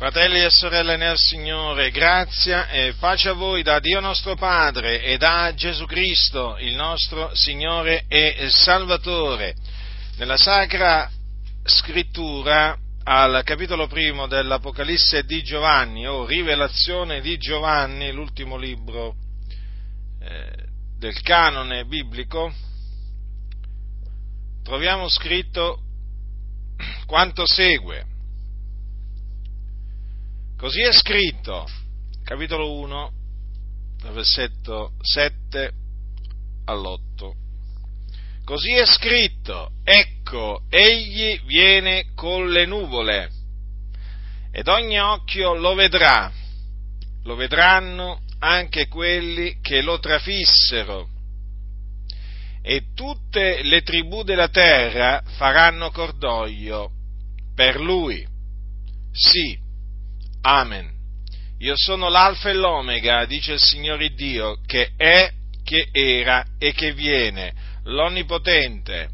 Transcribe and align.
Fratelli 0.00 0.42
e 0.42 0.48
sorelle 0.48 0.96
nel 0.96 1.18
Signore, 1.18 1.90
grazia 1.90 2.70
e 2.70 2.94
pace 2.98 3.28
a 3.28 3.32
voi 3.34 3.62
da 3.62 3.80
Dio 3.80 4.00
nostro 4.00 4.34
Padre 4.34 5.02
e 5.02 5.18
da 5.18 5.52
Gesù 5.54 5.84
Cristo, 5.84 6.56
il 6.58 6.74
nostro 6.74 7.30
Signore 7.34 8.06
e 8.08 8.46
Salvatore. 8.48 9.54
Nella 10.16 10.38
Sacra 10.38 11.06
Scrittura, 11.64 12.74
al 13.04 13.42
capitolo 13.44 13.88
primo 13.88 14.26
dell'Apocalisse 14.26 15.24
di 15.24 15.42
Giovanni, 15.42 16.06
o 16.06 16.24
Rivelazione 16.24 17.20
di 17.20 17.36
Giovanni, 17.36 18.10
l'ultimo 18.10 18.56
libro 18.56 19.16
eh, 20.18 20.50
del 20.98 21.20
canone 21.20 21.84
biblico, 21.84 22.50
troviamo 24.62 25.10
scritto 25.10 25.82
quanto 27.04 27.44
segue. 27.44 28.09
Così 30.60 30.82
è 30.82 30.92
scritto, 30.92 31.66
capitolo 32.22 32.80
1, 32.80 33.12
versetto 34.12 34.92
7 35.00 35.72
all'8. 36.66 37.34
Così 38.44 38.72
è 38.74 38.84
scritto, 38.84 39.70
ecco, 39.82 40.64
egli 40.68 41.40
viene 41.46 42.12
con 42.14 42.50
le 42.50 42.66
nuvole 42.66 43.30
ed 44.52 44.68
ogni 44.68 45.00
occhio 45.00 45.54
lo 45.54 45.72
vedrà, 45.72 46.30
lo 47.22 47.36
vedranno 47.36 48.20
anche 48.40 48.86
quelli 48.86 49.60
che 49.62 49.80
lo 49.80 49.98
trafissero 49.98 51.08
e 52.60 52.92
tutte 52.94 53.62
le 53.62 53.80
tribù 53.80 54.24
della 54.24 54.48
terra 54.48 55.22
faranno 55.24 55.90
cordoglio 55.90 56.90
per 57.54 57.80
lui. 57.80 58.28
Sì, 59.10 59.59
Amen. 60.42 60.98
Io 61.58 61.74
sono 61.76 62.08
l'alfa 62.08 62.48
e 62.48 62.54
l'omega, 62.54 63.26
dice 63.26 63.52
il 63.52 63.60
Signore 63.60 64.10
Dio, 64.14 64.58
che 64.64 64.92
è, 64.96 65.30
che 65.62 65.88
era 65.92 66.44
e 66.58 66.72
che 66.72 66.92
viene, 66.94 67.52
l'Onnipotente. 67.84 69.10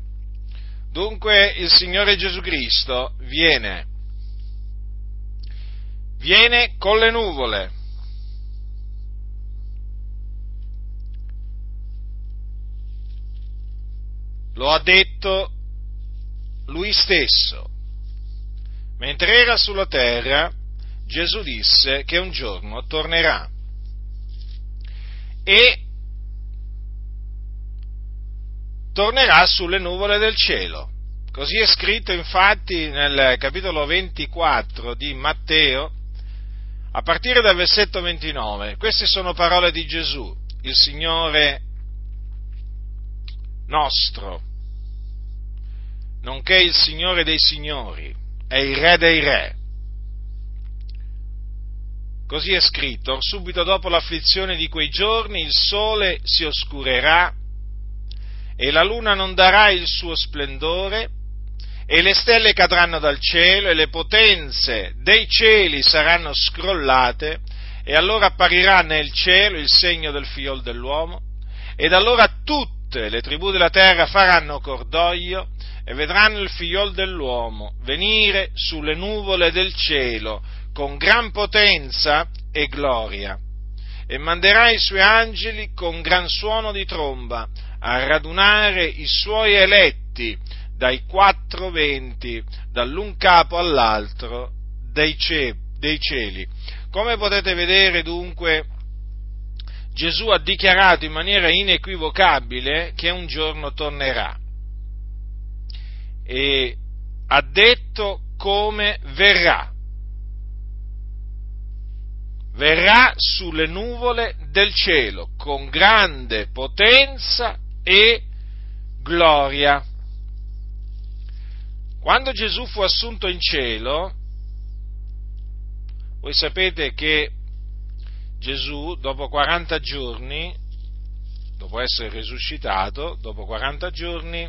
Dunque 0.93 1.53
il 1.59 1.69
Signore 1.69 2.17
Gesù 2.17 2.41
Cristo 2.41 3.15
viene, 3.19 3.87
viene 6.19 6.77
con 6.79 6.99
le 6.99 7.11
nuvole. 7.11 7.71
Lo 14.55 14.71
ha 14.71 14.81
detto 14.81 15.51
lui 16.67 16.93
stesso. 16.93 17.69
Mentre 18.99 19.43
era 19.43 19.59
sulla 19.59 19.87
terra, 19.87 20.51
Gesù 21.07 21.43
disse 21.43 22.03
che 22.05 22.19
un 22.19 22.31
giorno 22.31 22.85
tornerà 22.87 23.49
e 25.45 25.79
tornerà 28.93 29.47
sulle 29.47 29.79
nuvole 29.79 30.19
del 30.19 30.35
cielo. 30.35 30.91
Così 31.31 31.59
è 31.59 31.67
scritto 31.67 32.13
infatti 32.13 32.89
nel 32.89 33.37
capitolo 33.39 33.87
24 33.87 34.95
di 34.95 35.15
Matteo, 35.15 35.93
a 36.93 37.03
partire 37.03 37.41
dal 37.41 37.55
versetto 37.55 38.01
29. 38.01 38.77
Queste 38.77 39.07
sono 39.07 39.33
parole 39.35 39.71
di 39.71 39.87
Gesù, 39.87 40.35
il 40.63 40.75
Signore 40.75 41.61
nostro, 43.69 44.41
nonché 46.23 46.61
il 46.61 46.75
Signore 46.75 47.23
dei 47.23 47.39
Signori, 47.39 48.13
è 48.49 48.57
il 48.57 48.77
Re 48.77 48.97
dei 48.97 49.21
Re 49.21 49.57
Così 52.27 52.53
è 52.53 52.61
scritto, 52.61 53.19
subito 53.21 53.63
dopo 53.63 53.89
l'afflizione 53.89 54.57
di 54.57 54.69
quei 54.69 54.89
giorni 54.89 55.43
il 55.43 55.53
sole 55.53 56.19
si 56.25 56.43
oscurerà 56.43 57.33
e 58.57 58.71
la 58.73 58.83
luna 58.83 59.15
non 59.15 59.35
darà 59.35 59.71
il 59.71 59.87
suo 59.87 60.17
splendore 60.17 61.09
e 61.87 62.03
le 62.03 62.15
stelle 62.15 62.53
cadranno 62.53 62.99
dal 62.99 63.21
cielo 63.21 63.69
e 63.69 63.75
le 63.75 63.89
potenze 63.89 64.95
dei 65.05 65.29
cieli 65.29 65.83
saranno 65.83 66.33
scrollate 66.35 67.39
e 67.85 67.95
allora 67.95 68.27
apparirà 68.27 68.81
nel 68.81 69.13
cielo 69.13 69.57
il 69.57 69.69
segno 69.69 70.11
del 70.11 70.27
figliol 70.27 70.63
dell'uomo 70.63 71.21
ed 71.77 71.93
allora 71.93 72.29
tutte 72.45 73.09
le 73.09 73.21
tribù 73.21 73.53
della 73.53 73.71
terra 73.71 74.07
faranno 74.07 74.59
cordoglio 74.59 75.51
e 75.85 75.95
vedranno 75.95 76.41
il 76.41 76.51
figliol 76.51 76.93
dell'uomo 76.93 77.75
venire 77.85 78.51
sulle 78.55 78.97
nuvole 78.97 79.53
del 79.53 79.73
cielo 79.75 80.43
con 80.77 80.99
gran 80.99 81.31
potenza 81.31 82.29
e 82.53 82.67
gloria, 82.67 83.39
e 84.07 84.19
manderà 84.19 84.69
i 84.69 84.79
suoi 84.79 85.01
angeli 85.01 85.73
con 85.73 86.03
gran 86.03 86.29
suono 86.29 86.71
di 86.71 86.85
tromba 86.85 87.49
a 87.79 88.05
radunare 88.05 88.85
i 88.85 89.07
suoi 89.07 89.55
eletti 89.55 90.37
dai 90.77 91.05
quattro 91.07 91.71
venti, 91.71 92.45
dall'un 92.71 93.17
capo 93.17 93.57
all'altro 93.57 94.51
dei, 94.93 95.17
cieli. 95.17 96.47
Come 96.91 97.17
potete 97.17 97.55
vedere 97.55 98.03
dunque, 98.03 98.67
Gesù 99.95 100.29
ha 100.29 100.39
dichiarato 100.39 101.07
in 101.07 101.13
maniera 101.13 101.49
inequivocabile 101.49 102.93
che 102.95 103.09
un 103.09 103.27
giorno 103.27 103.73
tornerà 103.73 104.37
e 106.23 106.77
ha 107.29 107.41
detto 107.41 108.21
come 108.37 108.99
verrà 109.15 109.73
verrà 112.57 113.13
sulle 113.17 113.67
nuvole 113.67 114.35
del 114.51 114.73
cielo 114.73 115.31
con 115.37 115.69
grande 115.69 116.49
potenza 116.49 117.59
e 117.83 118.23
gloria. 119.03 119.85
Quando 122.01 122.33
Gesù 122.33 122.65
fu 122.67 122.81
assunto 122.81 123.29
in 123.29 123.41
cielo, 123.41 124.13
voi 126.21 126.33
sapete 126.33 126.93
che 126.95 127.31
Gesù 128.39 128.97
dopo 129.01 129.29
40 129.29 129.79
giorni, 129.81 130.55
dopo 131.59 131.81
essere 131.81 132.09
risuscitato, 132.09 133.19
dopo 133.21 133.45
40 133.45 133.91
giorni, 133.91 134.49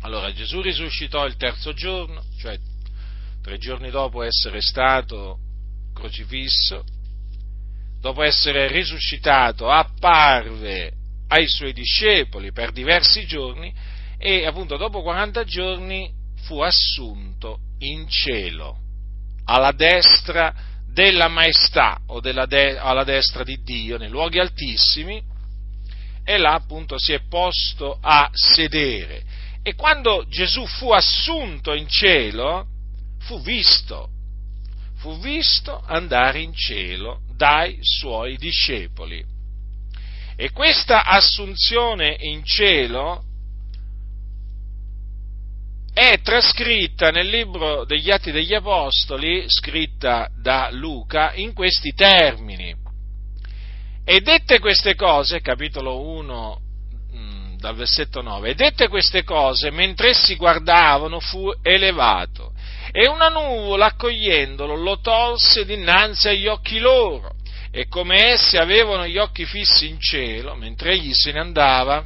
allora 0.00 0.32
Gesù 0.32 0.60
risuscitò 0.60 1.26
il 1.26 1.36
terzo 1.36 1.72
giorno, 1.74 2.24
cioè 2.38 2.58
tre 3.40 3.58
giorni 3.58 3.90
dopo 3.90 4.22
essere 4.22 4.60
stato 4.60 5.38
crocifisso, 6.02 6.84
dopo 8.00 8.22
essere 8.22 8.66
risuscitato, 8.66 9.70
apparve 9.70 10.92
ai 11.28 11.46
suoi 11.46 11.72
discepoli 11.72 12.50
per 12.50 12.72
diversi 12.72 13.24
giorni 13.24 13.72
e 14.18 14.44
appunto 14.44 14.76
dopo 14.76 15.02
40 15.02 15.44
giorni 15.44 16.12
fu 16.42 16.60
assunto 16.60 17.60
in 17.78 18.08
cielo, 18.08 18.78
alla 19.44 19.70
destra 19.70 20.52
della 20.92 21.28
maestà 21.28 22.00
o 22.06 22.20
de- 22.20 22.78
alla 22.78 23.04
destra 23.04 23.44
di 23.44 23.62
Dio, 23.62 23.96
nei 23.96 24.10
luoghi 24.10 24.40
altissimi, 24.40 25.22
e 26.24 26.36
là 26.36 26.54
appunto 26.54 26.98
si 26.98 27.12
è 27.12 27.20
posto 27.28 27.98
a 28.00 28.28
sedere. 28.32 29.22
E 29.62 29.74
quando 29.74 30.26
Gesù 30.28 30.66
fu 30.66 30.90
assunto 30.90 31.72
in 31.72 31.88
cielo, 31.88 32.66
fu 33.20 33.40
visto 33.40 34.10
fu 35.02 35.18
visto 35.18 35.82
andare 35.84 36.40
in 36.40 36.54
cielo 36.54 37.22
dai 37.34 37.76
suoi 37.80 38.36
discepoli. 38.36 39.20
E 40.36 40.50
questa 40.52 41.04
assunzione 41.04 42.16
in 42.20 42.44
cielo 42.44 43.24
è 45.92 46.20
trascritta 46.22 47.10
nel 47.10 47.26
libro 47.26 47.84
degli 47.84 48.12
Atti 48.12 48.30
degli 48.30 48.54
Apostoli, 48.54 49.44
scritta 49.48 50.30
da 50.40 50.68
Luca, 50.70 51.32
in 51.34 51.52
questi 51.52 51.92
termini. 51.94 52.72
E 54.04 54.20
dette 54.20 54.60
queste 54.60 54.94
cose, 54.94 55.40
capitolo 55.40 56.00
1, 56.00 56.60
mm, 57.12 57.56
dal 57.56 57.74
versetto 57.74 58.22
9, 58.22 58.50
e 58.50 58.54
dette 58.54 58.86
queste 58.86 59.24
cose, 59.24 59.70
mentre 59.70 60.10
essi 60.10 60.36
guardavano, 60.36 61.18
fu 61.18 61.50
elevato 61.60 62.51
e 62.92 63.08
una 63.08 63.28
nuvola 63.28 63.86
accogliendolo 63.86 64.76
lo 64.76 65.00
tolse 65.00 65.64
dinanzi 65.64 66.28
agli 66.28 66.46
occhi 66.46 66.78
loro 66.78 67.36
e 67.70 67.88
come 67.88 68.32
essi 68.32 68.58
avevano 68.58 69.06
gli 69.06 69.16
occhi 69.16 69.46
fissi 69.46 69.88
in 69.88 69.98
cielo 69.98 70.54
mentre 70.54 70.92
egli 70.92 71.14
se 71.14 71.32
ne 71.32 71.40
andava, 71.40 72.04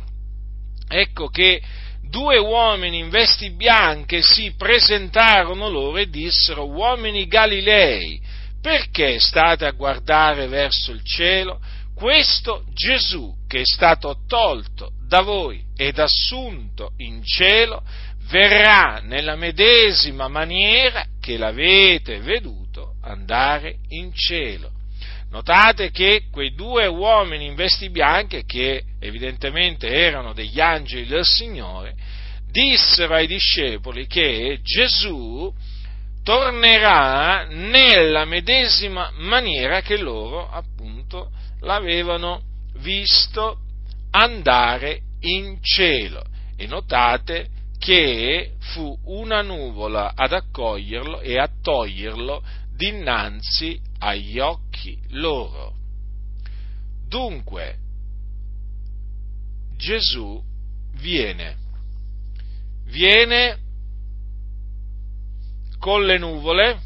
ecco 0.88 1.27
che 1.27 1.61
due 2.09 2.38
uomini 2.38 2.99
in 2.99 3.09
vesti 3.09 3.50
bianche 3.50 4.23
si 4.23 4.55
presentarono 4.56 5.69
loro 5.69 5.97
e 5.97 6.09
dissero 6.09 6.69
uomini 6.69 7.27
Galilei, 7.27 8.21
perché 8.62 9.19
state 9.19 9.67
a 9.67 9.73
guardare 9.73 10.47
verso 10.47 10.93
il 10.93 11.03
cielo? 11.05 11.61
Questo 11.97 12.65
Gesù 12.73 13.35
che 13.49 13.61
è 13.61 13.65
stato 13.65 14.19
tolto 14.29 14.93
da 15.06 15.23
voi 15.23 15.65
ed 15.77 15.99
assunto 15.99 16.93
in 16.99 17.25
cielo 17.25 17.82
verrà 18.28 19.00
nella 19.02 19.37
medesima 19.37 20.28
maniera 20.28 21.05
che 21.20 21.37
l'avete 21.37 22.20
veduto 22.20 22.94
andare 23.02 23.76
in 23.88 24.12
cielo. 24.14 24.73
Notate 25.31 25.90
che 25.90 26.25
quei 26.31 26.55
due 26.55 26.87
uomini 26.87 27.46
in 27.46 27.55
vesti 27.55 27.90
bianche, 27.90 28.44
che 28.44 28.82
evidentemente 29.00 29.88
erano 29.88 30.32
degli 30.32 30.61
angeli 30.61 31.06
del 31.06 31.25
Signore, 31.25 31.94
dissero 32.50 33.14
ai 33.14 33.26
discepoli 33.26 34.06
che 34.06 34.61
Gesù 34.62 35.52
tornerà 36.22 37.46
nella 37.49 38.25
medesima 38.25 39.12
maniera 39.17 39.81
che 39.81 39.96
loro 39.96 40.49
appunto 40.49 41.31
l'avevano 41.61 42.43
visto 42.79 43.58
andare 44.11 45.00
in 45.20 45.58
cielo. 45.61 46.25
E 46.56 46.67
notate 46.67 47.49
che 47.87 48.55
fu 48.59 48.99
una 49.05 49.43
nuvola 49.43 50.15
ad 50.17 50.33
accoglierlo 50.33 51.21
e 51.21 51.38
a 51.38 51.49
toglierlo 51.62 52.43
dinanzi 52.75 53.81
agli 53.99 54.41
occhi 54.41 54.99
loro. 55.11 55.73
Dunque, 57.06 57.77
Gesù 59.77 60.43
viene, 60.94 61.56
viene 62.87 63.56
con 65.79 66.05
le 66.05 66.19
nuvole 66.19 66.81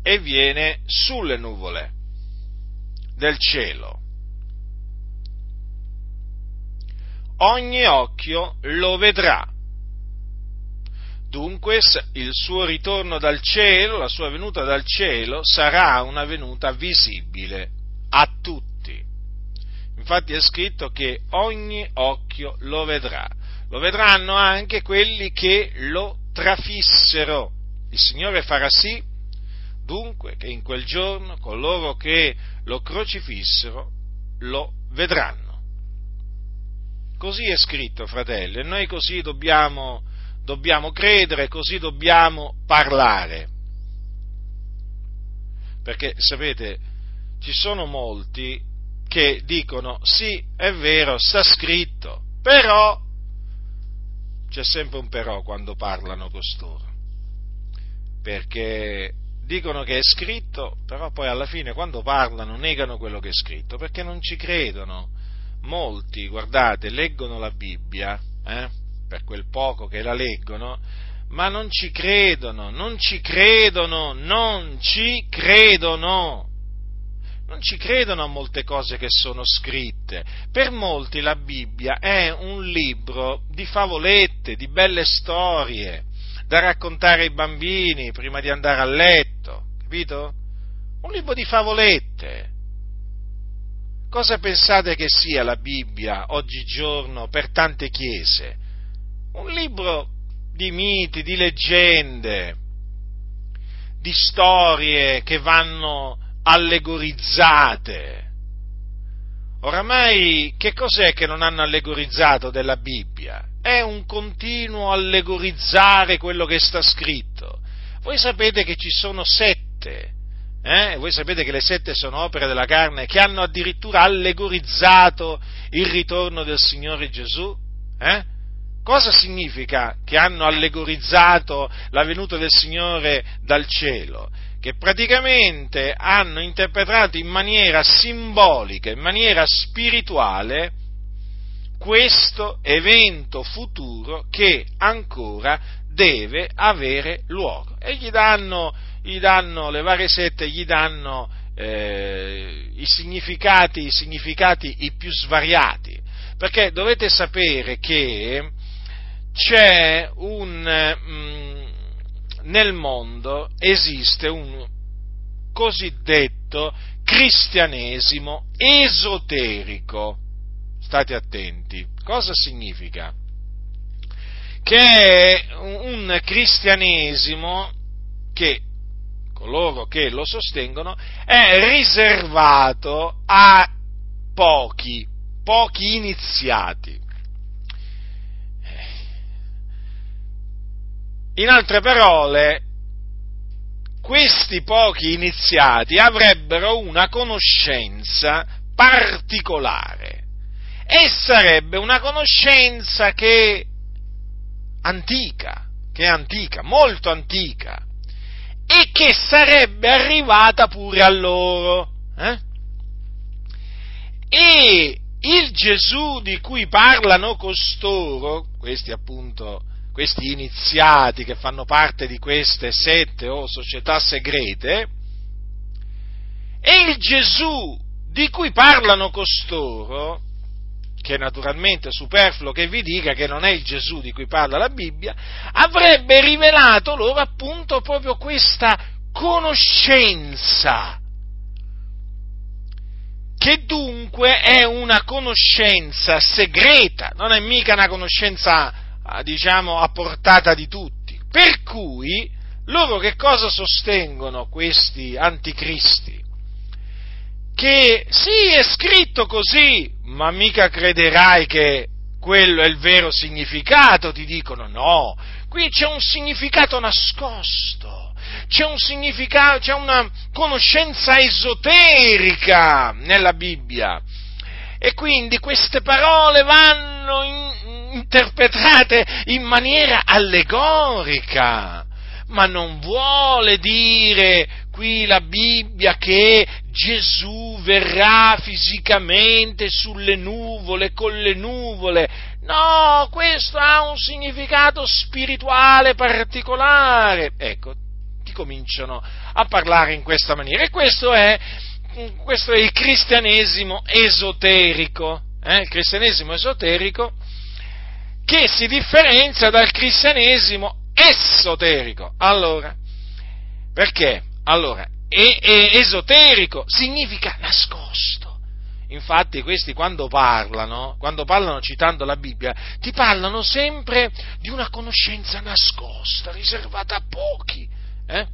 e 0.00 0.20
viene 0.20 0.78
sulle 0.86 1.36
nuvole 1.36 1.90
del 3.16 3.36
cielo. 3.36 4.03
Ogni 7.38 7.84
occhio 7.84 8.56
lo 8.62 8.96
vedrà. 8.96 9.46
Dunque 11.28 11.80
il 12.12 12.30
suo 12.32 12.64
ritorno 12.64 13.18
dal 13.18 13.40
cielo, 13.40 13.98
la 13.98 14.08
sua 14.08 14.30
venuta 14.30 14.62
dal 14.62 14.84
cielo 14.84 15.40
sarà 15.42 16.00
una 16.02 16.24
venuta 16.24 16.70
visibile 16.72 17.70
a 18.10 18.28
tutti. 18.40 19.02
Infatti 19.96 20.32
è 20.32 20.40
scritto 20.40 20.90
che 20.90 21.22
ogni 21.30 21.88
occhio 21.94 22.56
lo 22.60 22.84
vedrà 22.84 23.28
lo 23.74 23.80
vedranno 23.80 24.34
anche 24.34 24.82
quelli 24.82 25.32
che 25.32 25.72
lo 25.74 26.18
trafissero. 26.32 27.50
Il 27.90 27.98
Signore 27.98 28.42
farà 28.42 28.68
sì, 28.68 29.02
dunque, 29.84 30.36
che 30.36 30.46
in 30.46 30.62
quel 30.62 30.84
giorno 30.84 31.36
coloro 31.38 31.96
che 31.96 32.36
lo 32.66 32.80
crocifissero 32.80 33.90
lo 34.40 34.72
vedranno. 34.90 35.43
Così 37.24 37.46
è 37.46 37.56
scritto, 37.56 38.06
fratelli, 38.06 38.58
e 38.58 38.64
noi 38.64 38.86
così 38.86 39.22
dobbiamo, 39.22 40.02
dobbiamo 40.44 40.92
credere, 40.92 41.48
così 41.48 41.78
dobbiamo 41.78 42.56
parlare. 42.66 43.48
Perché, 45.82 46.12
sapete, 46.18 46.78
ci 47.40 47.50
sono 47.54 47.86
molti 47.86 48.60
che 49.08 49.40
dicono 49.42 50.00
sì, 50.02 50.44
è 50.54 50.70
vero, 50.74 51.16
sta 51.16 51.42
scritto, 51.42 52.24
però 52.42 53.00
c'è 54.50 54.62
sempre 54.62 54.98
un 54.98 55.08
però 55.08 55.40
quando 55.40 55.76
parlano 55.76 56.28
costoro, 56.28 56.84
perché 58.22 59.14
dicono 59.46 59.82
che 59.82 59.96
è 59.96 60.02
scritto, 60.02 60.76
però 60.84 61.10
poi 61.10 61.28
alla 61.28 61.46
fine 61.46 61.72
quando 61.72 62.02
parlano 62.02 62.58
negano 62.58 62.98
quello 62.98 63.18
che 63.18 63.30
è 63.30 63.34
scritto, 63.34 63.78
perché 63.78 64.02
non 64.02 64.20
ci 64.20 64.36
credono. 64.36 65.13
Molti, 65.64 66.28
guardate, 66.28 66.90
leggono 66.90 67.38
la 67.38 67.50
Bibbia, 67.50 68.18
eh, 68.46 68.68
per 69.08 69.24
quel 69.24 69.48
poco 69.50 69.86
che 69.86 70.02
la 70.02 70.12
leggono, 70.12 70.78
ma 71.30 71.48
non 71.48 71.70
ci 71.70 71.90
credono, 71.90 72.70
non 72.70 72.98
ci 72.98 73.20
credono, 73.20 74.12
non 74.12 74.78
ci 74.80 75.26
credono 75.28 76.48
non 77.46 77.60
ci 77.60 77.76
credono 77.76 78.24
a 78.24 78.26
molte 78.26 78.64
cose 78.64 78.96
che 78.96 79.08
sono 79.08 79.42
scritte. 79.44 80.24
Per 80.50 80.70
molti 80.70 81.20
la 81.20 81.36
Bibbia 81.36 81.98
è 81.98 82.30
un 82.30 82.64
libro 82.64 83.42
di 83.50 83.66
favolette, 83.66 84.56
di 84.56 84.68
belle 84.68 85.04
storie, 85.04 86.04
da 86.46 86.60
raccontare 86.60 87.22
ai 87.22 87.32
bambini 87.32 88.12
prima 88.12 88.40
di 88.40 88.48
andare 88.48 88.80
a 88.80 88.86
letto, 88.86 89.66
capito? 89.78 90.32
Un 91.02 91.12
libro 91.12 91.34
di 91.34 91.44
favolette. 91.44 92.53
Cosa 94.14 94.38
pensate 94.38 94.94
che 94.94 95.08
sia 95.08 95.42
la 95.42 95.56
Bibbia 95.56 96.26
oggigiorno 96.28 97.26
per 97.26 97.50
tante 97.50 97.90
chiese? 97.90 98.54
Un 99.32 99.50
libro 99.50 100.06
di 100.54 100.70
miti, 100.70 101.24
di 101.24 101.34
leggende, 101.34 102.54
di 104.00 104.12
storie 104.12 105.24
che 105.24 105.38
vanno 105.38 106.16
allegorizzate. 106.44 108.30
Oramai 109.62 110.54
che 110.58 110.72
cos'è 110.74 111.12
che 111.12 111.26
non 111.26 111.42
hanno 111.42 111.62
allegorizzato 111.62 112.50
della 112.50 112.76
Bibbia? 112.76 113.44
È 113.60 113.80
un 113.80 114.06
continuo 114.06 114.92
allegorizzare 114.92 116.18
quello 116.18 116.46
che 116.46 116.60
sta 116.60 116.80
scritto. 116.82 117.58
Voi 118.02 118.16
sapete 118.16 118.62
che 118.62 118.76
ci 118.76 118.90
sono 118.90 119.24
sette, 119.24 120.13
eh? 120.66 120.96
voi 120.96 121.12
sapete 121.12 121.44
che 121.44 121.52
le 121.52 121.60
sette 121.60 121.94
sono 121.94 122.20
opere 122.20 122.46
della 122.46 122.64
carne 122.64 123.04
che 123.04 123.20
hanno 123.20 123.42
addirittura 123.42 124.00
allegorizzato 124.00 125.38
il 125.70 125.86
ritorno 125.86 126.42
del 126.42 126.58
Signore 126.58 127.10
Gesù? 127.10 127.54
Eh? 127.98 128.24
Cosa 128.82 129.12
significa 129.12 129.96
che 130.06 130.16
hanno 130.16 130.46
allegorizzato 130.46 131.70
la 131.90 132.02
venuta 132.04 132.38
del 132.38 132.48
Signore 132.50 133.24
dal 133.42 133.66
cielo? 133.66 134.30
che 134.64 134.76
praticamente 134.78 135.92
hanno 135.94 136.40
interpretato 136.40 137.18
in 137.18 137.26
maniera 137.26 137.82
simbolica, 137.82 138.88
in 138.88 138.98
maniera 138.98 139.44
spirituale, 139.46 140.72
questo 141.78 142.60
evento 142.62 143.42
futuro 143.42 144.24
che 144.30 144.64
ancora 144.78 145.60
deve 145.94 146.50
avere 146.54 147.22
luogo. 147.28 147.76
E 147.80 147.96
gli 147.96 148.10
danno, 148.10 148.74
gli 149.02 149.18
danno 149.18 149.70
le 149.70 149.82
varie 149.82 150.08
sette, 150.08 150.48
gli 150.48 150.64
danno 150.64 151.30
eh, 151.54 152.70
i, 152.74 152.84
significati, 152.84 153.86
i 153.86 153.90
significati 153.90 154.84
i 154.84 154.92
più 154.92 155.10
svariati, 155.10 156.00
perché 156.36 156.72
dovete 156.72 157.08
sapere 157.08 157.78
che 157.78 158.50
c'è 159.32 160.10
un... 160.16 160.96
Mm, 161.06 161.62
nel 162.42 162.74
mondo 162.74 163.48
esiste 163.58 164.28
un 164.28 164.66
cosiddetto 165.52 166.74
cristianesimo 167.02 168.46
esoterico. 168.56 170.18
State 170.82 171.14
attenti. 171.14 171.86
Cosa 172.04 172.32
significa? 172.34 173.14
Che 174.64 174.76
è 174.78 175.54
un 175.56 176.18
cristianesimo 176.24 177.70
che 178.32 178.62
coloro 179.34 179.84
che 179.84 180.08
lo 180.08 180.24
sostengono 180.24 180.96
è 181.26 181.58
riservato 181.68 183.16
a 183.26 183.68
pochi, 184.34 185.06
pochi 185.44 185.96
iniziati. 185.96 186.98
In 191.34 191.48
altre 191.50 191.80
parole, 191.82 192.62
questi 194.00 194.62
pochi 194.62 195.12
iniziati 195.12 195.98
avrebbero 195.98 196.78
una 196.78 197.10
conoscenza 197.10 198.46
particolare 198.74 200.22
e 200.86 201.06
sarebbe 201.08 201.76
una 201.76 202.00
conoscenza 202.00 203.12
che 203.12 203.66
antica, 204.84 205.66
che 205.92 206.04
è 206.04 206.06
antica, 206.06 206.62
molto 206.62 207.10
antica 207.10 207.82
e 208.66 208.90
che 208.92 209.12
sarebbe 209.12 209.90
arrivata 209.90 210.68
pure 210.68 211.02
a 211.02 211.10
loro. 211.10 211.90
Eh? 212.16 212.38
E 214.28 214.98
il 215.20 215.50
Gesù 215.52 216.20
di 216.20 216.38
cui 216.40 216.66
parlano 216.66 217.36
costoro, 217.36 218.46
questi 218.58 218.90
appunto 218.90 219.62
questi 219.92 220.32
iniziati 220.32 221.22
che 221.22 221.36
fanno 221.36 221.64
parte 221.64 222.08
di 222.08 222.18
queste 222.18 222.72
sette 222.72 223.28
o 223.28 223.46
società 223.46 224.00
segrete, 224.00 224.88
e 226.60 226.90
il 226.90 226.96
Gesù 226.96 227.78
di 228.10 228.28
cui 228.28 228.50
parlano 228.50 229.10
costoro, 229.10 230.20
che 231.04 231.18
naturalmente 231.18 231.88
è 231.88 231.92
superfluo 231.92 232.50
che 232.50 232.66
vi 232.66 232.80
dica 232.80 233.12
che 233.12 233.26
non 233.26 233.44
è 233.44 233.50
il 233.50 233.62
Gesù 233.62 234.00
di 234.00 234.10
cui 234.10 234.26
parla 234.26 234.56
la 234.56 234.70
Bibbia, 234.70 235.14
avrebbe 235.52 236.22
rivelato 236.22 236.96
loro 236.96 237.20
appunto 237.20 237.82
proprio 237.82 238.16
questa 238.16 238.78
conoscenza, 239.12 240.98
che 243.36 243.64
dunque 243.66 244.40
è 244.40 244.64
una 244.64 245.04
conoscenza 245.04 246.18
segreta, 246.20 247.12
non 247.16 247.32
è 247.32 247.40
mica 247.40 247.74
una 247.74 247.88
conoscenza 247.88 248.72
diciamo, 249.22 249.80
a 249.80 249.90
portata 249.90 250.54
di 250.54 250.66
tutti. 250.68 251.20
Per 251.30 251.62
cui 251.64 252.30
loro 252.64 252.96
che 252.96 253.14
cosa 253.14 253.50
sostengono 253.50 254.48
questi 254.48 255.18
anticristi? 255.18 256.22
Che 257.54 258.06
sì, 258.08 258.54
è 258.54 258.62
scritto 258.62 259.26
così, 259.26 259.93
ma 260.04 260.30
mica 260.30 260.68
crederai 260.68 261.46
che 261.46 261.88
quello 262.20 262.62
è 262.62 262.66
il 262.66 262.78
vero 262.78 263.10
significato, 263.10 264.12
ti 264.12 264.24
dicono 264.24 264.66
no, 264.66 265.16
qui 265.48 265.68
c'è 265.68 265.86
un 265.86 266.00
significato 266.00 266.80
nascosto, 266.80 268.14
c'è 268.48 268.64
un 268.64 268.78
significato, 268.78 269.58
c'è 269.58 269.74
una 269.74 270.08
conoscenza 270.32 271.18
esoterica 271.18 272.92
nella 272.92 273.34
Bibbia. 273.34 274.00
E 274.78 274.94
quindi 274.94 275.38
queste 275.38 275.80
parole 275.80 276.42
vanno 276.42 277.22
in, 277.22 277.52
interpretate 277.92 279.04
in 279.26 279.42
maniera 279.42 280.02
allegorica 280.04 281.83
ma 282.34 282.46
non 282.46 282.80
vuole 282.80 283.58
dire 283.58 284.46
qui 284.70 285.06
la 285.06 285.20
Bibbia 285.20 285.96
che 285.96 286.46
Gesù 286.72 287.58
verrà 287.62 288.36
fisicamente 288.42 289.68
sulle 289.70 290.16
nuvole, 290.16 290.92
con 290.92 291.16
le 291.16 291.34
nuvole. 291.34 292.08
No, 292.42 293.08
questo 293.10 293.56
ha 293.56 293.88
un 293.88 293.96
significato 293.96 294.84
spirituale 294.84 295.94
particolare. 295.94 297.30
Ecco, 297.38 297.74
ti 298.24 298.32
cominciano 298.32 299.00
a 299.32 299.44
parlare 299.44 299.94
in 299.94 300.02
questa 300.02 300.34
maniera. 300.34 300.64
E 300.64 300.70
questo 300.70 301.12
è, 301.12 301.38
questo 302.24 302.52
è 302.52 302.58
il 302.58 302.72
cristianesimo 302.72 303.82
esoterico. 303.86 305.22
Eh? 305.42 305.60
Il 305.60 305.68
cristianesimo 305.68 306.32
esoterico 306.32 307.12
che 308.24 308.48
si 308.48 308.66
differenzia 308.66 309.50
dal 309.50 309.70
cristianesimo 309.70 310.78
esoterico. 311.08 312.14
Allora, 312.18 312.74
perché? 313.72 314.22
Allora, 314.44 314.86
e, 315.08 315.38
e, 315.40 315.70
esoterico 315.78 316.64
significa 316.66 317.36
nascosto. 317.40 318.38
Infatti 318.88 319.42
questi 319.42 319.72
quando 319.72 320.08
parlano, 320.08 320.96
quando 320.98 321.24
parlano 321.24 321.60
citando 321.60 322.04
la 322.04 322.16
Bibbia, 322.16 322.54
ti 322.80 322.92
parlano 322.92 323.42
sempre 323.42 324.10
di 324.40 324.50
una 324.50 324.70
conoscenza 324.70 325.40
nascosta, 325.40 326.30
riservata 326.32 326.96
a 326.96 327.02
pochi, 327.08 327.68
eh? 328.06 328.26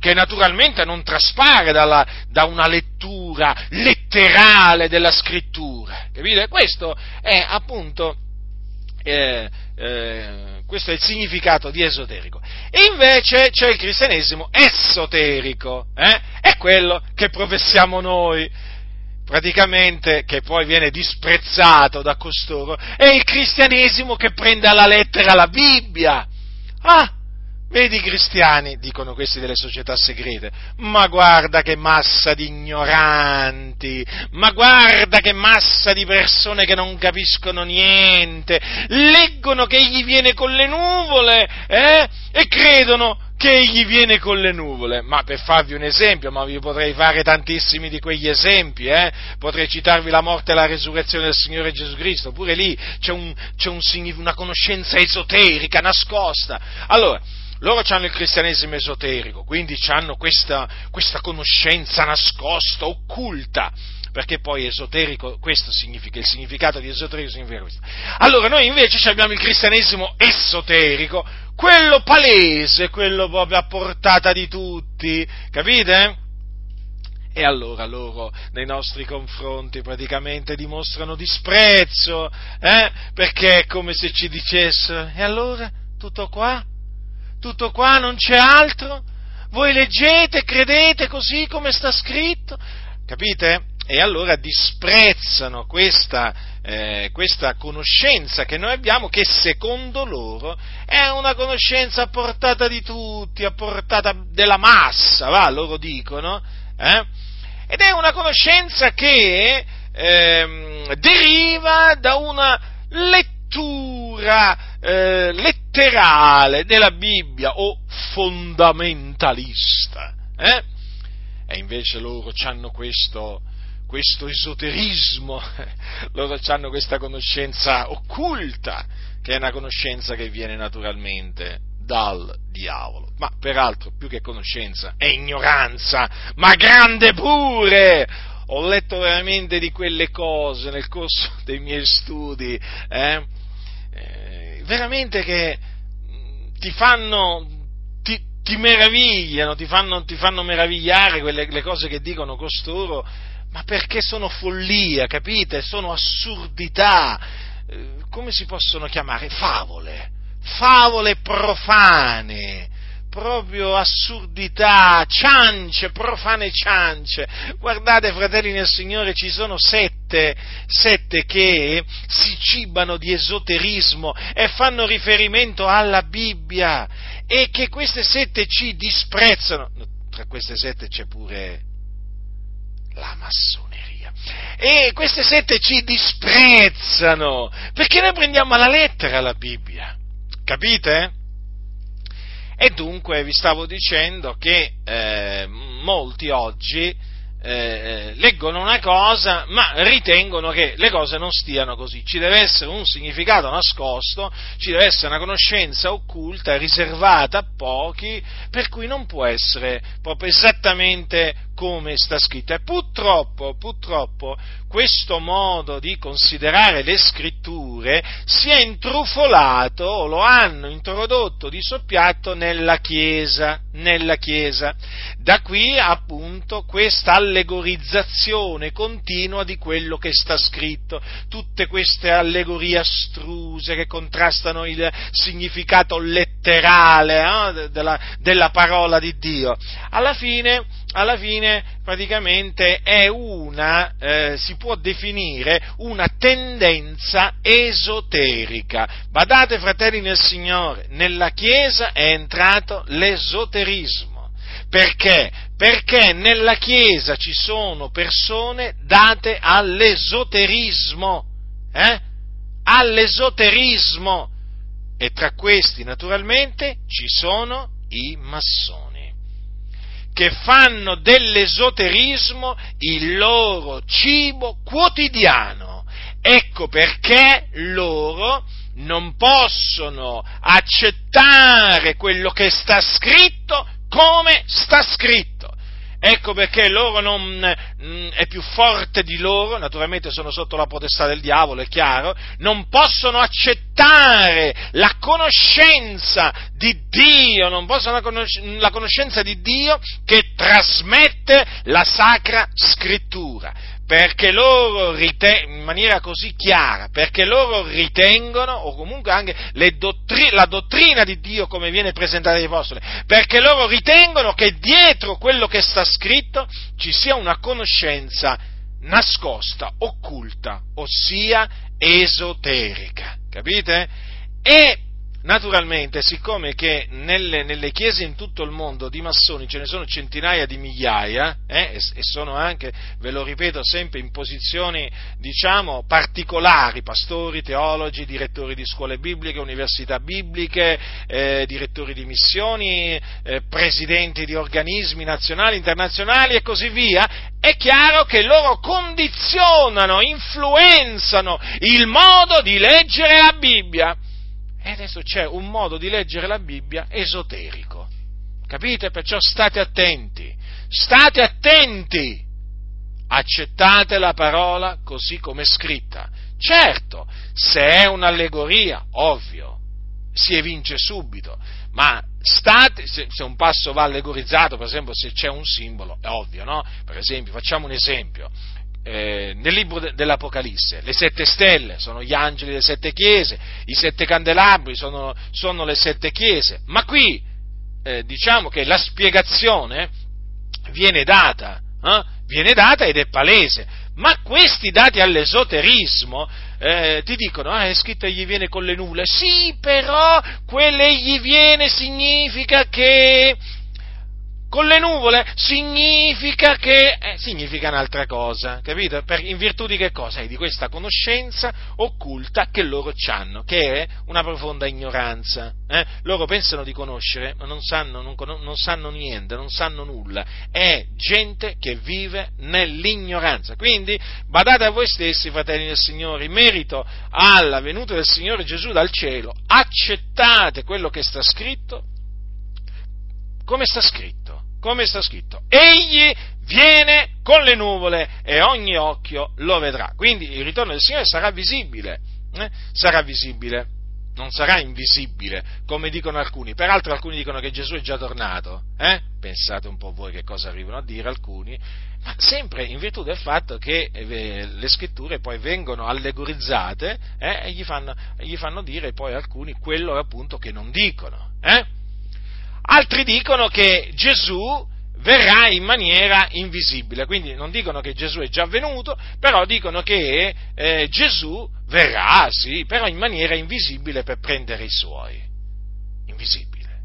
che 0.00 0.14
naturalmente 0.14 0.84
non 0.84 1.02
traspare 1.02 1.72
dalla, 1.72 2.06
da 2.28 2.44
una 2.44 2.66
lettura 2.66 3.54
letterale 3.70 4.88
della 4.88 5.12
scrittura. 5.12 6.08
Capite? 6.12 6.48
Questo 6.48 6.96
è 7.20 7.44
appunto 7.46 8.16
eh, 9.02 9.48
eh, 9.76 10.57
questo 10.68 10.90
è 10.90 10.92
il 10.92 11.00
significato 11.00 11.70
di 11.70 11.82
esoterico. 11.82 12.42
E 12.70 12.90
invece 12.92 13.48
c'è 13.50 13.70
il 13.70 13.78
cristianesimo 13.78 14.50
esoterico, 14.52 15.86
eh? 15.96 16.20
è 16.42 16.58
quello 16.58 17.02
che 17.14 17.30
professiamo 17.30 18.02
noi, 18.02 18.48
praticamente 19.24 20.24
che 20.26 20.42
poi 20.42 20.66
viene 20.66 20.90
disprezzato 20.90 22.02
da 22.02 22.16
costoro, 22.16 22.76
è 22.76 23.06
il 23.06 23.24
cristianesimo 23.24 24.14
che 24.16 24.32
prende 24.32 24.68
alla 24.68 24.86
lettera 24.86 25.32
la 25.32 25.48
Bibbia. 25.48 26.26
Ah, 26.82 27.14
Vedi 27.70 27.96
i 27.96 28.00
cristiani, 28.00 28.78
dicono 28.78 29.12
questi 29.12 29.40
delle 29.40 29.54
società 29.54 29.94
segrete, 29.94 30.50
ma 30.78 31.06
guarda 31.06 31.60
che 31.60 31.76
massa 31.76 32.32
di 32.32 32.46
ignoranti, 32.46 34.02
ma 34.30 34.52
guarda 34.52 35.20
che 35.20 35.34
massa 35.34 35.92
di 35.92 36.06
persone 36.06 36.64
che 36.64 36.74
non 36.74 36.96
capiscono 36.96 37.64
niente, 37.64 38.58
leggono 38.86 39.66
che 39.66 39.76
egli 39.76 40.02
viene 40.02 40.32
con 40.32 40.54
le 40.54 40.66
nuvole 40.66 41.46
eh? 41.66 42.08
e 42.32 42.48
credono 42.48 43.18
che 43.36 43.52
egli 43.52 43.84
viene 43.84 44.18
con 44.18 44.40
le 44.40 44.52
nuvole. 44.52 45.02
Ma 45.02 45.22
per 45.22 45.38
farvi 45.38 45.74
un 45.74 45.82
esempio, 45.82 46.30
ma 46.30 46.46
vi 46.46 46.58
potrei 46.60 46.94
fare 46.94 47.22
tantissimi 47.22 47.90
di 47.90 48.00
quegli 48.00 48.28
esempi, 48.28 48.86
eh? 48.86 49.12
potrei 49.38 49.68
citarvi 49.68 50.08
la 50.08 50.22
morte 50.22 50.52
e 50.52 50.54
la 50.54 50.64
resurrezione 50.64 51.24
del 51.24 51.34
Signore 51.34 51.72
Gesù 51.72 51.96
Cristo, 51.96 52.32
pure 52.32 52.54
lì 52.54 52.74
c'è, 52.98 53.12
un, 53.12 53.34
c'è 53.58 53.68
un, 53.68 53.80
una 54.16 54.32
conoscenza 54.32 54.96
esoterica 54.96 55.80
nascosta. 55.80 56.58
Allora, 56.86 57.20
loro 57.60 57.82
hanno 57.88 58.06
il 58.06 58.12
cristianesimo 58.12 58.74
esoterico, 58.74 59.44
quindi 59.44 59.76
hanno 59.88 60.16
questa, 60.16 60.68
questa 60.90 61.20
conoscenza 61.20 62.04
nascosta, 62.04 62.86
occulta, 62.86 63.72
perché 64.12 64.40
poi 64.40 64.66
esoterico, 64.66 65.38
questo 65.38 65.70
significa, 65.70 66.18
il 66.18 66.26
significato 66.26 66.80
di 66.80 66.88
esoterico 66.88 67.30
significa 67.30 67.60
questo. 67.60 67.80
Allora 68.18 68.48
noi 68.48 68.66
invece 68.66 69.08
abbiamo 69.08 69.32
il 69.32 69.38
cristianesimo 69.38 70.14
esoterico, 70.16 71.24
quello 71.54 72.02
palese, 72.02 72.88
quello 72.90 73.28
proprio 73.28 73.58
a 73.58 73.66
portata 73.66 74.32
di 74.32 74.46
tutti, 74.48 75.26
capite? 75.50 76.26
E 77.32 77.44
allora 77.44 77.86
loro 77.86 78.32
nei 78.52 78.66
nostri 78.66 79.04
confronti 79.04 79.82
praticamente 79.82 80.56
dimostrano 80.56 81.14
disprezzo, 81.14 82.30
eh? 82.60 82.90
perché 83.14 83.60
è 83.60 83.66
come 83.66 83.92
se 83.92 84.10
ci 84.12 84.28
dicessero, 84.28 85.10
e 85.14 85.22
allora 85.22 85.70
tutto 85.98 86.28
qua? 86.28 86.64
Tutto 87.40 87.70
qua, 87.70 87.98
non 87.98 88.16
c'è 88.16 88.36
altro? 88.36 89.02
Voi 89.50 89.72
leggete, 89.72 90.44
credete 90.44 91.08
così 91.08 91.46
come 91.46 91.72
sta 91.72 91.90
scritto? 91.90 92.58
Capite? 93.06 93.62
E 93.86 94.02
allora 94.02 94.36
disprezzano 94.36 95.64
questa, 95.64 96.34
eh, 96.62 97.08
questa 97.10 97.54
conoscenza 97.54 98.44
che 98.44 98.58
noi 98.58 98.72
abbiamo, 98.72 99.08
che 99.08 99.24
secondo 99.24 100.04
loro 100.04 100.58
è 100.84 101.08
una 101.08 101.34
conoscenza 101.34 102.02
a 102.02 102.08
portata 102.08 102.68
di 102.68 102.82
tutti, 102.82 103.46
a 103.46 103.52
portata 103.52 104.14
della 104.30 104.58
massa, 104.58 105.30
va, 105.30 105.48
loro 105.48 105.78
dicono, 105.78 106.42
eh? 106.76 107.06
ed 107.66 107.80
è 107.80 107.90
una 107.92 108.12
conoscenza 108.12 108.92
che 108.92 109.64
eh, 109.92 110.94
deriva 110.98 111.94
da 111.98 112.16
una 112.16 112.60
lettura 112.90 114.76
eh, 114.80 115.32
letterale 115.78 116.64
della 116.64 116.90
Bibbia 116.90 117.56
o 117.56 117.78
fondamentalista. 118.12 120.12
Eh? 120.36 120.62
E 121.46 121.58
invece 121.58 122.00
loro 122.00 122.32
hanno 122.44 122.70
questo, 122.70 123.40
questo 123.86 124.26
esoterismo, 124.26 125.40
loro 126.12 126.36
hanno 126.46 126.68
questa 126.68 126.98
conoscenza 126.98 127.90
occulta, 127.90 128.84
che 129.22 129.34
è 129.34 129.36
una 129.36 129.52
conoscenza 129.52 130.16
che 130.16 130.30
viene 130.30 130.56
naturalmente 130.56 131.60
dal 131.84 132.34
diavolo. 132.50 133.12
Ma 133.18 133.30
peraltro, 133.38 133.92
più 133.96 134.08
che 134.08 134.20
conoscenza, 134.20 134.94
è 134.96 135.06
ignoranza, 135.06 136.10
ma 136.34 136.54
grande 136.54 137.14
pure! 137.14 138.26
Ho 138.50 138.66
letto 138.66 138.98
veramente 138.98 139.58
di 139.58 139.70
quelle 139.70 140.10
cose 140.10 140.70
nel 140.70 140.88
corso 140.88 141.30
dei 141.44 141.60
miei 141.60 141.84
studi, 141.84 142.58
eh? 142.88 143.22
Veramente 144.68 145.24
che 145.24 145.58
mm, 145.58 146.54
ti 146.60 146.70
fanno, 146.70 147.44
ti, 148.02 148.20
ti 148.42 148.56
meravigliano, 148.56 149.56
ti 149.56 149.66
fanno, 149.66 150.04
ti 150.04 150.14
fanno, 150.14 150.44
meravigliare 150.44 151.20
quelle 151.20 151.48
le 151.50 151.62
cose 151.62 151.88
che 151.88 152.00
dicono 152.00 152.36
costoro, 152.36 153.04
ma 153.50 153.64
perché 153.64 154.00
sono 154.00 154.28
follia, 154.28 155.06
capite? 155.06 155.62
Sono 155.62 155.90
assurdità, 155.90 157.18
eh, 157.66 157.94
come 158.10 158.30
si 158.30 158.44
possono 158.44 158.86
chiamare? 158.86 159.30
Favole, 159.30 160.10
favole 160.42 161.16
profane 161.16 162.68
proprio 163.18 163.74
assurdità, 163.76 165.04
ciance, 165.08 165.90
profane 165.90 166.50
ciance. 166.52 167.26
Guardate, 167.58 168.12
fratelli 168.12 168.52
nel 168.52 168.68
Signore, 168.68 169.12
ci 169.12 169.28
sono 169.28 169.58
sette, 169.58 170.36
sette 170.66 171.24
che 171.24 171.82
si 172.06 172.38
cibano 172.38 172.96
di 172.96 173.12
esoterismo 173.12 174.14
e 174.34 174.46
fanno 174.48 174.86
riferimento 174.86 175.66
alla 175.66 176.02
Bibbia 176.02 176.88
e 177.26 177.48
che 177.50 177.68
queste 177.68 178.04
sette 178.04 178.46
ci 178.46 178.76
disprezzano. 178.76 179.68
Tra 180.10 180.24
queste 180.26 180.56
sette 180.56 180.86
c'è 180.86 181.06
pure 181.06 181.60
la 182.94 183.16
massoneria. 183.18 184.12
E 184.56 184.92
queste 184.94 185.22
sette 185.22 185.58
ci 185.58 185.82
disprezzano 185.82 187.50
perché 187.74 188.00
noi 188.00 188.12
prendiamo 188.12 188.54
alla 188.54 188.68
lettera 188.68 189.20
la 189.20 189.34
Bibbia. 189.34 189.96
Capite? 190.44 191.17
E 192.60 192.70
dunque 192.70 193.22
vi 193.22 193.32
stavo 193.32 193.66
dicendo 193.66 194.34
che 194.36 194.72
eh, 194.84 195.46
molti 195.46 196.28
oggi 196.30 196.92
eh, 197.40 198.14
leggono 198.16 198.60
una 198.60 198.80
cosa, 198.80 199.44
ma 199.46 199.70
ritengono 199.76 200.50
che 200.50 200.74
le 200.76 200.90
cose 200.90 201.18
non 201.18 201.30
stiano 201.30 201.76
così. 201.76 202.04
Ci 202.04 202.18
deve 202.18 202.40
essere 202.40 202.68
un 202.70 202.84
significato 202.84 203.48
nascosto, 203.48 204.32
ci 204.58 204.72
deve 204.72 204.86
essere 204.86 205.06
una 205.06 205.20
conoscenza 205.20 205.92
occulta, 205.92 206.56
riservata 206.56 207.38
a 207.38 207.46
pochi, 207.56 208.20
per 208.50 208.68
cui 208.68 208.88
non 208.88 209.06
può 209.06 209.24
essere 209.24 209.80
proprio 210.02 210.28
esattamente 210.28 211.34
come 211.58 211.96
sta 211.96 212.20
scritto. 212.20 212.54
E 212.54 212.60
purtroppo, 212.60 213.56
purtroppo, 213.58 214.36
questo 214.68 215.18
modo 215.18 215.80
di 215.80 215.98
considerare 215.98 216.84
le 216.84 216.96
scritture 216.96 218.00
si 218.26 218.48
è 218.48 218.60
intrufolato, 218.60 219.82
o 219.84 220.06
lo 220.06 220.20
hanno 220.20 220.68
introdotto 220.68 221.48
di 221.48 221.60
soppiatto 221.60 222.34
nella 222.34 222.76
Chiesa, 222.76 223.58
nella 223.72 224.14
Chiesa. 224.18 224.72
Da 225.18 225.40
qui 225.40 225.76
appunto 225.76 226.62
questa 226.62 227.14
allegorizzazione 227.14 228.70
continua 228.70 229.42
di 229.42 229.56
quello 229.56 229.96
che 229.96 230.12
sta 230.12 230.36
scritto, 230.36 231.02
tutte 231.28 231.66
queste 231.66 232.08
allegorie 232.08 232.78
astruse 232.78 233.74
che 233.74 233.88
contrastano 233.88 234.64
il 234.64 234.88
significato 235.10 235.98
letterale 235.98 237.64
eh, 237.64 237.70
della, 237.70 237.98
della 238.20 238.50
parola 238.50 239.00
di 239.00 239.18
Dio. 239.18 239.56
Alla 239.90 240.14
fine 240.14 240.64
alla 240.92 241.16
fine 241.16 241.62
praticamente 241.84 242.80
è 242.82 243.08
una, 243.08 243.94
eh, 243.98 244.36
si 244.38 244.56
può 244.56 244.74
definire 244.76 245.60
una 245.78 246.08
tendenza 246.18 247.34
esoterica. 247.42 248.88
Badate 249.10 249.58
fratelli 249.58 250.00
nel 250.00 250.18
Signore, 250.18 250.86
nella 250.90 251.30
Chiesa 251.30 251.92
è 251.92 252.12
entrato 252.12 252.84
l'esoterismo. 252.86 254.30
Perché? 254.70 255.30
Perché 255.56 256.12
nella 256.12 256.54
Chiesa 256.54 257.16
ci 257.16 257.32
sono 257.32 257.90
persone 257.90 258.74
date 258.84 259.38
all'esoterismo. 259.40 261.24
Eh? 261.72 262.00
All'esoterismo. 262.64 264.30
E 264.98 265.10
tra 265.10 265.32
questi 265.32 265.84
naturalmente 265.84 266.78
ci 266.88 267.04
sono 267.06 267.68
i 267.90 268.16
massoni 268.16 268.87
che 270.18 270.32
fanno 270.32 270.96
dell'esoterismo 270.96 272.56
il 272.78 273.16
loro 273.16 273.82
cibo 273.86 274.56
quotidiano. 274.64 275.84
Ecco 276.20 276.66
perché 276.66 277.46
loro 277.52 278.44
non 278.78 279.14
possono 279.14 280.20
accettare 280.40 281.94
quello 281.94 282.30
che 282.30 282.50
sta 282.50 282.80
scritto 282.80 283.64
come 283.88 284.42
sta 284.46 284.82
scritto. 284.82 285.54
Ecco 286.00 286.32
perché 286.32 286.68
loro 286.68 287.00
non 287.00 287.22
mh, 287.22 287.84
mm, 287.84 288.08
è 288.10 288.26
più 288.28 288.40
forte 288.40 289.02
di 289.02 289.16
loro, 289.16 289.58
naturalmente 289.58 290.10
sono 290.12 290.30
sotto 290.30 290.56
la 290.56 290.66
potestà 290.66 291.06
del 291.06 291.20
diavolo, 291.20 291.60
è 291.60 291.66
chiaro, 291.66 292.14
non 292.38 292.68
possono 292.68 293.18
accettare 293.18 294.54
la 294.72 294.94
conoscenza 295.00 296.32
di 296.54 296.82
Dio, 296.88 297.48
non 297.48 297.66
possono 297.66 297.96
la, 297.96 298.02
conosc- 298.02 298.40
la 298.58 298.70
conoscenza 298.70 299.22
di 299.22 299.40
Dio 299.40 299.80
che 300.04 300.34
trasmette 300.36 301.44
la 301.64 301.82
Sacra 301.82 302.46
Scrittura 302.54 303.76
perché 303.88 304.32
loro 304.32 304.92
ritengono, 304.92 305.56
in 305.56 305.64
maniera 305.64 306.00
così 306.00 306.34
chiara, 306.36 306.90
perché 306.92 307.24
loro 307.24 307.66
ritengono, 307.68 308.52
o 308.52 308.74
comunque 308.74 309.10
anche 309.10 309.34
dottri- 309.78 310.28
la 310.30 310.44
dottrina 310.44 311.04
di 311.04 311.18
Dio 311.20 311.46
come 311.46 311.70
viene 311.70 311.92
presentata 311.92 312.36
agli 312.36 312.44
apostoli, 312.44 312.80
perché 313.06 313.40
loro 313.40 313.66
ritengono 313.66 314.34
che 314.34 314.58
dietro 314.58 315.16
quello 315.16 315.46
che 315.46 315.62
sta 315.62 315.86
scritto 315.86 316.46
ci 316.76 316.92
sia 316.92 317.14
una 317.14 317.38
conoscenza 317.38 318.38
nascosta, 318.82 319.72
occulta, 319.78 320.60
ossia 320.74 321.48
esoterica, 321.78 323.16
capite? 323.30 323.88
E 324.42 324.80
Naturalmente, 325.20 326.00
siccome 326.00 326.54
che 326.54 326.86
nelle, 326.90 327.42
nelle, 327.42 327.72
chiese 327.72 328.04
in 328.04 328.14
tutto 328.14 328.44
il 328.44 328.52
mondo 328.52 328.88
di 328.88 329.02
massoni 329.02 329.48
ce 329.48 329.58
ne 329.58 329.66
sono 329.66 329.84
centinaia 329.84 330.46
di 330.46 330.56
migliaia, 330.56 331.38
eh, 331.48 331.72
e, 331.72 331.74
e, 331.74 332.02
sono 332.02 332.34
anche, 332.34 332.72
ve 333.00 333.10
lo 333.10 333.24
ripeto 333.24 333.58
sempre, 333.64 333.98
in 333.98 334.12
posizioni, 334.12 334.88
diciamo, 335.18 335.84
particolari, 335.88 336.82
pastori, 336.82 337.42
teologi, 337.42 338.06
direttori 338.06 338.54
di 338.54 338.64
scuole 338.64 338.98
bibliche, 338.98 339.40
università 339.40 339.98
bibliche, 339.98 340.78
eh, 341.08 341.44
direttori 341.48 341.94
di 341.94 342.04
missioni, 342.04 342.98
eh, 343.24 343.42
presidenti 343.50 344.24
di 344.24 344.36
organismi 344.36 345.02
nazionali, 345.02 345.56
internazionali 345.56 346.34
e 346.34 346.42
così 346.42 346.68
via, 346.68 347.34
è 347.40 347.56
chiaro 347.56 348.04
che 348.04 348.22
loro 348.22 348.60
condizionano, 348.60 350.00
influenzano 350.00 351.40
il 351.58 351.86
modo 351.86 352.40
di 352.40 352.56
leggere 352.56 353.18
la 353.18 353.34
Bibbia 353.36 353.96
e 354.68 354.72
adesso 354.72 355.00
c'è 355.00 355.26
un 355.26 355.48
modo 355.48 355.78
di 355.78 355.88
leggere 355.88 356.26
la 356.26 356.38
Bibbia 356.38 356.88
esoterico. 356.90 357.88
Capite? 358.46 358.90
Perciò 358.90 359.18
state 359.18 359.60
attenti, 359.60 360.34
state 360.68 361.22
attenti, 361.22 362.22
accettate 363.08 363.98
la 363.98 364.12
parola 364.12 364.78
così 364.84 365.18
come 365.20 365.40
è 365.42 365.46
scritta. 365.46 366.10
Certo, 366.38 367.10
se 367.32 367.60
è 367.60 367.86
un'allegoria, 367.86 368.84
ovvio, 368.92 369.58
si 370.12 370.34
evince 370.34 370.76
subito, 370.76 371.38
ma 371.72 372.02
state, 372.20 372.86
se, 372.86 373.06
se, 373.08 373.22
un 373.22 373.36
passo 373.36 373.72
va 373.72 373.84
allegorizzato, 373.84 374.58
per 374.58 374.66
esempio 374.66 374.94
se 374.94 375.12
c'è 375.12 375.28
un 375.28 375.44
simbolo, 375.44 375.96
è 376.02 376.08
ovvio, 376.08 376.44
no? 376.44 376.62
Per 376.84 376.98
esempio, 376.98 377.32
facciamo 377.32 377.64
un 377.64 377.72
esempio, 377.72 378.30
eh, 378.90 379.34
nel 379.36 379.52
libro 379.52 379.80
de- 379.80 379.92
dell'Apocalisse. 379.94 380.80
Le 380.82 380.94
sette 380.94 381.26
stelle 381.26 381.78
sono 381.78 382.02
gli 382.02 382.14
angeli 382.14 382.52
delle 382.52 382.62
sette 382.62 382.92
chiese, 382.92 383.38
i 383.66 383.74
sette 383.74 384.06
candelabri 384.06 384.74
sono, 384.74 385.14
sono 385.30 385.64
le 385.64 385.74
sette 385.74 386.10
chiese, 386.10 386.60
ma 386.66 386.84
qui 386.84 387.22
eh, 387.84 388.02
diciamo 388.04 388.48
che 388.48 388.64
la 388.64 388.78
spiegazione 388.78 389.90
viene 390.70 391.04
data, 391.04 391.60
eh? 391.82 392.02
viene 392.26 392.54
data 392.54 392.86
ed 392.86 392.96
è 392.96 393.08
palese, 393.08 393.66
ma 393.96 394.20
questi 394.22 394.70
dati 394.70 395.00
all'esoterismo 395.00 396.28
eh, 396.58 397.02
ti 397.04 397.14
dicono, 397.14 397.50
ah, 397.50 397.68
è 397.68 397.74
scritto 397.74 398.06
egli 398.06 398.24
viene 398.24 398.48
con 398.48 398.64
le 398.64 398.74
nuvole, 398.74 399.02
sì, 399.04 399.54
però 399.60 400.20
quell'egli 400.46 401.20
viene 401.20 401.68
significa 401.68 402.64
che 402.68 403.36
con 404.48 404.66
le 404.66 404.78
nuvole 404.78 405.26
significa 405.34 406.56
che 406.56 406.96
eh, 406.98 407.18
significa 407.18 407.68
un'altra 407.68 408.06
cosa, 408.06 408.60
capito? 408.62 409.02
Per, 409.02 409.20
in 409.20 409.36
virtù 409.36 409.66
di 409.66 409.76
che 409.76 409.90
cosa? 409.90 410.22
Di 410.22 410.36
questa 410.36 410.68
conoscenza 410.68 411.52
occulta 411.76 412.48
che 412.50 412.62
loro 412.62 412.92
hanno, 413.08 413.42
che 413.44 413.82
è 413.82 413.88
una 414.06 414.22
profonda 414.22 414.66
ignoranza. 414.66 415.52
Eh? 415.68 415.84
Loro 416.02 416.24
pensano 416.24 416.64
di 416.64 416.72
conoscere, 416.72 417.34
ma 417.36 417.44
non 417.44 417.60
sanno, 417.60 418.00
non, 418.00 418.14
non 418.16 418.56
sanno 418.56 418.90
niente, 418.90 419.36
non 419.36 419.50
sanno 419.50 419.84
nulla. 419.84 420.24
È 420.50 420.86
gente 420.96 421.56
che 421.58 421.74
vive 421.74 422.30
nell'ignoranza. 422.38 423.54
Quindi 423.54 424.00
badate 424.26 424.64
a 424.64 424.70
voi 424.70 424.86
stessi, 424.86 425.30
fratelli 425.30 425.66
del 425.66 425.76
Signore, 425.76 426.24
in 426.24 426.32
merito 426.32 426.86
alla 427.10 427.60
venuta 427.60 427.94
del 427.94 428.06
Signore 428.06 428.44
Gesù 428.44 428.72
dal 428.72 428.90
cielo, 428.90 429.34
accettate 429.46 430.64
quello 430.64 430.88
che 430.88 431.02
sta 431.02 431.20
scritto 431.22 431.84
come 433.48 433.64
sta 433.64 433.80
scritto, 433.80 434.17
come 434.60 434.86
sta 434.86 435.02
scritto. 435.02 435.42
Egli 435.48 436.12
viene 436.44 437.10
con 437.22 437.42
le 437.42 437.54
nuvole 437.54 438.08
e 438.24 438.40
ogni 438.40 438.76
occhio 438.76 439.32
lo 439.36 439.58
vedrà. 439.58 439.92
Quindi 439.94 440.36
il 440.36 440.44
ritorno 440.44 440.72
del 440.72 440.80
Signore 440.80 441.04
sarà 441.04 441.30
visibile, 441.30 442.00
eh? 442.34 442.50
sarà 442.72 443.02
visibile, 443.02 443.66
non 444.14 444.30
sarà 444.30 444.58
invisibile, 444.58 445.44
come 445.66 445.90
dicono 445.90 446.18
alcuni. 446.18 446.54
Peraltro 446.54 446.92
alcuni 446.92 447.16
dicono 447.16 447.38
che 447.40 447.50
Gesù 447.50 447.74
è 447.74 447.80
già 447.80 447.96
tornato, 447.96 448.62
eh? 448.78 449.00
pensate 449.20 449.68
un 449.68 449.76
po' 449.76 449.92
voi 449.92 450.12
che 450.12 450.24
cosa 450.24 450.48
arrivano 450.48 450.78
a 450.78 450.84
dire 450.84 451.08
alcuni, 451.08 451.58
ma 452.02 452.14
sempre 452.16 452.64
in 452.64 452.78
virtù 452.78 453.02
del 453.02 453.16
fatto 453.16 453.58
che 453.58 453.90
eh, 453.92 454.46
le 454.46 454.68
scritture 454.68 455.20
poi 455.20 455.38
vengono 455.38 455.86
allegorizzate 455.86 456.98
eh? 457.18 457.40
e 457.44 457.52
gli 457.52 457.64
fanno, 457.64 457.94
gli 458.18 458.36
fanno, 458.36 458.62
dire 458.62 458.92
poi 458.92 459.14
alcuni 459.14 459.52
quello 459.52 459.96
appunto 459.96 460.38
che 460.38 460.50
non 460.50 460.70
dicono. 460.70 461.32
Eh? 461.40 461.76
Altri 462.70 463.02
dicono 463.04 463.48
che 463.48 463.90
Gesù 463.94 464.66
verrà 464.98 465.48
in 465.48 465.64
maniera 465.64 466.28
invisibile, 466.32 467.06
quindi 467.06 467.34
non 467.34 467.50
dicono 467.50 467.80
che 467.80 467.94
Gesù 467.94 468.20
è 468.20 468.28
già 468.28 468.44
venuto, 468.44 468.98
però 469.18 469.46
dicono 469.46 469.82
che 469.82 470.34
eh, 470.54 470.86
Gesù 470.90 471.48
verrà, 471.68 472.28
sì, 472.30 472.66
però 472.66 472.86
in 472.86 472.98
maniera 472.98 473.34
invisibile 473.34 474.02
per 474.02 474.18
prendere 474.18 474.64
i 474.64 474.70
suoi. 474.70 475.18
Invisibile, 476.06 476.80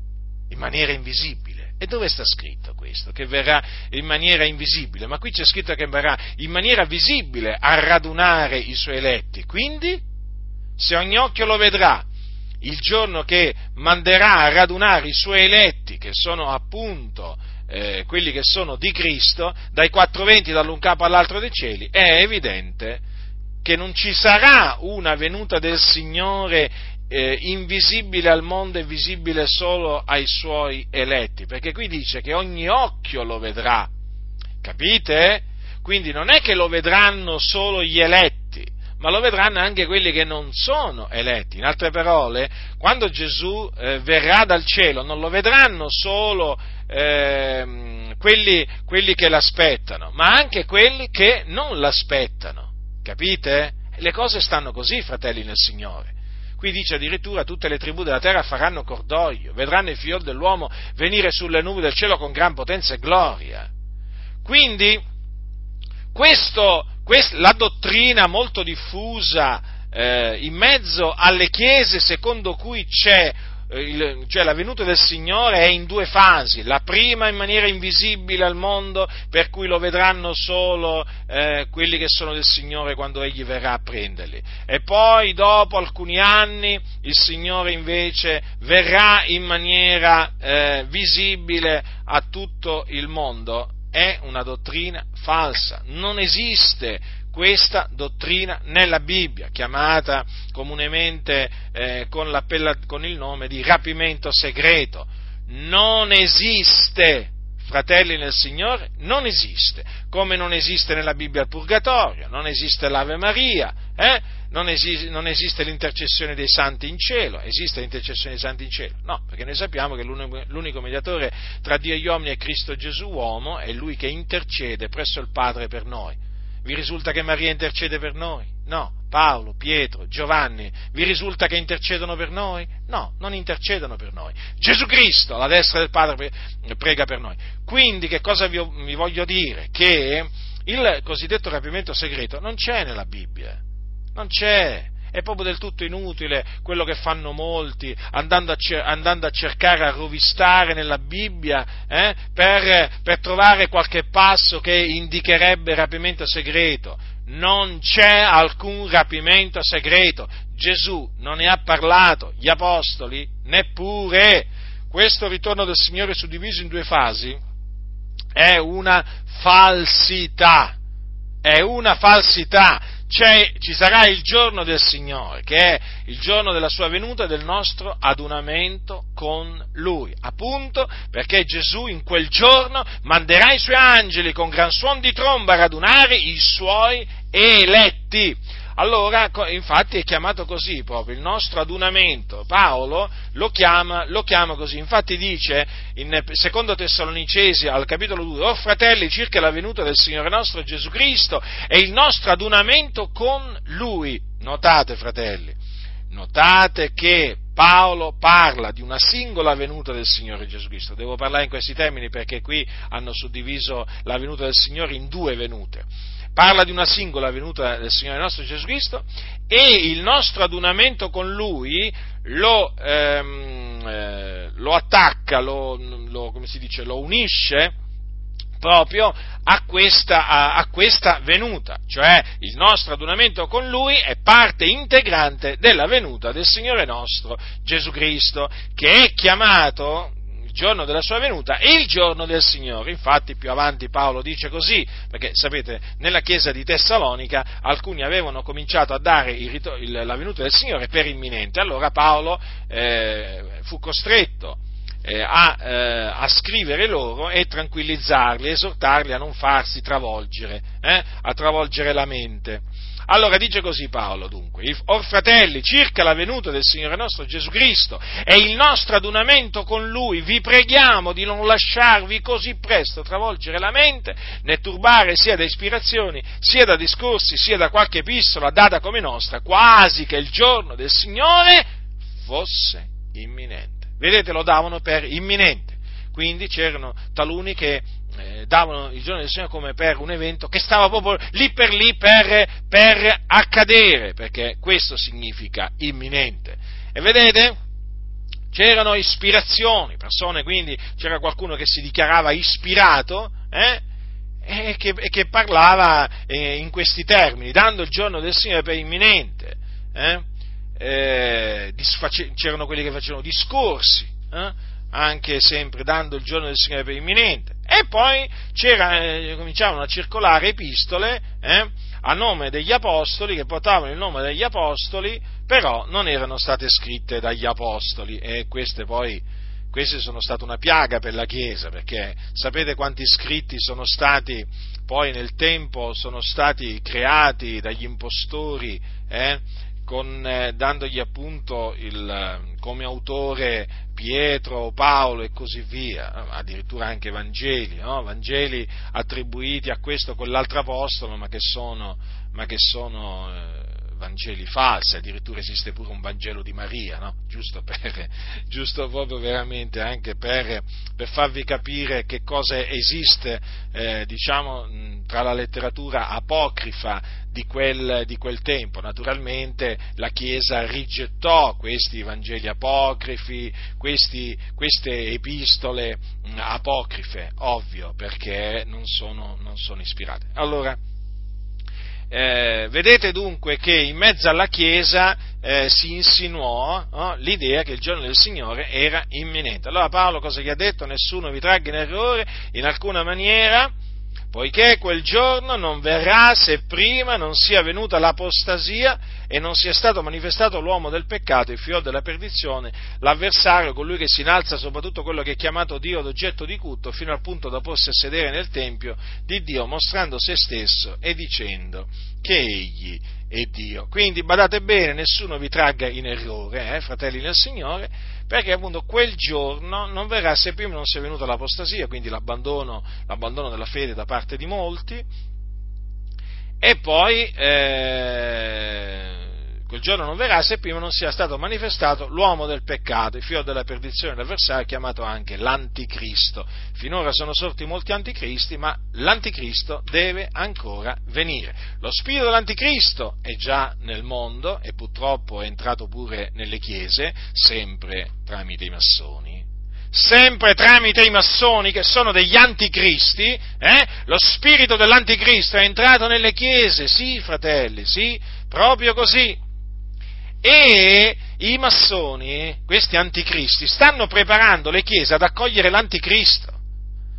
in 0.50 0.58
maniera 0.58 0.94
invisibile. 0.94 1.74
E 1.78 1.86
dove 1.86 2.08
sta 2.08 2.24
scritto 2.24 2.74
questo? 2.76 3.12
Che 3.12 3.26
verrà 3.26 3.62
in 3.90 4.06
maniera 4.06 4.46
invisibile? 4.46 5.06
Ma 5.06 5.18
qui 5.18 5.32
c'è 5.32 5.44
scritto 5.44 5.74
che 5.76 5.88
verrà 5.88 6.18
in 6.38 6.50
maniera 6.50 6.86
visibile 6.86 7.58
a 7.60 7.74
radunare 7.76 8.58
i 8.58 8.74
suoi 8.74 8.98
eletti. 8.98 9.44
Quindi, 9.44 10.00
se 10.78 10.96
ogni 10.96 11.18
occhio 11.18 11.46
lo 11.46 11.58
vedrà, 11.58 12.06
il 12.64 12.80
giorno 12.80 13.24
che 13.24 13.54
manderà 13.76 14.40
a 14.40 14.50
radunare 14.50 15.08
i 15.08 15.14
suoi 15.14 15.42
eletti, 15.42 15.98
che 15.98 16.10
sono 16.12 16.50
appunto 16.50 17.38
eh, 17.68 18.04
quelli 18.08 18.32
che 18.32 18.44
sono 18.44 18.76
di 18.76 18.92
Cristo, 18.92 19.54
dai 19.72 19.90
quattro 19.90 20.24
venti, 20.24 20.52
dall'un 20.52 20.80
capo 20.80 21.04
all'altro 21.04 21.40
dei 21.40 21.52
cieli, 21.52 21.88
è 21.92 22.22
evidente 22.22 23.00
che 23.62 23.76
non 23.76 23.94
ci 23.94 24.14
sarà 24.14 24.78
una 24.82 25.16
venuta 25.16 25.60
del 25.60 25.80
Signore 25.80 26.70
eh, 27.08 27.38
invisibile 27.42 28.30
al 28.30 28.42
mondo 28.42 28.80
e 28.80 28.84
visibile 28.84 29.46
solo 29.48 30.02
ai 30.06 30.26
suoi 30.28 30.86
eletti, 30.90 31.46
perché 31.46 31.72
qui 31.72 31.88
dice 31.88 32.22
che 32.22 32.34
ogni 32.34 32.68
occhio 32.68 33.24
lo 33.24 33.40
vedrà, 33.40 33.88
capite? 34.62 35.44
Quindi 35.82 36.12
non 36.12 36.30
è 36.30 36.40
che 36.40 36.56
lo 36.56 36.68
vedranno 36.68 37.38
solo 37.40 37.84
gli 37.84 38.00
eletti, 38.00 38.43
ma 39.04 39.10
lo 39.10 39.20
vedranno 39.20 39.60
anche 39.60 39.86
quelli 39.86 40.14
che 40.14 40.24
non 40.24 40.54
sono 40.54 41.10
eletti. 41.10 41.58
In 41.58 41.66
altre 41.66 41.92
parole, 41.92 42.50
quando 42.78 43.10
Gesù 43.10 43.70
eh, 43.76 44.00
verrà 44.00 44.46
dal 44.46 44.64
cielo, 44.64 45.04
non 45.04 45.20
lo 45.20 45.28
vedranno 45.28 45.88
solo 45.90 46.58
eh, 46.88 48.16
quelli, 48.18 48.66
quelli 48.86 49.14
che 49.14 49.28
l'aspettano, 49.28 50.12
ma 50.14 50.28
anche 50.28 50.64
quelli 50.64 51.10
che 51.10 51.44
non 51.48 51.82
l'aspettano. 51.82 52.72
Capite? 53.04 53.74
Le 53.98 54.12
cose 54.14 54.40
stanno 54.40 54.72
così, 54.72 55.02
fratelli 55.02 55.44
nel 55.44 55.58
Signore. 55.58 56.14
Qui 56.56 56.72
dice 56.72 56.96
addirittura 56.96 57.44
tutte 57.44 57.68
le 57.68 57.78
tribù 57.78 58.04
della 58.04 58.22
terra 58.22 58.42
faranno 58.42 58.86
cordoglio, 58.86 59.52
vedranno 59.52 59.90
il 59.90 59.98
figlio 59.98 60.20
dell'uomo 60.20 60.72
venire 60.96 61.30
sulle 61.30 61.62
nubi 61.62 61.82
del 61.82 61.94
cielo 61.94 62.18
con 62.18 62.32
gran 62.32 62.54
potenza 62.54 62.94
e 62.94 63.00
gloria. 63.00 63.68
Quindi, 64.42 64.98
questo, 66.14 66.88
quest, 66.93 66.93
la 67.34 67.54
dottrina 67.54 68.28
molto 68.28 68.64
diffusa 68.64 69.62
eh, 69.92 70.38
in 70.42 70.54
mezzo 70.54 71.12
alle 71.12 71.50
chiese 71.50 72.00
secondo 72.00 72.56
cui 72.56 72.86
c'è 72.86 73.34
eh, 73.74 74.26
cioè 74.28 74.44
la 74.44 74.54
venuta 74.54 74.84
del 74.84 74.98
Signore 74.98 75.62
è 75.62 75.68
in 75.68 75.86
due 75.86 76.06
fasi, 76.06 76.62
la 76.62 76.82
prima 76.82 77.28
in 77.28 77.36
maniera 77.36 77.68
invisibile 77.68 78.46
al 78.46 78.56
mondo, 78.56 79.10
per 79.32 79.50
cui 79.50 79.66
lo 79.66 79.80
vedranno 79.80 80.34
solo 80.34 81.04
eh, 81.28 81.68
quelli 81.72 81.98
che 81.98 82.08
sono 82.08 82.34
del 82.34 82.44
Signore 82.44 82.94
quando 82.94 83.24
Egli 83.24 83.44
verrà 83.44 83.74
a 83.74 83.82
prenderli, 83.84 84.42
e 84.68 84.82
poi 84.82 85.34
dopo 85.34 85.78
alcuni 85.78 86.20
anni 86.20 86.80
il 87.02 87.16
Signore 87.16 87.72
invece 87.72 88.44
verrà 88.60 89.24
in 89.26 89.44
maniera 89.44 90.34
eh, 90.40 90.86
visibile 90.90 91.84
a 92.06 92.22
tutto 92.30 92.86
il 92.90 93.08
mondo. 93.08 93.70
È 93.94 94.18
una 94.24 94.42
dottrina 94.42 95.06
falsa, 95.22 95.84
non 95.86 96.18
esiste 96.18 97.00
questa 97.32 97.88
dottrina 97.94 98.60
nella 98.64 99.00
Bibbia, 99.00 99.50
chiamata 99.52 100.26
comunemente 100.52 101.48
eh, 101.72 102.08
con, 102.10 102.36
con 102.88 103.06
il 103.06 103.18
nome 103.20 103.48
di 103.48 103.62
rapimento 103.62 104.30
segreto. 104.32 105.06
Non 105.50 106.12
esiste, 106.12 107.30
fratelli 107.68 108.18
nel 108.18 108.34
Signore, 108.34 108.90
non 109.02 109.28
esiste, 109.28 109.84
come 110.10 110.38
non 110.38 110.54
esiste 110.54 110.96
nella 110.96 111.14
Bibbia 111.14 111.42
il 111.42 111.48
purgatorio, 111.48 112.28
non 112.30 112.48
esiste 112.48 112.90
l'Ave 112.90 113.18
Maria, 113.18 113.76
eh? 113.96 114.22
Non, 114.54 114.70
esiste, 114.70 115.10
non, 115.10 115.28
esiste, 115.28 115.64
l'intercessione 115.64 116.36
dei 116.36 116.48
santi 116.48 116.88
in 116.88 116.98
cielo, 116.98 117.40
esiste 117.42 117.80
l'intercessione 117.80 118.36
dei 118.36 118.40
santi 118.40 118.64
in 118.64 118.70
cielo? 118.70 118.96
No, 119.04 119.26
perché 119.28 119.44
noi 119.46 119.56
sappiamo 119.56 119.96
che 119.96 120.04
l'unico, 120.04 120.44
l'unico 120.48 120.80
mediatore 120.80 121.32
tra 121.62 121.78
Dio 121.78 121.96
e 121.96 122.00
gli 122.00 122.06
uomini 122.06 122.30
è 122.30 122.38
Cristo 122.38 122.76
Gesù 122.76 123.10
uomo, 123.10 123.58
è 123.58 123.72
Lui 123.74 123.96
che 123.96 124.08
intercede 124.08 124.90
presso 124.90 125.20
il 125.20 125.32
Padre 125.32 125.68
per 125.68 125.86
noi. 125.86 126.16
Vi 126.64 126.76
risulta 126.76 127.12
che 127.12 127.24
Maria 127.24 127.50
intercede 127.50 127.98
per 127.98 128.14
noi? 128.14 128.46
No. 128.68 129.02
Paolo, 129.10 129.54
Pietro, 129.56 130.08
Giovanni, 130.08 130.72
vi 130.92 131.04
risulta 131.04 131.46
che 131.46 131.58
intercedono 131.58 132.16
per 132.16 132.32
noi? 132.32 132.68
No, 132.88 133.14
non 133.20 133.34
intercedono 133.34 133.96
per 133.96 134.12
noi. 134.12 134.34
Gesù 134.58 134.86
Cristo, 134.88 135.36
alla 135.36 135.48
destra 135.48 135.80
del 135.80 135.92
Padre, 135.92 136.32
prega 136.78 137.06
per 137.06 137.20
noi. 137.20 137.36
Quindi 137.64 138.08
che 138.08 138.22
cosa 138.22 138.48
vi 138.48 138.96
voglio 138.96 139.26
dire? 139.26 139.68
Che 139.72 140.28
il 140.66 141.00
cosiddetto 141.04 141.50
rapimento 141.50 141.94
segreto 141.94 142.40
non 142.40 142.56
c'è 142.56 142.86
nella 142.86 143.06
Bibbia. 143.06 143.60
Non 144.14 144.28
c'è 144.28 144.92
è 145.14 145.22
proprio 145.22 145.46
del 145.46 145.60
tutto 145.60 145.84
inutile 145.84 146.44
quello 146.64 146.84
che 146.84 146.96
fanno 146.96 147.34
molti, 147.34 147.96
andando 148.14 148.52
a, 148.52 148.56
cer- 148.56 148.84
andando 148.84 149.28
a 149.28 149.30
cercare 149.30 149.86
a 149.86 149.92
rovistare 149.92 150.74
nella 150.74 150.98
Bibbia 150.98 151.86
eh, 151.88 152.16
per, 152.34 152.90
per 153.04 153.20
trovare 153.20 153.68
qualche 153.68 154.06
passo 154.10 154.60
che 154.60 154.76
indicherebbe 154.76 155.76
rapimento 155.76 156.26
segreto. 156.26 156.98
Non 157.28 157.78
c'è 157.80 158.22
alcun 158.22 158.90
rapimento 158.90 159.60
segreto. 159.62 160.28
Gesù 160.56 161.08
non 161.20 161.38
ne 161.38 161.48
ha 161.48 161.62
parlato, 161.64 162.34
gli 162.40 162.50
apostoli 162.50 163.28
neppure. 163.44 164.48
Questo 164.90 165.28
ritorno 165.28 165.64
del 165.64 165.78
Signore 165.78 166.16
suddiviso 166.16 166.64
in 166.64 166.70
due 166.70 166.84
fasi 166.84 167.38
è 168.34 168.58
una 168.58 169.06
falsità. 169.42 170.76
È 171.40 171.60
una 171.60 171.96
falsità 171.96 172.82
ci 173.14 173.74
sarà 173.74 174.08
il 174.08 174.24
giorno 174.24 174.64
del 174.64 174.80
Signore, 174.80 175.44
che 175.44 175.56
è 175.56 175.80
il 176.06 176.20
giorno 176.20 176.52
della 176.52 176.70
sua 176.70 176.88
venuta 176.88 177.26
e 177.26 177.28
del 177.28 177.44
nostro 177.44 177.96
adunamento 178.00 179.04
con 179.14 179.64
Lui. 179.74 180.12
Appunto 180.22 180.90
perché 181.12 181.44
Gesù 181.46 181.86
in 181.86 182.04
quel 182.04 182.28
giorno 182.28 182.84
manderà 183.04 183.54
i 183.54 183.60
suoi 183.60 183.76
angeli 183.76 184.34
con 184.34 184.50
gran 184.50 184.72
suon 184.72 185.00
di 185.00 185.14
tromba 185.14 185.54
a 185.54 185.58
radunare 185.58 186.16
i 186.16 186.40
suoi 186.40 187.08
eletti 187.30 188.36
allora, 188.76 189.30
infatti 189.50 190.00
è 190.00 190.04
chiamato 190.04 190.46
così 190.46 190.84
proprio 190.84 191.16
il 191.16 191.22
nostro 191.22 191.62
adunamento. 191.62 192.44
Paolo 192.48 193.10
lo 193.34 193.50
chiama, 193.50 194.06
lo 194.08 194.24
chiama 194.24 194.56
così. 194.56 194.78
Infatti 194.78 195.18
dice 195.18 195.66
in 195.96 196.24
secondo 196.32 196.74
Tessalonicesi 196.74 197.68
al 197.68 197.86
capitolo 197.86 198.24
2, 198.24 198.46
oh 198.46 198.56
fratelli, 198.56 199.10
circa 199.10 199.40
la 199.40 199.52
venuta 199.52 199.84
del 199.84 199.96
Signore 199.96 200.30
nostro 200.30 200.64
Gesù 200.64 200.90
Cristo 200.90 201.42
e 201.68 201.80
il 201.80 201.92
nostro 201.92 202.32
adunamento 202.32 203.10
con 203.12 203.58
Lui. 203.66 204.20
Notate, 204.40 204.96
fratelli, 204.96 205.54
notate 206.10 206.92
che 206.94 207.38
Paolo 207.54 208.18
parla 208.20 208.72
di 208.72 208.82
una 208.82 208.98
singola 208.98 209.54
venuta 209.54 209.94
del 209.94 210.06
Signore 210.06 210.48
Gesù 210.48 210.68
Cristo. 210.68 210.96
Devo 210.96 211.16
parlare 211.16 211.44
in 211.44 211.50
questi 211.50 211.76
termini 211.76 212.10
perché 212.10 212.42
qui 212.42 212.68
hanno 212.90 213.14
suddiviso 213.14 213.86
la 214.04 214.18
venuta 214.18 214.46
del 214.46 214.56
Signore 214.56 214.96
in 214.96 215.08
due 215.08 215.36
venute 215.36 215.86
parla 216.34 216.64
di 216.64 216.72
una 216.72 216.86
singola 216.86 217.30
venuta 217.32 217.78
del 217.78 217.92
Signore 217.92 218.18
nostro 218.18 218.44
Gesù 218.44 218.66
Cristo 218.66 219.04
e 219.48 219.90
il 219.92 220.02
nostro 220.02 220.44
adunamento 220.44 221.10
con 221.10 221.32
Lui 221.34 221.94
lo, 222.24 222.74
ehm, 222.78 223.84
eh, 223.86 224.52
lo 224.56 224.74
attacca, 224.74 225.40
lo, 225.40 225.76
lo, 226.10 226.34
dice, 226.58 226.84
lo, 226.84 227.00
unisce 227.00 227.74
proprio 228.60 229.14
a 229.44 229.64
questa, 229.66 230.28
a, 230.28 230.56
a 230.56 230.68
questa 230.68 231.20
venuta, 231.24 231.78
cioè 231.86 232.24
il 232.40 232.56
nostro 232.56 232.94
adunamento 232.94 233.48
con 233.48 233.70
Lui 233.70 233.96
è 233.98 234.16
parte 234.24 234.66
integrante 234.66 235.58
della 235.60 235.86
venuta 235.86 236.32
del 236.32 236.46
Signore 236.46 236.86
nostro 236.86 237.38
Gesù 237.64 237.92
Cristo, 237.92 238.50
che 238.74 239.04
è 239.04 239.14
chiamato 239.14 240.12
giorno 240.54 240.86
della 240.86 241.02
sua 241.02 241.20
venuta 241.20 241.58
il 241.60 241.86
giorno 241.88 242.26
del 242.26 242.42
Signore. 242.42 242.92
Infatti 242.92 243.36
più 243.36 243.52
avanti 243.52 243.90
Paolo 243.90 244.22
dice 244.22 244.50
così, 244.50 244.88
perché 245.10 245.32
sapete, 245.34 245.82
nella 245.98 246.22
chiesa 246.22 246.52
di 246.52 246.64
Tessalonica 246.64 247.44
alcuni 247.62 248.04
avevano 248.04 248.44
cominciato 248.44 248.94
a 248.94 249.00
dare 249.00 249.32
il, 249.32 249.60
il, 249.82 250.06
la 250.06 250.16
venuta 250.16 250.44
del 250.44 250.54
Signore 250.54 250.88
per 250.88 251.08
imminente, 251.08 251.60
allora 251.60 251.92
Paolo 251.92 252.40
eh, 252.68 253.44
fu 253.64 253.80
costretto 253.80 254.58
eh, 255.04 255.22
a, 255.22 255.58
eh, 255.60 256.12
a, 256.14 256.28
scrivere 256.30 256.88
loro 256.88 257.30
e 257.30 257.46
tranquillizzarli, 257.46 258.48
esortarli 258.48 259.12
a 259.12 259.18
non 259.18 259.34
farsi 259.34 259.82
travolgere, 259.82 260.62
eh, 260.80 261.04
a 261.22 261.34
travolgere 261.34 261.92
la 261.92 262.06
mente. 262.06 262.62
Allora 263.06 263.38
dice 263.38 263.62
così 263.62 263.90
Paolo 263.90 264.28
dunque, 264.28 264.76
or 264.86 265.04
fratelli, 265.04 265.62
circa 265.62 266.04
la 266.04 266.14
venuta 266.14 266.52
del 266.52 266.64
Signore 266.64 266.96
nostro 266.96 267.26
Gesù 267.26 267.50
Cristo 267.50 268.00
e 268.24 268.36
il 268.38 268.56
nostro 268.56 268.96
adunamento 268.96 269.64
con 269.64 269.90
Lui, 269.90 270.22
vi 270.22 270.42
preghiamo 270.42 271.14
di 271.14 271.26
non 271.26 271.46
lasciarvi 271.46 272.22
così 272.22 272.58
presto 272.60 273.02
travolgere 273.02 273.60
la 273.60 273.72
mente, 273.72 274.16
né 274.44 274.60
turbare 274.60 275.16
sia 275.16 275.36
da 275.36 275.44
ispirazioni, 275.44 276.24
sia 276.40 276.66
da 276.66 276.76
discorsi, 276.76 277.36
sia 277.38 277.58
da 277.58 277.70
qualche 277.70 278.00
epistola 278.00 278.50
data 278.52 278.80
come 278.80 279.00
nostra, 279.00 279.42
quasi 279.42 280.06
che 280.06 280.18
il 280.18 280.30
giorno 280.30 280.76
del 280.76 280.90
Signore 280.90 281.66
fosse 282.26 282.88
imminente. 283.14 283.88
Vedete, 284.00 284.32
lo 284.32 284.44
davano 284.44 284.80
per 284.80 285.04
imminente. 285.06 285.72
Quindi 286.12 286.48
c'erano 286.48 286.94
taluni 287.14 287.56
che 287.56 287.82
eh, 288.18 288.46
davano 288.48 288.92
il 288.92 289.02
giorno 289.02 289.22
del 289.22 289.30
Signore 289.30 289.52
come 289.52 289.74
per 289.74 289.98
un 289.98 290.12
evento 290.12 290.48
che 290.48 290.60
stava 290.60 290.90
proprio 290.90 291.18
lì 291.32 291.52
per 291.52 291.74
lì 291.74 291.96
per, 291.96 292.48
per 292.68 293.22
accadere, 293.28 294.14
perché 294.14 294.58
questo 294.60 294.98
significa 294.98 295.70
imminente. 295.78 296.56
E 296.92 297.02
vedete? 297.02 297.58
C'erano 298.52 298.94
ispirazioni, 298.94 299.98
persone, 299.98 300.44
quindi 300.44 300.78
c'era 300.96 301.20
qualcuno 301.20 301.56
che 301.56 301.66
si 301.66 301.82
dichiarava 301.82 302.32
ispirato, 302.32 303.32
eh? 303.50 303.82
e, 304.46 304.76
che, 304.78 304.94
e 304.96 305.10
che, 305.10 305.28
parlava 305.28 306.08
eh, 306.28 306.58
in 306.58 306.70
questi 306.70 307.04
termini, 307.04 307.52
dando 307.52 307.82
il 307.82 307.90
giorno 307.90 308.20
del 308.20 308.34
Signore 308.34 308.62
per 308.62 308.76
imminente. 308.76 309.56
Eh? 309.94 310.22
eh 310.78 311.74
c'erano 312.36 312.66
quelli 312.66 312.84
che 312.84 312.92
facevano 312.92 313.22
discorsi, 313.22 314.06
eh? 314.32 314.52
anche 314.92 315.40
sempre 315.40 315.84
dando 315.84 316.16
il 316.16 316.24
giorno 316.24 316.48
del 316.48 316.58
Signore 316.58 316.84
per 316.84 316.96
imminente. 316.96 317.53
E 317.66 317.86
poi 317.88 318.30
eh, 318.62 319.36
cominciavano 319.38 319.82
a 319.82 319.88
circolare 319.88 320.50
epistole 320.50 321.22
eh, 321.42 321.70
a 322.02 322.14
nome 322.14 322.50
degli 322.50 322.72
apostoli, 322.72 323.36
che 323.36 323.46
portavano 323.46 323.92
il 323.92 323.98
nome 323.98 324.22
degli 324.22 324.44
apostoli, 324.44 325.20
però 325.48 325.86
non 325.88 326.08
erano 326.08 326.38
state 326.38 326.68
scritte 326.70 327.20
dagli 327.20 327.46
apostoli. 327.46 328.18
E 328.18 328.46
queste 328.48 328.86
poi 328.86 329.22
queste 329.74 330.00
sono 330.00 330.22
state 330.22 330.44
una 330.44 330.58
piaga 330.58 331.00
per 331.00 331.16
la 331.16 331.26
Chiesa, 331.26 331.70
perché 331.70 332.14
sapete 332.34 332.76
quanti 332.76 333.08
scritti 333.08 333.56
sono 333.60 333.86
stati 333.86 334.46
poi 334.86 335.12
nel 335.12 335.34
tempo, 335.34 335.94
sono 335.96 336.22
stati 336.22 336.80
creati 336.84 337.60
dagli 337.60 337.84
impostori, 337.84 338.80
eh, 339.10 339.40
con, 339.84 340.26
eh, 340.28 340.54
dandogli 340.54 341.00
appunto 341.00 341.74
il, 341.78 342.56
come 342.60 342.84
autore 342.84 343.68
Pietro, 343.94 344.72
Paolo 344.72 345.22
e 345.24 345.32
così 345.32 345.62
via, 345.62 346.30
addirittura 346.30 346.88
anche 346.88 347.10
Vangeli, 347.10 347.76
no? 347.76 348.02
Vangeli 348.04 348.68
attribuiti 348.92 349.70
a 349.70 349.78
questo 349.78 350.12
o 350.12 350.16
quell'altro 350.16 350.60
apostolo, 350.60 351.16
ma 351.16 351.28
che 351.28 351.40
sono, 351.40 351.98
ma 352.32 352.46
che 352.46 352.58
sono 352.58 353.30
eh, 353.34 353.63
Vangeli 354.04 354.46
falsi, 354.46 354.98
addirittura 354.98 355.40
esiste 355.40 355.72
pure 355.72 355.90
un 355.90 356.02
Vangelo 356.02 356.44
di 356.44 356.52
Maria, 356.52 357.00
no? 357.00 357.14
giusto, 357.26 357.64
per, 357.64 358.10
giusto, 358.50 358.90
proprio 358.90 359.18
veramente 359.18 359.80
anche 359.80 360.16
per, 360.18 360.62
per, 360.94 361.08
farvi 361.08 361.46
capire 361.46 362.04
che 362.04 362.22
cosa 362.22 362.68
esiste 362.68 363.40
eh, 363.72 364.06
diciamo, 364.06 365.02
tra 365.08 365.22
la 365.22 365.32
letteratura 365.32 366.10
apocrifa 366.10 367.02
di 367.32 367.46
quel, 367.46 368.04
di 368.06 368.18
quel, 368.18 368.42
tempo. 368.42 368.82
Naturalmente 368.82 369.78
la 369.96 370.10
Chiesa 370.10 370.66
rigettò 370.66 371.56
questi 371.56 372.02
Vangeli 372.02 372.50
apocrifi, 372.50 373.54
questi, 373.78 374.38
queste 374.54 375.12
epistole 375.12 375.98
apocrife, 376.36 377.32
ovvio, 377.38 377.94
perché 377.96 378.64
non 378.68 378.86
sono, 378.86 379.38
non 379.40 379.56
sono 379.56 379.80
ispirate. 379.80 380.26
Allora, 380.34 380.78
eh, 382.16 382.68
vedete 382.70 383.12
dunque 383.12 383.58
che 383.58 383.74
in 383.74 383.98
mezzo 383.98 384.30
alla 384.30 384.46
Chiesa 384.46 385.18
eh, 385.42 385.68
si 385.68 385.94
insinuò 385.94 386.86
oh, 386.88 387.16
l'idea 387.16 387.64
che 387.64 387.72
il 387.72 387.80
giorno 387.80 388.04
del 388.04 388.16
Signore 388.16 388.70
era 388.70 389.04
imminente. 389.10 389.70
Allora 389.70 389.90
Paolo 389.90 390.20
cosa 390.20 390.40
gli 390.40 390.50
ha 390.50 390.54
detto? 390.54 390.86
Nessuno 390.86 391.32
vi 391.32 391.40
tragga 391.40 391.70
in 391.70 391.76
errore 391.76 392.24
in 392.52 392.66
alcuna 392.66 393.02
maniera, 393.04 393.68
poiché 394.34 394.80
quel 394.80 395.04
giorno 395.04 395.58
non 395.58 395.80
verrà 395.80 396.34
se 396.34 396.64
prima 396.64 397.18
non 397.18 397.36
sia 397.36 397.62
venuta 397.62 398.00
l'apostasia 398.00 399.00
e 399.28 399.40
non 399.40 399.54
sia 399.54 399.74
stato 399.74 400.02
manifestato 400.02 400.60
l'uomo 400.60 400.90
del 400.90 401.06
peccato, 401.06 401.52
il 401.52 401.60
figlio 401.60 401.82
della 401.82 402.02
perdizione, 402.02 402.74
l'avversario, 403.02 403.74
colui 403.74 403.96
che 403.96 404.08
si 404.08 404.22
innalza 404.22 404.58
soprattutto 404.58 405.04
quello 405.04 405.22
che 405.22 405.34
è 405.34 405.36
chiamato 405.36 405.78
Dio 405.78 406.02
d'oggetto 406.02 406.46
di 406.46 406.58
culto, 406.58 406.92
fino 406.92 407.12
al 407.12 407.22
punto 407.22 407.48
da 407.50 407.62
porsi 407.62 407.90
a 407.90 407.94
sedere 407.94 408.32
nel 408.32 408.50
Tempio 408.50 408.98
di 409.24 409.44
Dio, 409.44 409.68
mostrando 409.68 410.16
se 410.18 410.36
stesso 410.36 410.98
e 411.00 411.14
dicendo 411.14 411.86
che 412.20 412.40
egli 412.40 413.00
è 413.28 413.44
Dio. 413.52 413.86
Quindi 413.88 414.24
badate 414.24 414.62
bene, 414.62 414.94
nessuno 414.94 415.38
vi 415.38 415.50
tragga 415.50 415.88
in 415.88 416.08
errore, 416.08 416.76
eh, 416.76 416.82
fratelli 416.82 417.22
nel 417.22 417.36
Signore, 417.36 417.88
perché 418.34 418.52
appunto 418.52 418.82
quel 418.82 419.14
giorno 419.16 419.86
non 419.86 420.08
verrà 420.08 420.34
se 420.34 420.56
prima 420.56 420.74
non 420.74 420.86
sia 420.86 421.00
venuta 421.00 421.24
l'apostasia, 421.24 421.86
quindi 421.86 422.10
l'abbandono, 422.10 422.84
l'abbandono 423.06 423.48
della 423.52 423.66
fede 423.66 423.94
da 423.94 424.06
parte 424.06 424.38
di 424.38 424.48
molti, 424.48 425.00
e 426.58 426.76
poi 426.78 427.26
eh, 427.26 429.13
quel 429.74 429.86
giorno 429.86 430.06
non 430.06 430.18
verrà 430.18 430.44
se 430.44 430.60
prima 430.60 430.78
non 430.78 430.92
sia 430.92 431.10
stato 431.10 431.40
manifestato 431.40 432.06
l'uomo 432.08 432.46
del 432.46 432.62
peccato, 432.64 433.18
il 433.18 433.24
figlio 433.24 433.42
della 433.42 433.64
perdizione, 433.64 434.14
l'avversario 434.14 434.68
chiamato 434.68 435.02
anche 435.02 435.36
l'anticristo. 435.36 436.46
Finora 436.74 437.12
sono 437.12 437.34
sorti 437.34 437.66
molti 437.66 437.92
anticristi, 437.92 438.56
ma 438.56 438.78
l'anticristo 438.92 439.82
deve 439.90 440.30
ancora 440.32 440.96
venire. 441.08 441.56
Lo 441.80 441.90
spirito 441.92 442.26
dell'anticristo 442.26 443.16
è 443.24 443.36
già 443.36 443.74
nel 443.80 444.04
mondo 444.04 444.60
e 444.62 444.74
purtroppo 444.76 445.42
è 445.42 445.48
entrato 445.48 445.88
pure 445.88 446.30
nelle 446.36 446.60
chiese, 446.60 447.12
sempre 447.32 448.12
tramite 448.28 448.66
i 448.66 448.70
massoni 448.70 449.42
sempre 449.96 450.56
tramite 450.56 451.04
i 451.04 451.12
massoni 451.12 451.72
che 451.72 451.84
sono 451.84 452.12
degli 452.12 452.36
anticristi, 452.36 453.40
eh? 453.60 453.88
lo 454.06 454.18
spirito 454.18 454.76
dell'anticristo 454.76 455.58
è 455.58 455.64
entrato 455.64 456.08
nelle 456.08 456.34
chiese, 456.34 456.88
sì 456.88 457.20
fratelli, 457.20 457.86
sì, 457.86 458.20
proprio 458.50 458.96
così 458.96 459.38
e 460.46 461.16
i 461.38 461.58
massoni, 461.58 462.58
questi 462.66 462.98
anticristi, 462.98 463.66
stanno 463.66 464.08
preparando 464.08 464.72
le 464.72 464.84
chiese 464.84 465.14
ad 465.14 465.22
accogliere 465.22 465.70
l'anticristo. 465.70 466.52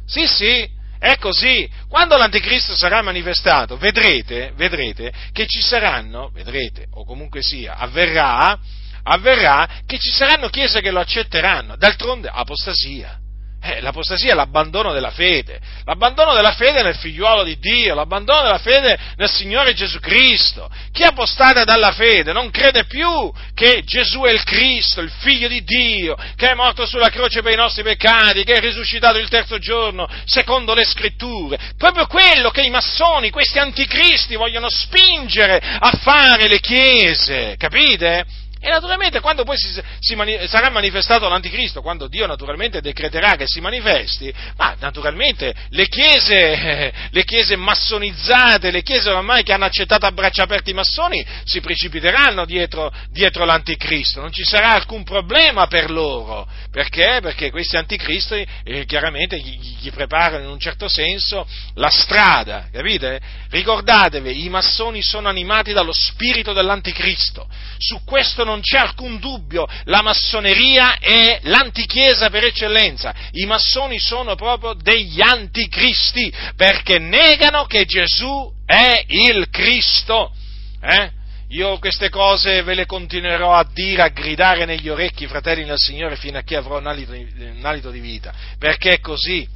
Sì, 0.05 0.27
sì, 0.27 0.69
è 0.99 1.17
così. 1.17 1.67
Quando 1.89 2.19
l'anticristo 2.19 2.77
sarà 2.77 3.01
manifestato, 3.01 3.79
vedrete, 3.79 4.53
vedrete 4.57 5.11
che 5.33 5.47
ci 5.47 5.63
saranno, 5.63 6.29
vedrete, 6.35 6.89
o 6.91 7.07
comunque 7.07 7.41
sia, 7.41 7.77
avverrà, 7.77 8.59
avverrà 9.05 9.81
che 9.87 9.99
ci 9.99 10.11
saranno 10.11 10.51
chiese 10.51 10.83
che 10.83 10.91
lo 10.91 11.01
accetteranno. 11.01 11.77
D'altronde, 11.77 12.29
apostasia. 12.31 13.19
Eh, 13.67 13.81
l'apostasia 13.81 14.33
è 14.33 14.35
l'abbandono 14.35 14.93
della 14.93 15.11
fede, 15.11 15.59
l'abbandono 15.87 16.35
della 16.35 16.53
fede 16.53 16.83
nel 16.83 16.97
figliuolo 16.97 17.45
di 17.45 17.59
Dio, 17.59 17.95
l'abbandono 17.95 18.43
della 18.43 18.59
fede 18.59 18.99
nel 19.17 19.31
Signore 19.31 19.73
Gesù 19.73 20.01
Cristo. 20.01 20.69
Chi 20.93 21.03
apostata 21.03 21.65
dalla 21.65 21.93
fede 21.93 22.35
non 22.35 22.51
crede 22.51 22.85
più 22.85 23.33
che 23.55 23.83
Gesù 23.87 24.21
è 24.25 24.33
il 24.33 24.43
Cristo, 24.45 25.01
il 25.01 25.11
figlio 25.11 25.49
di 25.49 25.65
Dio, 25.65 26.15
che 26.37 26.51
è 26.51 26.55
morto 26.55 26.85
sulla 26.85 27.09
croce 27.09 27.41
per 27.41 27.53
i 27.53 27.57
nostri 27.57 27.83
peccati, 27.83 28.45
che 28.45 28.57
è 28.57 28.61
risuscitato 28.61 29.17
il 29.17 29.31
terzo 29.31 29.57
giorno, 29.57 30.07
secondo 30.27 30.75
le 30.75 30.85
scritture. 30.85 31.59
Proprio 31.79 32.07
quello 32.07 32.51
che 32.51 32.61
i 32.61 32.71
massoni, 32.71 33.31
questi 33.31 33.61
anticristi 33.61 34.35
vogliono 34.35 34.69
spingere 34.69 35.59
a 35.59 35.91
fare 36.03 36.49
le 36.49 36.61
chiese, 36.61 37.55
capite? 37.57 38.27
E 38.65 38.71
naturalmente 38.71 39.21
quando 39.21 39.45
poi 39.45 39.59
si, 39.59 39.79
si 40.01 40.15
mani, 40.15 40.39
sarà 40.49 40.71
manifestato 40.71 41.29
l'anticristo, 41.29 41.83
quando 41.83 42.09
Dio 42.09 42.27
naturalmente 42.27 42.81
decreterà 42.81 43.37
che 43.37 43.45
si 43.47 43.61
manifesti, 43.61 44.33
ma 44.57 44.75
naturalmente 44.81 45.55
le 45.69 45.87
chiese, 45.87 46.91
le 47.13 47.25
chiese 47.25 47.57
massonizzate, 47.57 48.71
le 48.71 48.83
chiese 48.83 49.11
ormai 49.11 49.43
che 49.43 49.53
hanno 49.53 49.67
accettato 49.67 50.07
a 50.07 50.13
braccia 50.13 50.45
aperte 50.45 50.71
i 50.71 50.73
massoni, 50.73 51.23
si 51.45 51.61
precipiteranno 51.61 52.47
dietro, 52.47 52.91
dietro 53.11 53.45
l'anticristo, 53.45 54.23
non 54.23 54.33
ci 54.33 54.45
sarà 54.45 54.71
alcun 54.71 55.05
problema 55.05 55.67
per 55.67 55.91
loro. 55.91 56.49
Perché? 56.71 57.19
Perché 57.21 57.51
questi 57.51 57.77
anticristi 57.77 58.47
eh, 58.65 58.87
chiaramente 58.87 59.39
gli, 59.39 59.59
gli 59.79 59.91
preparano 59.91 60.43
in 60.43 60.49
un 60.49 60.59
certo 60.59 60.89
senso 60.89 61.47
la 61.75 61.91
strada, 61.91 62.69
capite? 62.73 63.21
Ricordatevi, 63.51 64.43
i 64.43 64.49
massoni 64.49 65.03
sono 65.03 65.29
animati 65.29 65.75
dallo 65.75 65.93
spirito 65.93 66.55
dell'anticristo. 66.55 67.47
Su 67.77 68.03
questo 68.05 68.43
non 68.43 68.53
non 68.55 68.63
c'è 68.63 68.79
alcun 68.79 69.19
dubbio, 69.19 69.67
la 69.85 70.01
massoneria 70.01 70.99
è 70.99 71.41
l'antichiesa 71.43 72.31
per 72.31 72.45
eccellenza. 72.45 73.13
I 73.33 73.47
massoni 73.47 73.99
sono 73.99 74.37
proprio 74.37 74.75
degli 74.75 75.21
anticristi 75.21 76.33
perché 76.57 76.99
negano 76.99 77.65
che 77.67 77.85
Gesù 77.85 78.53
è 78.65 79.05
il 79.09 79.49
Cristo. 79.51 80.33
Eh? 80.81 81.11
Io 81.49 81.79
queste 81.79 82.09
cose 82.09 82.63
ve 82.63 82.75
le 82.75 82.87
continuerò 82.87 83.53
a 83.53 83.67
dire, 83.73 84.03
a 84.03 84.09
gridare 84.09 84.65
negli 84.65 84.89
orecchi, 84.89 85.27
fratelli 85.27 85.65
del 85.65 85.79
Signore, 85.79 86.17
fino 86.17 86.39
a 86.39 86.43
che 86.43 86.57
avrò 86.57 86.79
un 86.79 86.87
alito, 86.87 87.13
un 87.13 87.61
alito 87.63 87.91
di 87.91 88.01
vita, 88.01 88.33
perché 88.59 88.95
è 88.95 89.01
così 89.01 89.47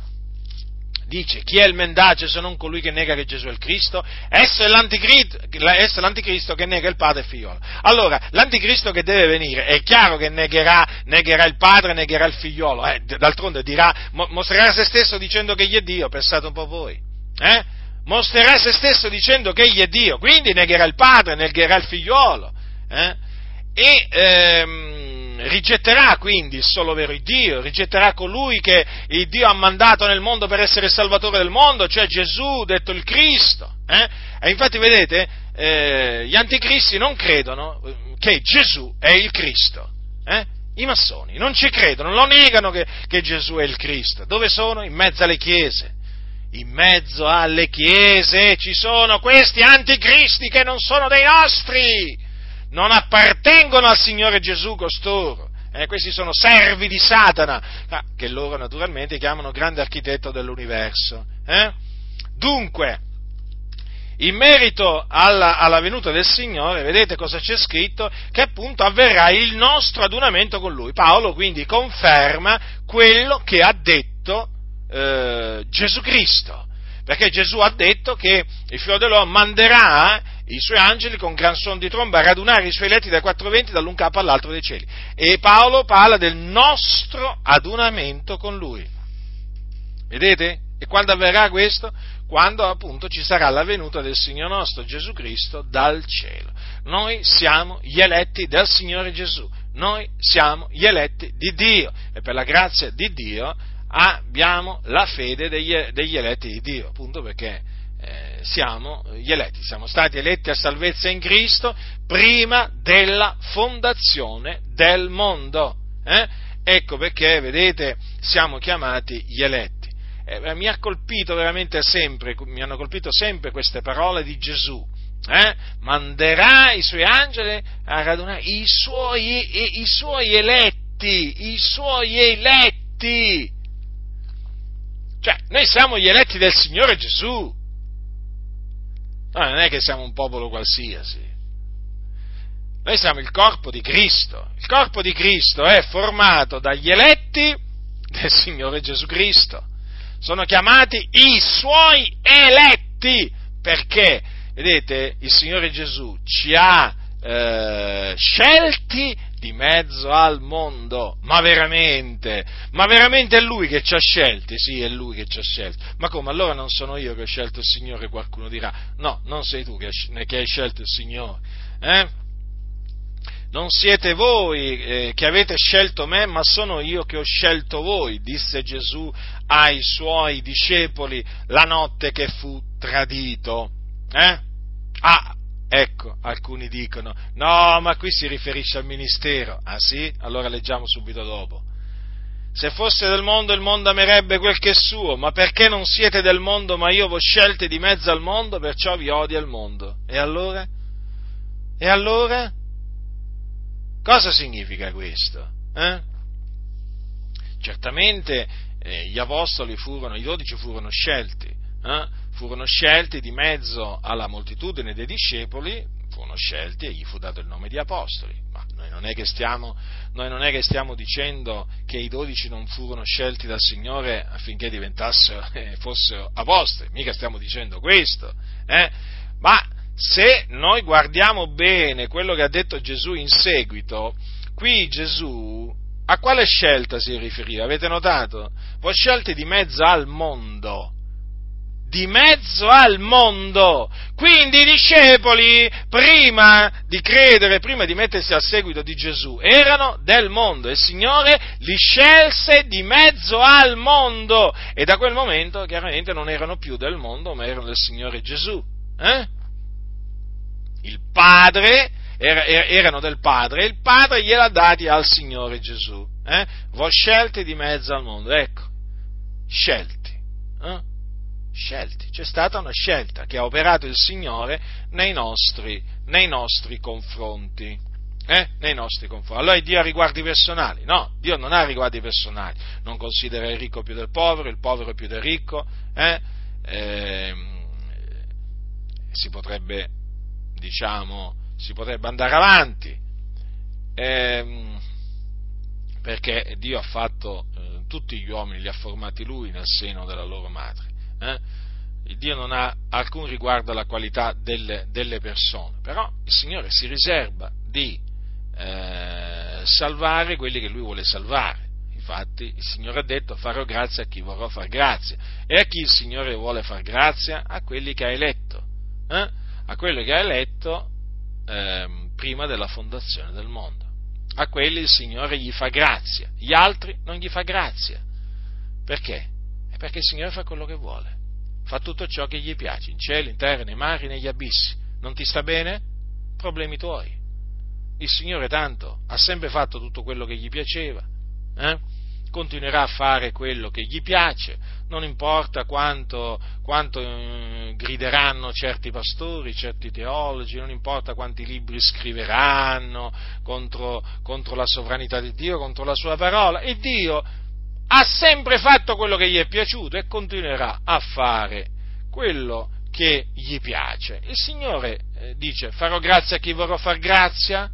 dice 1.09 1.42
chi 1.42 1.57
è 1.57 1.64
il 1.64 1.73
mendace 1.73 2.29
se 2.29 2.40
non 2.40 2.57
colui 2.57 2.83
che 2.83 2.90
nega 2.90 3.14
che 3.14 3.25
Gesù 3.25 3.47
è 3.47 3.51
il 3.51 3.59
Cristo? 3.59 4.05
Esso 4.29 4.62
è 4.62 4.68
l'anticristo, 4.68 5.38
esso 5.51 5.99
è 5.99 6.03
l'anticristo 6.03 6.55
che 6.55 6.66
nega 6.66 6.88
il 6.88 6.97
padre 6.97 7.21
e 7.21 7.23
il 7.23 7.29
figliolo. 7.29 7.59
Allora, 7.83 8.21
l'anticristo 8.31 8.92
che 8.92 9.03
deve 9.03 9.27
venire 9.27 9.64
è 9.64 9.83
chiaro 9.83 10.18
che 10.18 10.29
negherà, 10.29 10.87
negherà 11.07 11.44
il 11.47 11.57
padre, 11.57 11.94
negherà 11.94 12.27
il 12.27 12.35
figliolo, 12.35 12.87
eh, 12.87 13.01
d'altronde 13.05 13.62
dirà, 13.62 13.92
mostrerà 14.12 14.71
se 14.71 14.85
stesso 14.85 15.16
dicendo 15.16 15.55
che 15.55 15.62
egli 15.62 15.77
è 15.77 15.81
Dio, 15.81 16.09
pensate 16.09 16.47
un 16.47 16.53
po' 16.53 16.66
voi. 16.66 16.99
Eh? 17.40 17.64
Mostrerà 18.05 18.59
se 18.59 18.73
stesso 18.73 19.09
dicendo 19.09 19.53
che 19.53 19.62
egli 19.62 19.81
è 19.81 19.87
Dio, 19.87 20.18
quindi 20.18 20.53
negherà 20.53 20.85
il 20.85 20.94
padre, 20.94 21.35
negherà 21.35 21.77
il 21.77 21.85
figliolo. 21.85 22.53
Eh? 22.90 23.16
E, 23.75 24.07
ehm, 24.11 25.17
rigetterà 25.46 26.16
quindi 26.18 26.57
il 26.57 26.64
solo 26.64 26.94
vero 26.94 27.16
Dio, 27.22 27.61
rigetterà 27.61 28.12
colui 28.12 28.61
che 28.61 28.85
il 29.09 29.29
Dio 29.29 29.48
ha 29.48 29.53
mandato 29.53 30.07
nel 30.07 30.20
mondo 30.20 30.46
per 30.46 30.61
essere 30.61 30.87
il 30.87 30.92
Salvatore 30.92 31.38
del 31.38 31.51
mondo, 31.51 31.87
cioè 31.87 32.07
Gesù, 32.07 32.64
detto 32.64 32.92
il 32.92 33.05
Cristo. 33.05 33.74
Eh? 33.87 34.09
E 34.40 34.51
infatti 34.51 34.79
vedete, 34.79 35.29
eh, 35.55 36.27
gli 36.27 36.37
anticristi 36.37 36.98
non 36.98 37.14
credono 37.16 37.81
che 38.18 38.40
Gesù 38.40 38.94
è 38.98 39.11
il 39.11 39.31
Cristo. 39.31 39.88
Eh? 40.24 40.44
I 40.77 40.87
massoni 40.87 41.38
non 41.38 41.55
ci 41.55 41.70
credono, 41.70 42.12
lo 42.12 42.27
negano 42.27 42.70
che, 42.70 42.87
che 43.07 43.20
Gesù 43.20 43.55
è 43.57 43.64
il 43.64 43.77
Cristo. 43.77 44.24
Dove 44.27 44.48
sono? 44.48 44.83
In 44.83 44.94
mezzo 44.94 45.24
alle 45.24 45.37
chiese 45.37 45.96
in 46.53 46.70
mezzo 46.70 47.27
alle 47.27 47.68
chiese 47.68 48.57
ci 48.57 48.72
sono 48.72 49.18
questi 49.18 49.61
anticristi 49.61 50.48
che 50.48 50.64
non 50.64 50.79
sono 50.79 51.07
dei 51.09 51.22
nostri, 51.22 52.16
non 52.70 52.90
appartengono 52.90 53.87
al 53.87 53.96
Signore 53.96 54.40
Gesù 54.40 54.74
costoro, 54.76 55.48
Eh, 55.70 55.87
questi 55.87 56.11
sono 56.11 56.33
servi 56.33 56.88
di 56.88 56.98
Satana, 56.98 57.62
ah, 57.90 58.02
che 58.16 58.26
loro 58.28 58.57
naturalmente 58.57 59.18
chiamano 59.18 59.50
grande 59.50 59.83
architetto 59.83 60.31
dell'universo. 60.31 61.26
Eh? 61.46 61.72
Dunque, 62.37 62.98
in 64.18 64.35
merito 64.35 65.04
alla, 65.07 65.59
alla, 65.59 65.81
venuta 65.81 66.11
del 66.11 66.24
Signore, 66.24 66.83
vedete 66.83 67.14
cosa 67.14 67.38
c'è 67.38 67.57
scritto? 67.57 68.11
Che 68.33 68.40
appunto 68.40 68.83
avverrà 68.83 69.31
il 69.31 69.57
nostro 69.57 70.02
adunamento 70.02 70.59
con 70.59 70.72
Lui. 70.72 70.92
Paolo 70.92 71.35
quindi 71.35 71.66
conferma 71.66 72.61
quello 72.87 73.42
che 73.44 73.61
ha 73.61 73.72
detto 73.72 74.48
eh, 74.90 75.64
Gesù 75.68 76.00
Cristo, 76.00 76.66
perché 77.04 77.28
Gesù 77.28 77.59
ha 77.59 77.70
detto 77.70 78.16
che 78.16 78.44
il 78.70 78.81
figlio 78.81 78.98
dell'uomo 78.98 79.31
manderà 79.31 80.20
i 80.49 80.61
suoi 80.61 80.79
angeli 80.79 81.17
con 81.17 81.35
gran 81.35 81.55
suono 81.55 81.79
di 81.79 81.89
tromba 81.89 82.19
a 82.19 82.23
radunare 82.23 82.67
i 82.67 82.73
suoi 82.73 82.89
letti 82.89 83.09
dai 83.09 83.21
quattro 83.21 83.49
venti 83.51 83.73
dall'un 83.73 83.95
capo 83.95 84.19
all'altro 84.19 84.51
dei 84.51 84.63
cieli. 84.63 84.87
E 85.15 85.39
Paolo 85.39 85.85
parla 85.85 86.17
del 86.17 86.37
nostro 86.37 87.39
adunamento 87.43 88.37
con 88.37 88.57
Lui. 88.57 88.87
Vedete? 90.09 90.61
E 90.79 90.87
quando 90.87 91.13
avverrà 91.13 91.51
questo? 91.51 91.93
Quando 92.27 92.65
appunto 92.65 93.09
ci 93.09 93.23
sarà 93.23 93.51
la 93.51 93.65
venuta 93.65 94.01
del 94.01 94.15
Signore 94.15 94.55
nostro 94.55 94.85
Gesù 94.85 95.13
Cristo 95.13 95.63
dal 95.69 96.05
cielo. 96.07 96.53
Noi 96.85 97.21
siamo 97.23 97.79
gli 97.83 98.01
eletti 98.01 98.47
del 98.47 98.69
Signore 98.69 99.13
Gesù, 99.13 99.49
noi 99.75 100.09
siamo 100.19 100.69
gli 100.71 100.87
eletti 100.87 101.33
di 101.37 101.53
Dio 101.55 101.93
e 102.15 102.21
per 102.21 102.35
la 102.35 102.45
grazia 102.45 102.91
di 102.91 103.13
Dio 103.13 103.55
abbiamo 103.89 104.81
la 104.85 105.07
fede 105.07 105.49
degli, 105.49 105.75
degli 105.93 106.17
eletti 106.17 106.49
di 106.49 106.61
Dio, 106.61 106.89
appunto 106.89 107.23
perché 107.23 107.63
eh, 108.01 108.41
siamo 108.43 109.03
gli 109.15 109.31
eletti, 109.31 109.63
siamo 109.63 109.87
stati 109.87 110.19
eletti 110.19 110.51
a 110.51 110.55
salvezza 110.55 111.09
in 111.09 111.21
Cristo 111.21 111.75
prima 112.07 112.71
della 112.83 113.37
fondazione 113.39 114.61
del 114.75 115.09
mondo. 115.09 115.77
Eh? 116.05 116.29
Ecco 116.65 116.97
perché, 116.97 117.41
vedete, 117.41 117.97
siamo 118.21 118.59
chiamati 118.59 119.23
gli 119.27 119.43
eletti 119.43 119.79
eh, 120.29 120.55
mi 120.55 120.69
ha 120.69 120.79
colpito 120.79 121.35
veramente 121.35 121.83
sempre, 121.83 122.35
mi 122.45 122.61
hanno 122.61 122.77
colpito 122.77 123.11
sempre 123.11 123.51
queste 123.51 123.81
parole 123.81 124.23
di 124.23 124.37
Gesù. 124.37 124.85
Eh? 125.27 125.55
Manderà 125.81 126.73
i 126.73 126.83
suoi 126.83 127.03
angeli 127.03 127.63
a 127.87 128.03
radunare 128.03 128.41
i 128.43 128.65
suoi, 128.67 129.57
i, 129.57 129.81
i 129.81 129.87
suoi 129.87 130.35
eletti, 130.35 131.53
i 131.53 131.59
suoi 131.59 132.19
eletti. 132.19 133.51
Cioè, 135.21 135.37
noi 135.49 135.67
siamo 135.67 135.99
gli 135.99 136.09
eletti 136.09 136.37
del 136.37 136.53
Signore 136.53 136.97
Gesù. 136.97 137.53
No, 139.33 139.45
non 139.45 139.59
è 139.59 139.69
che 139.69 139.81
siamo 139.81 140.03
un 140.03 140.12
popolo 140.12 140.49
qualsiasi. 140.49 141.27
Noi 142.85 142.97
siamo 142.97 143.21
il 143.21 143.31
corpo 143.31 143.71
di 143.71 143.81
Cristo. 143.81 144.51
Il 144.57 144.67
corpo 144.67 145.03
di 145.03 145.12
Cristo 145.12 145.64
è 145.64 145.83
formato 145.83 146.59
dagli 146.59 146.91
eletti 146.91 147.55
del 148.11 148.33
Signore 148.33 148.81
Gesù 148.81 149.07
Cristo 149.07 149.62
sono 150.21 150.45
chiamati 150.45 151.09
i 151.11 151.41
suoi 151.41 152.17
eletti, 152.23 153.33
perché, 153.62 154.23
vedete, 154.55 155.14
il 155.21 155.31
Signore 155.31 155.71
Gesù 155.71 156.17
ci 156.25 156.55
ha 156.55 156.95
eh, 157.21 158.14
scelti 158.17 159.17
di 159.38 159.53
mezzo 159.53 160.11
al 160.11 160.40
mondo, 160.40 161.16
ma 161.22 161.40
veramente, 161.40 162.44
ma 162.72 162.87
veramente 162.87 163.38
è 163.38 163.40
Lui 163.40 163.68
che 163.68 163.83
ci 163.83 163.94
ha 163.94 163.98
scelti, 163.98 164.55
sì, 164.57 164.81
è 164.81 164.88
Lui 164.88 165.16
che 165.16 165.27
ci 165.27 165.38
ha 165.38 165.42
scelti, 165.42 165.83
ma 165.98 166.09
come, 166.09 166.31
allora 166.31 166.55
non 166.55 166.68
sono 166.68 166.96
io 166.96 167.14
che 167.14 167.22
ho 167.22 167.27
scelto 167.27 167.61
il 167.61 167.64
Signore, 167.64 168.09
qualcuno 168.09 168.48
dirà, 168.48 168.72
no, 168.98 169.20
non 169.24 169.44
sei 169.44 169.64
tu 169.64 169.77
che, 169.77 169.90
hai 170.37 170.46
scelto 170.46 170.81
il 170.83 170.87
Signore, 170.87 171.40
eh? 171.81 172.09
non 173.51 173.70
siete 173.70 174.12
voi 174.12 174.83
eh, 174.83 175.12
che 175.14 175.27
avete 175.27 175.55
scelto 175.57 176.07
me, 176.07 176.27
ma 176.27 176.42
sono 176.42 176.81
io 176.81 177.05
che 177.05 177.16
ho 177.16 177.24
scelto 177.24 177.81
voi, 177.81 178.20
disse 178.20 178.62
Gesù 178.62 179.11
ai 179.46 179.81
suoi 179.83 180.42
discepoli 180.42 181.24
la 181.46 181.62
notte 181.62 182.12
che 182.12 182.29
fu 182.29 182.61
tradito. 182.79 183.70
Eh? 184.12 184.38
Ah, 185.01 185.35
ecco, 185.68 186.16
alcuni 186.22 186.68
dicono, 186.68 187.14
no, 187.35 187.81
ma 187.81 187.96
qui 187.96 188.11
si 188.11 188.26
riferisce 188.26 188.78
al 188.78 188.85
ministero. 188.85 189.61
Ah 189.62 189.78
sì? 189.78 190.12
Allora 190.20 190.48
leggiamo 190.48 190.85
subito 190.87 191.22
dopo. 191.22 191.62
Se 192.52 192.70
fosse 192.70 193.09
del 193.09 193.22
mondo 193.22 193.52
il 193.52 193.61
mondo 193.61 193.90
amerebbe 193.90 194.38
quel 194.38 194.59
che 194.59 194.70
è 194.70 194.74
suo, 194.74 195.16
ma 195.16 195.31
perché 195.31 195.68
non 195.68 195.85
siete 195.85 196.22
del 196.22 196.40
mondo, 196.40 196.76
ma 196.76 196.90
io 196.90 197.09
vi 197.09 197.20
scelte 197.20 197.68
di 197.68 197.78
mezzo 197.78 198.11
al 198.11 198.20
mondo, 198.20 198.59
perciò 198.59 198.96
vi 198.96 199.09
odia 199.11 199.38
il 199.38 199.46
mondo. 199.46 199.98
E 200.07 200.18
allora? 200.18 200.66
E 201.78 201.88
allora? 201.88 202.50
Cosa 204.02 204.33
significa 204.33 204.90
questo? 204.90 205.48
Eh? 205.74 206.00
Certamente 207.61 208.48
eh, 208.81 209.09
gli 209.09 209.18
apostoli 209.18 209.76
furono, 209.76 210.16
i 210.16 210.22
dodici 210.22 210.57
furono 210.57 210.88
scelti, 210.90 211.46
eh? 211.85 212.07
Furono 212.38 212.64
scelti 212.64 213.20
di 213.20 213.33
mezzo 213.33 213.98
alla 214.01 214.29
moltitudine 214.29 214.94
dei 214.94 215.07
discepoli, 215.07 215.85
furono 216.12 216.37
scelti 216.37 216.87
e 216.87 216.92
gli 216.92 217.03
fu 217.03 217.18
dato 217.18 217.40
il 217.40 217.48
nome 217.48 217.68
di 217.68 217.79
apostoli. 217.79 218.33
Ma 218.53 218.64
noi 218.77 218.88
non 218.90 219.05
è 219.05 219.12
che 219.12 219.27
stiamo, 219.27 219.77
è 220.14 220.51
che 220.53 220.62
stiamo 220.62 220.94
dicendo 220.94 221.66
che 221.85 221.98
i 221.98 222.07
dodici 222.09 222.48
non 222.48 222.64
furono 222.68 223.03
scelti 223.03 223.48
dal 223.48 223.59
Signore 223.59 224.24
affinché 224.24 224.70
diventassero, 224.70 225.44
eh, 225.53 225.74
fossero 225.81 226.31
apostoli, 226.33 226.90
mica 226.92 227.12
stiamo 227.12 227.38
dicendo 227.38 227.81
questo, 227.81 228.33
eh? 228.66 228.88
ma 229.40 229.61
se 229.96 230.46
noi 230.51 230.83
guardiamo 230.83 231.48
bene 231.48 232.07
quello 232.07 232.37
che 232.37 232.42
ha 232.42 232.48
detto 232.48 232.81
Gesù 232.81 233.14
in 233.14 233.27
seguito, 233.27 234.14
qui 234.55 234.87
Gesù 234.87 235.74
a 236.07 236.18
quale 236.18 236.44
scelta 236.44 237.01
si 237.01 237.18
riferiva? 237.18 237.64
Avete 237.64 237.88
notato? 237.88 238.53
Voi 238.79 238.94
scelte 238.94 239.35
di 239.35 239.44
mezzo 239.44 239.83
al 239.83 240.07
mondo. 240.07 240.92
Di 241.88 242.07
mezzo 242.07 242.68
al 242.68 242.98
mondo. 242.98 243.90
Quindi 244.14 244.61
i 244.61 244.64
discepoli, 244.64 245.70
prima 245.88 246.70
di 246.87 247.01
credere, 247.01 247.61
prima 247.61 247.85
di 247.85 247.94
mettersi 247.94 248.35
al 248.35 248.42
seguito 248.42 248.83
di 248.83 248.94
Gesù, 248.94 249.38
erano 249.40 249.98
del 250.03 250.29
mondo. 250.29 250.68
Il 250.68 250.77
Signore 250.77 251.38
li 251.61 251.77
scelse 251.77 252.66
di 252.66 252.83
mezzo 252.83 253.40
al 253.40 253.77
mondo. 253.77 254.55
E 254.74 254.85
da 254.85 254.96
quel 254.96 255.14
momento 255.14 255.64
chiaramente 255.64 256.12
non 256.12 256.29
erano 256.29 256.57
più 256.57 256.77
del 256.77 256.96
mondo, 256.96 257.35
ma 257.35 257.46
erano 257.46 257.66
del 257.66 257.77
Signore 257.77 258.20
Gesù. 258.20 258.62
Eh? 259.01 259.37
il 260.83 261.01
padre, 261.12 261.90
er, 262.18 262.66
erano 262.70 263.01
del 263.01 263.18
padre, 263.20 263.62
e 263.62 263.66
il 263.66 263.81
padre 263.81 264.22
gliel'ha 264.22 264.48
dati 264.48 264.88
al 264.88 265.05
Signore 265.05 265.59
Gesù. 265.61 266.07
Eh? 266.24 266.46
Voi 266.72 266.90
scelti 266.90 267.44
di 267.44 267.55
mezzo 267.55 267.94
al 267.94 268.03
mondo, 268.03 268.31
ecco, 268.31 268.62
scelti. 269.48 269.98
Scelti, 271.59 272.09
c'è 272.11 272.25
stata 272.25 272.61
una 272.61 272.71
scelta 272.71 273.25
che 273.27 273.37
ha 273.37 273.44
operato 273.44 273.87
il 273.87 273.97
Signore 273.97 274.61
nei 274.90 275.12
nostri, 275.12 275.83
nei 276.07 276.29
nostri 276.29 276.79
confronti. 276.79 277.87
Eh? 278.27 278.47
nei 278.59 278.75
nostri 278.75 279.07
confronti. 279.09 279.42
Allora 279.42 279.59
Dio 279.59 279.79
ha 279.79 279.83
riguardi 279.83 280.23
personali? 280.23 280.85
No, 280.85 281.14
Dio 281.18 281.38
non 281.38 281.53
ha 281.53 281.64
riguardi 281.64 281.99
personali, 282.01 282.59
non 282.83 282.99
considera 282.99 283.49
il 283.49 283.57
ricco 283.59 283.83
più 283.83 283.94
del 283.94 284.11
povero, 284.11 284.51
il 284.51 284.61
povero 284.61 284.92
più 284.92 285.07
del 285.07 285.23
ricco, 285.23 285.66
eh? 285.94 286.21
Eh, 286.62 287.35
si 289.12 289.31
potrebbe 289.31 289.88
diciamo, 290.59 291.35
si 291.57 291.73
potrebbe 291.73 292.09
andare 292.09 292.35
avanti, 292.35 292.97
ehm, 293.94 294.79
perché 296.03 296.55
Dio 296.59 296.79
ha 296.79 296.83
fatto 296.83 297.47
eh, 297.57 297.87
tutti 297.88 298.18
gli 298.18 298.31
uomini, 298.31 298.61
li 298.61 298.68
ha 298.68 298.73
formati 298.73 299.25
Lui 299.25 299.51
nel 299.51 299.64
seno 299.64 300.05
della 300.05 300.25
loro 300.25 300.49
madre. 300.49 300.88
Eh? 301.20 301.38
Dio 302.16 302.35
non 302.35 302.52
ha 302.52 302.74
alcun 302.88 303.26
riguardo 303.26 303.72
alla 303.72 303.85
qualità 303.85 304.33
delle, 304.33 304.87
delle 304.90 305.20
persone, 305.20 305.78
però 305.83 306.11
il 306.24 306.33
Signore 306.33 306.70
si 306.70 306.87
riserva 306.87 307.50
di 307.70 308.00
eh, 308.57 309.61
salvare 309.64 310.37
quelli 310.37 310.59
che 310.61 310.68
Lui 310.68 310.81
vuole 310.81 311.04
salvare. 311.04 311.66
Infatti 311.92 312.44
il 312.44 312.62
Signore 312.62 313.00
ha 313.00 313.04
detto 313.04 313.37
farò 313.37 313.64
grazia 313.64 314.04
a 314.04 314.07
chi 314.07 314.22
vorrò 314.22 314.48
far 314.48 314.68
grazia 314.68 315.16
e 315.46 315.61
a 315.61 315.64
chi 315.64 315.81
il 315.81 315.88
Signore 315.88 316.35
vuole 316.35 316.62
far 316.62 316.81
grazia 316.81 317.44
a 317.46 317.61
quelli 317.62 317.92
che 317.92 318.07
ha 318.07 318.11
eletto. 318.11 318.62
Eh? 319.11 319.46
a 319.70 319.76
quello 319.76 320.02
che 320.02 320.12
ha 320.12 320.20
eletto 320.20 320.90
eh, 321.46 321.87
prima 322.16 322.46
della 322.46 322.66
fondazione 322.66 323.33
del 323.33 323.46
mondo. 323.46 323.87
A 324.37 324.48
quelli 324.48 324.81
il 324.81 324.88
Signore 324.88 325.38
gli 325.38 325.50
fa 325.50 325.68
grazia, 325.68 326.31
gli 326.37 326.52
altri 326.52 326.96
non 327.04 327.16
gli 327.16 327.28
fa 327.28 327.42
grazia. 327.42 328.00
Perché? 328.85 329.28
Perché 329.79 329.99
il 329.99 330.05
Signore 330.05 330.33
fa 330.33 330.43
quello 330.43 330.67
che 330.67 330.75
vuole, 330.75 331.17
fa 331.64 331.79
tutto 331.79 332.07
ciò 332.07 332.27
che 332.27 332.41
gli 332.41 332.55
piace, 332.57 332.91
in 332.91 332.99
cielo, 332.99 333.29
in 333.29 333.37
terra, 333.37 333.62
nei 333.62 333.77
mari, 333.77 334.09
negli 334.09 334.27
abissi. 334.27 334.77
Non 335.01 335.14
ti 335.14 335.25
sta 335.25 335.43
bene? 335.43 335.81
Problemi 336.37 336.77
tuoi. 336.77 337.17
Il 337.98 338.09
Signore 338.09 338.48
tanto 338.48 339.00
ha 339.07 339.17
sempre 339.17 339.48
fatto 339.48 339.79
tutto 339.79 340.02
quello 340.02 340.25
che 340.25 340.37
gli 340.37 340.48
piaceva, 340.48 341.02
eh? 341.57 341.79
continuerà 342.31 342.83
a 342.83 342.87
fare 342.87 343.33
quello 343.33 343.71
che 343.71 343.83
gli 343.83 344.02
piace, 344.02 344.57
non 344.88 345.02
importa 345.02 345.65
quanto, 345.65 346.40
quanto 346.63 347.00
eh, 347.00 347.75
grideranno 347.77 348.52
certi 348.52 348.90
pastori, 348.90 349.55
certi 349.55 349.90
teologi, 349.90 350.57
non 350.57 350.71
importa 350.71 351.15
quanti 351.15 351.44
libri 351.44 351.81
scriveranno 351.81 353.13
contro, 353.42 354.05
contro 354.23 354.55
la 354.55 354.67
sovranità 354.67 355.21
di 355.21 355.33
Dio, 355.33 355.59
contro 355.59 355.85
la 355.85 355.94
sua 355.94 356.17
parola, 356.17 356.61
e 356.61 356.77
Dio 356.79 357.23
ha 357.89 358.05
sempre 358.05 358.59
fatto 358.59 358.97
quello 358.97 359.17
che 359.17 359.31
gli 359.31 359.37
è 359.37 359.47
piaciuto 359.47 359.97
e 359.97 360.07
continuerà 360.07 360.81
a 360.85 361.01
fare 361.01 361.67
quello 362.11 362.71
che 362.91 363.27
gli 363.35 363.59
piace. 363.61 364.21
Il 364.25 364.35
Signore 364.35 365.01
eh, 365.17 365.35
dice 365.37 365.71
farò 365.73 365.99
grazia 365.99 366.37
a 366.37 366.39
chi 366.39 366.53
vorrò 366.53 366.77
far 366.77 366.99
grazia, 366.99 367.71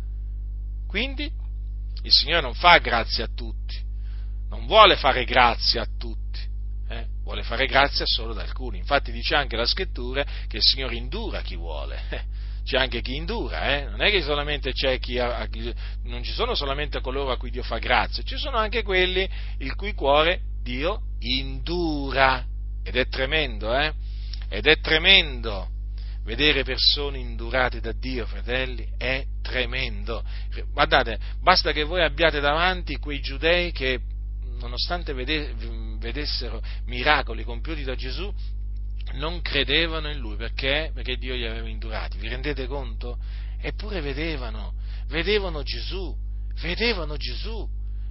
quindi 0.86 1.30
il 2.02 2.12
Signore 2.12 2.42
non 2.42 2.54
fa 2.54 2.78
grazia 2.78 3.24
a 3.24 3.30
tutti, 3.34 3.76
non 4.50 4.66
vuole 4.66 4.96
fare 4.96 5.24
grazia 5.24 5.82
a 5.82 5.88
tutti, 5.98 6.40
eh? 6.88 7.06
vuole 7.22 7.42
fare 7.42 7.66
grazia 7.66 8.04
solo 8.06 8.32
ad 8.32 8.38
alcuni. 8.38 8.78
Infatti 8.78 9.10
dice 9.10 9.34
anche 9.34 9.56
la 9.56 9.66
scrittura 9.66 10.24
che 10.46 10.58
il 10.58 10.62
Signore 10.62 10.94
indura 10.94 11.40
chi 11.40 11.56
vuole. 11.56 12.00
C'è 12.64 12.78
anche 12.78 13.02
chi 13.02 13.16
indura, 13.16 13.76
eh? 13.76 13.88
non 13.90 14.00
è 14.00 14.10
che 14.10 14.22
solamente 14.22 14.72
c'è 14.72 14.98
chi, 14.98 15.18
ha, 15.18 15.46
chi, 15.48 15.72
non 16.04 16.22
ci 16.22 16.32
sono 16.32 16.54
solamente 16.54 17.00
coloro 17.00 17.30
a 17.30 17.36
cui 17.36 17.50
Dio 17.50 17.62
fa 17.62 17.76
grazia, 17.78 18.22
ci 18.22 18.38
sono 18.38 18.56
anche 18.56 18.82
quelli 18.82 19.28
il 19.58 19.74
cui 19.74 19.92
cuore 19.92 20.40
Dio 20.62 21.02
indura. 21.20 22.44
Ed 22.82 22.96
è 22.96 23.06
tremendo, 23.08 23.74
eh? 23.76 23.92
Ed 24.48 24.66
è 24.66 24.78
tremendo 24.80 25.68
vedere 26.24 26.64
persone 26.64 27.18
indurate 27.18 27.80
da 27.80 27.92
Dio, 27.92 28.26
fratelli, 28.26 28.88
è 28.96 29.24
tremendo. 29.42 30.24
Guardate, 30.72 31.18
basta 31.40 31.72
che 31.72 31.84
voi 31.84 32.02
abbiate 32.02 32.40
davanti 32.40 32.96
quei 32.96 33.20
giudei 33.20 33.72
che, 33.72 34.00
nonostante 34.58 35.12
vedessero 35.12 36.62
miracoli 36.86 37.44
compiuti 37.44 37.84
da 37.84 37.94
Gesù, 37.94 38.32
non 39.14 39.40
credevano 39.42 40.10
in 40.10 40.18
lui 40.18 40.36
perché? 40.36 40.90
Perché 40.94 41.16
Dio 41.16 41.34
li 41.34 41.46
aveva 41.46 41.68
indurati. 41.68 42.18
Vi 42.18 42.28
rendete 42.28 42.66
conto? 42.66 43.18
Eppure 43.60 44.00
vedevano, 44.00 44.74
vedevano 45.08 45.62
Gesù, 45.62 46.14
vedevano 46.60 47.16
Gesù 47.16 47.68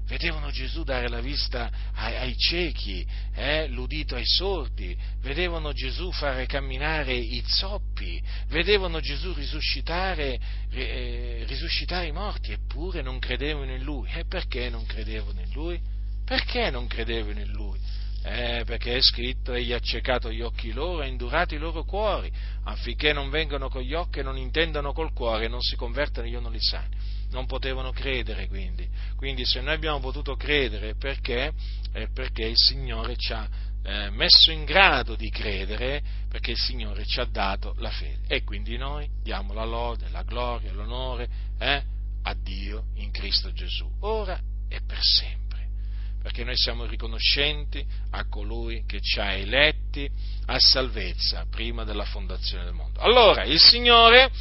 vedevano 0.07 0.51
Gesù 0.51 0.83
dare 0.83 1.07
la 1.07 1.21
vista 1.21 1.71
ai, 1.93 2.15
ai 2.17 2.37
ciechi, 2.37 3.05
eh, 3.35 3.67
l'udito 3.67 4.15
ai 4.15 4.25
sordi, 4.25 4.95
vedevano 5.21 5.73
Gesù 5.73 6.11
fare 6.11 6.45
camminare 6.45 7.13
i 7.13 7.43
zoppi, 7.45 8.21
vedevano 8.47 8.99
Gesù 8.99 9.33
risuscitare, 9.33 10.39
eh, 10.71 11.43
risuscitare 11.47 12.07
i 12.07 12.11
morti, 12.11 12.51
eppure 12.51 13.01
non 13.01 13.19
credevano 13.19 13.73
in 13.73 13.83
Lui. 13.83 14.09
E 14.13 14.25
perché 14.25 14.69
non 14.69 14.85
credevano 14.85 15.39
in 15.39 15.51
Lui? 15.51 15.79
Perché 16.25 16.69
non 16.69 16.87
credevano 16.87 17.39
in 17.39 17.51
Lui? 17.51 17.79
Eh, 18.25 18.63
perché 18.65 18.95
è 18.95 19.01
scritto, 19.01 19.53
egli 19.53 19.73
ha 19.73 19.77
accecato 19.77 20.31
gli 20.31 20.41
occhi 20.41 20.71
loro 20.71 21.01
e 21.01 21.07
indurato 21.07 21.55
i 21.55 21.57
loro 21.57 21.83
cuori, 21.83 22.31
affinché 22.63 23.11
non 23.11 23.29
vengano 23.29 23.69
con 23.69 23.81
gli 23.81 23.93
occhi 23.93 24.19
e 24.19 24.23
non 24.23 24.37
intendano 24.37 24.93
col 24.93 25.11
cuore 25.11 25.45
e 25.45 25.47
non 25.49 25.61
si 25.61 25.75
convertano 25.75 26.27
io 26.27 26.39
non 26.39 26.51
li 26.51 26.61
sani 26.61 27.21
non 27.33 27.47
potevano 27.47 27.91
credere 27.91 28.47
quindi. 28.47 28.87
Quindi 29.15 29.43
se 29.43 29.59
noi 29.59 29.73
abbiamo 29.73 29.99
potuto 29.99 30.35
credere 30.35 30.95
perché? 30.95 31.51
È 31.91 32.07
perché 32.13 32.45
il 32.45 32.55
Signore 32.55 33.17
ci 33.17 33.33
ha 33.33 33.49
eh, 33.83 34.09
messo 34.11 34.51
in 34.51 34.63
grado 34.63 35.15
di 35.15 35.29
credere, 35.29 36.01
perché 36.29 36.51
il 36.51 36.57
Signore 36.57 37.05
ci 37.05 37.19
ha 37.19 37.25
dato 37.25 37.75
la 37.77 37.89
fede. 37.89 38.21
E 38.27 38.43
quindi 38.43 38.77
noi 38.77 39.09
diamo 39.21 39.53
la 39.53 39.65
lode, 39.65 40.09
la 40.09 40.23
gloria, 40.23 40.71
l'onore 40.71 41.27
eh, 41.59 41.83
a 42.23 42.33
Dio 42.33 42.85
in 42.95 43.11
Cristo 43.11 43.51
Gesù, 43.51 43.89
ora 43.99 44.39
e 44.69 44.79
per 44.85 44.99
sempre. 45.01 45.52
Perché 46.23 46.45
noi 46.45 46.55
siamo 46.55 46.85
riconoscenti 46.85 47.85
a 48.11 48.25
colui 48.29 48.85
che 48.87 49.01
ci 49.01 49.19
ha 49.19 49.33
eletti 49.33 50.09
a 50.45 50.57
salvezza 50.57 51.45
prima 51.51 51.83
della 51.83 52.05
fondazione 52.05 52.63
del 52.63 52.73
mondo. 52.73 53.01
Allora, 53.01 53.43
il 53.43 53.59
Signore 53.59 54.31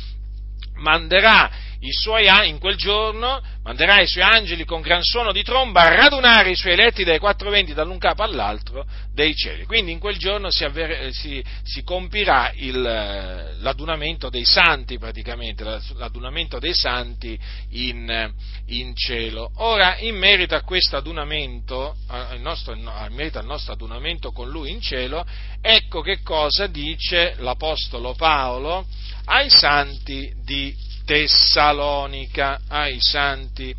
manderà 0.76 1.51
i 1.83 1.93
suoi, 1.93 2.28
in 2.49 2.59
quel 2.59 2.76
giorno 2.76 3.43
manderà 3.64 4.01
i 4.01 4.07
suoi 4.07 4.22
angeli 4.22 4.64
con 4.64 4.80
gran 4.83 5.03
suono 5.03 5.33
di 5.33 5.43
tromba 5.43 5.83
a 5.83 5.95
radunare 5.95 6.51
i 6.51 6.57
suoi 6.57 6.74
eletti 6.74 7.03
dai 7.03 7.18
quattro 7.18 7.51
venti 7.51 7.74
dall'un 7.74 7.99
capo 7.99 8.22
all'altro 8.22 8.87
dei 9.12 9.35
cieli. 9.35 9.64
Quindi 9.64 9.91
in 9.91 9.99
quel 9.99 10.16
giorno 10.16 10.51
si, 10.51 10.64
avver, 10.64 11.12
si, 11.12 11.43
si 11.64 11.83
compirà 11.83 12.53
il, 12.55 12.80
l'adunamento 12.80 14.30
dei 14.30 14.45
santi 14.45 14.97
praticamente, 14.97 15.64
l'adunamento 15.64 16.61
dei 16.61 16.74
santi 16.74 17.37
in, 17.70 18.33
in 18.66 18.95
cielo. 18.95 19.51
Ora, 19.57 19.99
in 19.99 20.16
merito 20.16 20.55
a 20.55 20.62
questo 20.62 20.97
adunamento, 20.97 21.97
in 22.37 23.14
merito 23.14 23.39
al 23.39 23.47
nostro 23.47 23.72
adunamento 23.72 24.30
con 24.30 24.49
lui 24.49 24.70
in 24.70 24.80
cielo, 24.80 25.26
ecco 25.61 26.01
che 26.01 26.20
cosa 26.22 26.68
dice 26.68 27.35
l'Apostolo 27.39 28.14
Paolo 28.14 28.87
ai 29.24 29.51
santi 29.51 30.33
di 30.45 30.91
Tessalonica, 31.13 32.63
ai 32.69 32.97
santi 32.99 33.77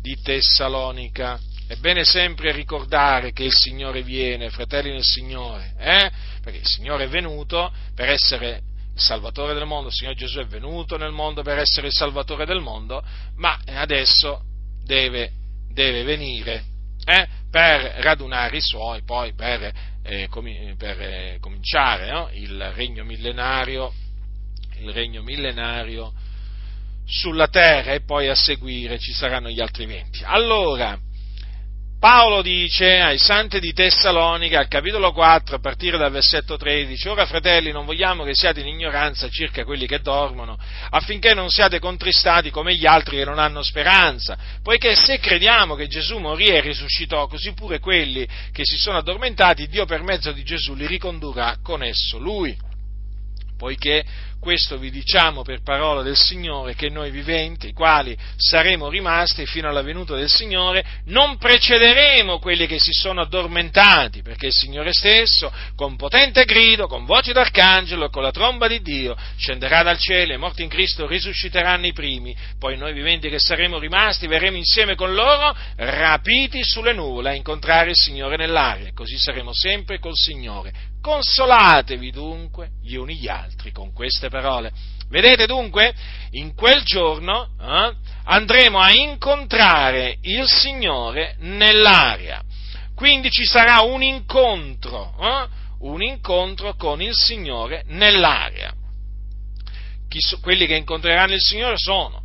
di 0.00 0.16
Tessalonica. 0.22 1.36
È 1.66 1.74
bene 1.74 2.04
sempre 2.04 2.52
ricordare 2.52 3.32
che 3.32 3.42
il 3.42 3.52
Signore 3.52 4.04
viene, 4.04 4.48
fratelli 4.48 4.92
nel 4.92 5.02
Signore, 5.02 5.74
eh? 5.76 6.08
perché 6.40 6.58
il 6.58 6.66
Signore 6.68 7.06
è 7.06 7.08
venuto 7.08 7.72
per 7.96 8.08
essere 8.10 8.62
il 8.94 9.00
Salvatore 9.00 9.54
del 9.54 9.66
mondo, 9.66 9.88
il 9.88 9.94
Signore 9.94 10.14
Gesù 10.14 10.38
è 10.38 10.46
venuto 10.46 10.96
nel 10.96 11.10
mondo 11.10 11.42
per 11.42 11.58
essere 11.58 11.88
il 11.88 11.92
Salvatore 11.92 12.46
del 12.46 12.60
mondo, 12.60 13.02
ma 13.38 13.58
adesso 13.74 14.42
deve, 14.84 15.32
deve 15.72 16.04
venire 16.04 16.62
eh? 17.04 17.26
per 17.50 17.96
radunare 18.02 18.56
i 18.56 18.62
suoi, 18.62 19.02
poi 19.02 19.34
per, 19.34 19.72
eh, 20.04 20.28
com- 20.28 20.76
per 20.76 21.00
eh, 21.00 21.38
cominciare 21.40 22.08
no? 22.08 22.30
il 22.34 22.70
regno 22.70 23.02
millenario 23.02 23.92
il 24.80 24.92
regno 24.92 25.22
millenario 25.22 26.12
sulla 27.08 27.48
terra 27.48 27.92
e 27.92 28.04
poi 28.04 28.28
a 28.28 28.34
seguire 28.34 28.98
ci 28.98 29.12
saranno 29.12 29.48
gli 29.48 29.60
altri 29.60 29.86
venti. 29.86 30.22
Allora, 30.24 30.98
Paolo 31.98 32.42
dice 32.42 33.00
ai 33.00 33.18
santi 33.18 33.58
di 33.58 33.72
Tessalonica, 33.72 34.60
al 34.60 34.68
capitolo 34.68 35.12
4, 35.12 35.56
a 35.56 35.58
partire 35.58 35.98
dal 35.98 36.12
versetto 36.12 36.56
13, 36.56 37.08
ora 37.08 37.26
fratelli 37.26 37.72
non 37.72 37.84
vogliamo 37.84 38.22
che 38.22 38.36
siate 38.36 38.60
in 38.60 38.68
ignoranza 38.68 39.28
circa 39.28 39.64
quelli 39.64 39.84
che 39.84 39.98
dormono, 39.98 40.56
affinché 40.90 41.34
non 41.34 41.48
siate 41.48 41.80
contristati 41.80 42.50
come 42.50 42.76
gli 42.76 42.86
altri 42.86 43.16
che 43.16 43.24
non 43.24 43.40
hanno 43.40 43.62
speranza, 43.62 44.38
poiché 44.62 44.94
se 44.94 45.18
crediamo 45.18 45.74
che 45.74 45.88
Gesù 45.88 46.18
morì 46.18 46.46
e 46.46 46.60
risuscitò, 46.60 47.26
così 47.26 47.52
pure 47.52 47.80
quelli 47.80 48.28
che 48.52 48.64
si 48.64 48.76
sono 48.76 48.98
addormentati, 48.98 49.66
Dio 49.66 49.84
per 49.84 50.02
mezzo 50.02 50.30
di 50.30 50.44
Gesù 50.44 50.74
li 50.74 50.86
ricondurrà 50.86 51.56
con 51.64 51.82
esso 51.82 52.18
lui. 52.18 52.67
Poiché 53.58 54.04
questo 54.40 54.78
vi 54.78 54.90
diciamo 54.90 55.42
per 55.42 55.62
parola 55.62 56.02
del 56.02 56.16
Signore 56.16 56.76
che 56.76 56.88
noi 56.88 57.10
viventi, 57.10 57.68
i 57.68 57.72
quali 57.72 58.16
saremo 58.36 58.88
rimasti 58.88 59.44
fino 59.46 59.68
alla 59.68 59.82
venuta 59.82 60.14
del 60.14 60.30
Signore, 60.30 60.84
non 61.06 61.36
precederemo 61.38 62.38
quelli 62.38 62.68
che 62.68 62.78
si 62.78 62.92
sono 62.92 63.20
addormentati, 63.20 64.22
perché 64.22 64.46
il 64.46 64.52
Signore 64.52 64.92
stesso, 64.92 65.52
con 65.74 65.96
potente 65.96 66.44
grido, 66.44 66.86
con 66.86 67.04
voce 67.04 67.32
d'arcangelo 67.32 68.06
e 68.06 68.10
con 68.10 68.22
la 68.22 68.30
tromba 68.30 68.68
di 68.68 68.80
Dio, 68.80 69.16
scenderà 69.36 69.82
dal 69.82 69.98
cielo 69.98 70.32
e 70.32 70.36
morti 70.36 70.62
in 70.62 70.68
Cristo 70.68 71.08
risusciteranno 71.08 71.86
i 71.86 71.92
primi, 71.92 72.34
poi 72.60 72.76
noi 72.76 72.92
viventi 72.92 73.28
che 73.28 73.40
saremo 73.40 73.78
rimasti 73.78 74.28
verremo 74.28 74.56
insieme 74.56 74.94
con 74.94 75.14
loro, 75.14 75.54
rapiti 75.76 76.62
sulle 76.62 76.92
nuvole 76.92 77.30
a 77.30 77.34
incontrare 77.34 77.90
il 77.90 77.96
Signore 77.96 78.36
nell'aria, 78.36 78.92
così 78.94 79.18
saremo 79.18 79.50
sempre 79.52 79.98
col 79.98 80.14
Signore. 80.14 80.87
Consolatevi 81.00 82.10
dunque 82.10 82.70
gli 82.82 82.94
uni 82.94 83.16
gli 83.16 83.28
altri 83.28 83.72
con 83.72 83.92
queste 83.92 84.28
parole. 84.28 84.72
Vedete 85.08 85.46
dunque, 85.46 85.94
in 86.32 86.54
quel 86.54 86.82
giorno 86.82 87.50
eh, 87.60 87.94
andremo 88.24 88.78
a 88.78 88.92
incontrare 88.92 90.18
il 90.22 90.46
Signore 90.46 91.36
nell'aria. 91.38 92.42
Quindi 92.94 93.30
ci 93.30 93.46
sarà 93.46 93.80
un 93.80 94.02
incontro, 94.02 95.14
eh, 95.20 95.48
un 95.80 96.02
incontro 96.02 96.74
con 96.74 97.00
il 97.00 97.14
Signore 97.14 97.84
nell'aria. 97.86 98.74
So, 100.10 100.40
quelli 100.40 100.66
che 100.66 100.74
incontreranno 100.74 101.34
il 101.34 101.40
Signore 101.40 101.76
sono 101.76 102.22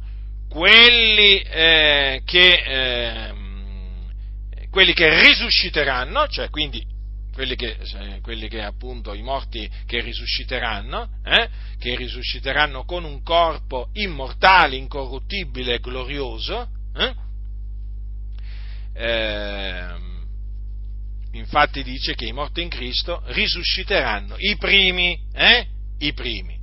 quelli 0.53 1.39
eh, 1.39 2.21
che, 2.25 2.63
eh, 2.65 3.33
quelli 4.69 4.93
che 4.93 5.21
risusciteranno, 5.21 6.27
cioè 6.27 6.49
quindi 6.49 6.85
quelli 7.33 7.55
che, 7.55 7.77
quelli 8.21 8.47
che, 8.47 8.61
appunto 8.61 9.13
i 9.13 9.23
morti 9.23 9.69
che 9.85 10.01
risusciteranno, 10.01 11.09
eh, 11.25 11.49
che 11.79 11.95
risusciteranno 11.95 12.85
con 12.85 13.03
un 13.03 13.23
corpo 13.23 13.89
immortale, 13.93 14.75
incorruttibile 14.75 15.75
e 15.75 15.79
glorioso. 15.79 16.67
Eh? 16.95 17.13
Eh, 18.95 19.95
infatti 21.31 21.81
dice 21.81 22.13
che 22.13 22.25
i 22.25 22.33
morti 22.33 22.61
in 22.61 22.69
Cristo 22.69 23.23
risusciteranno, 23.25 24.35
i 24.37 24.55
primi, 24.57 25.19
eh, 25.33 25.67
i 25.99 26.13
primi. 26.13 26.59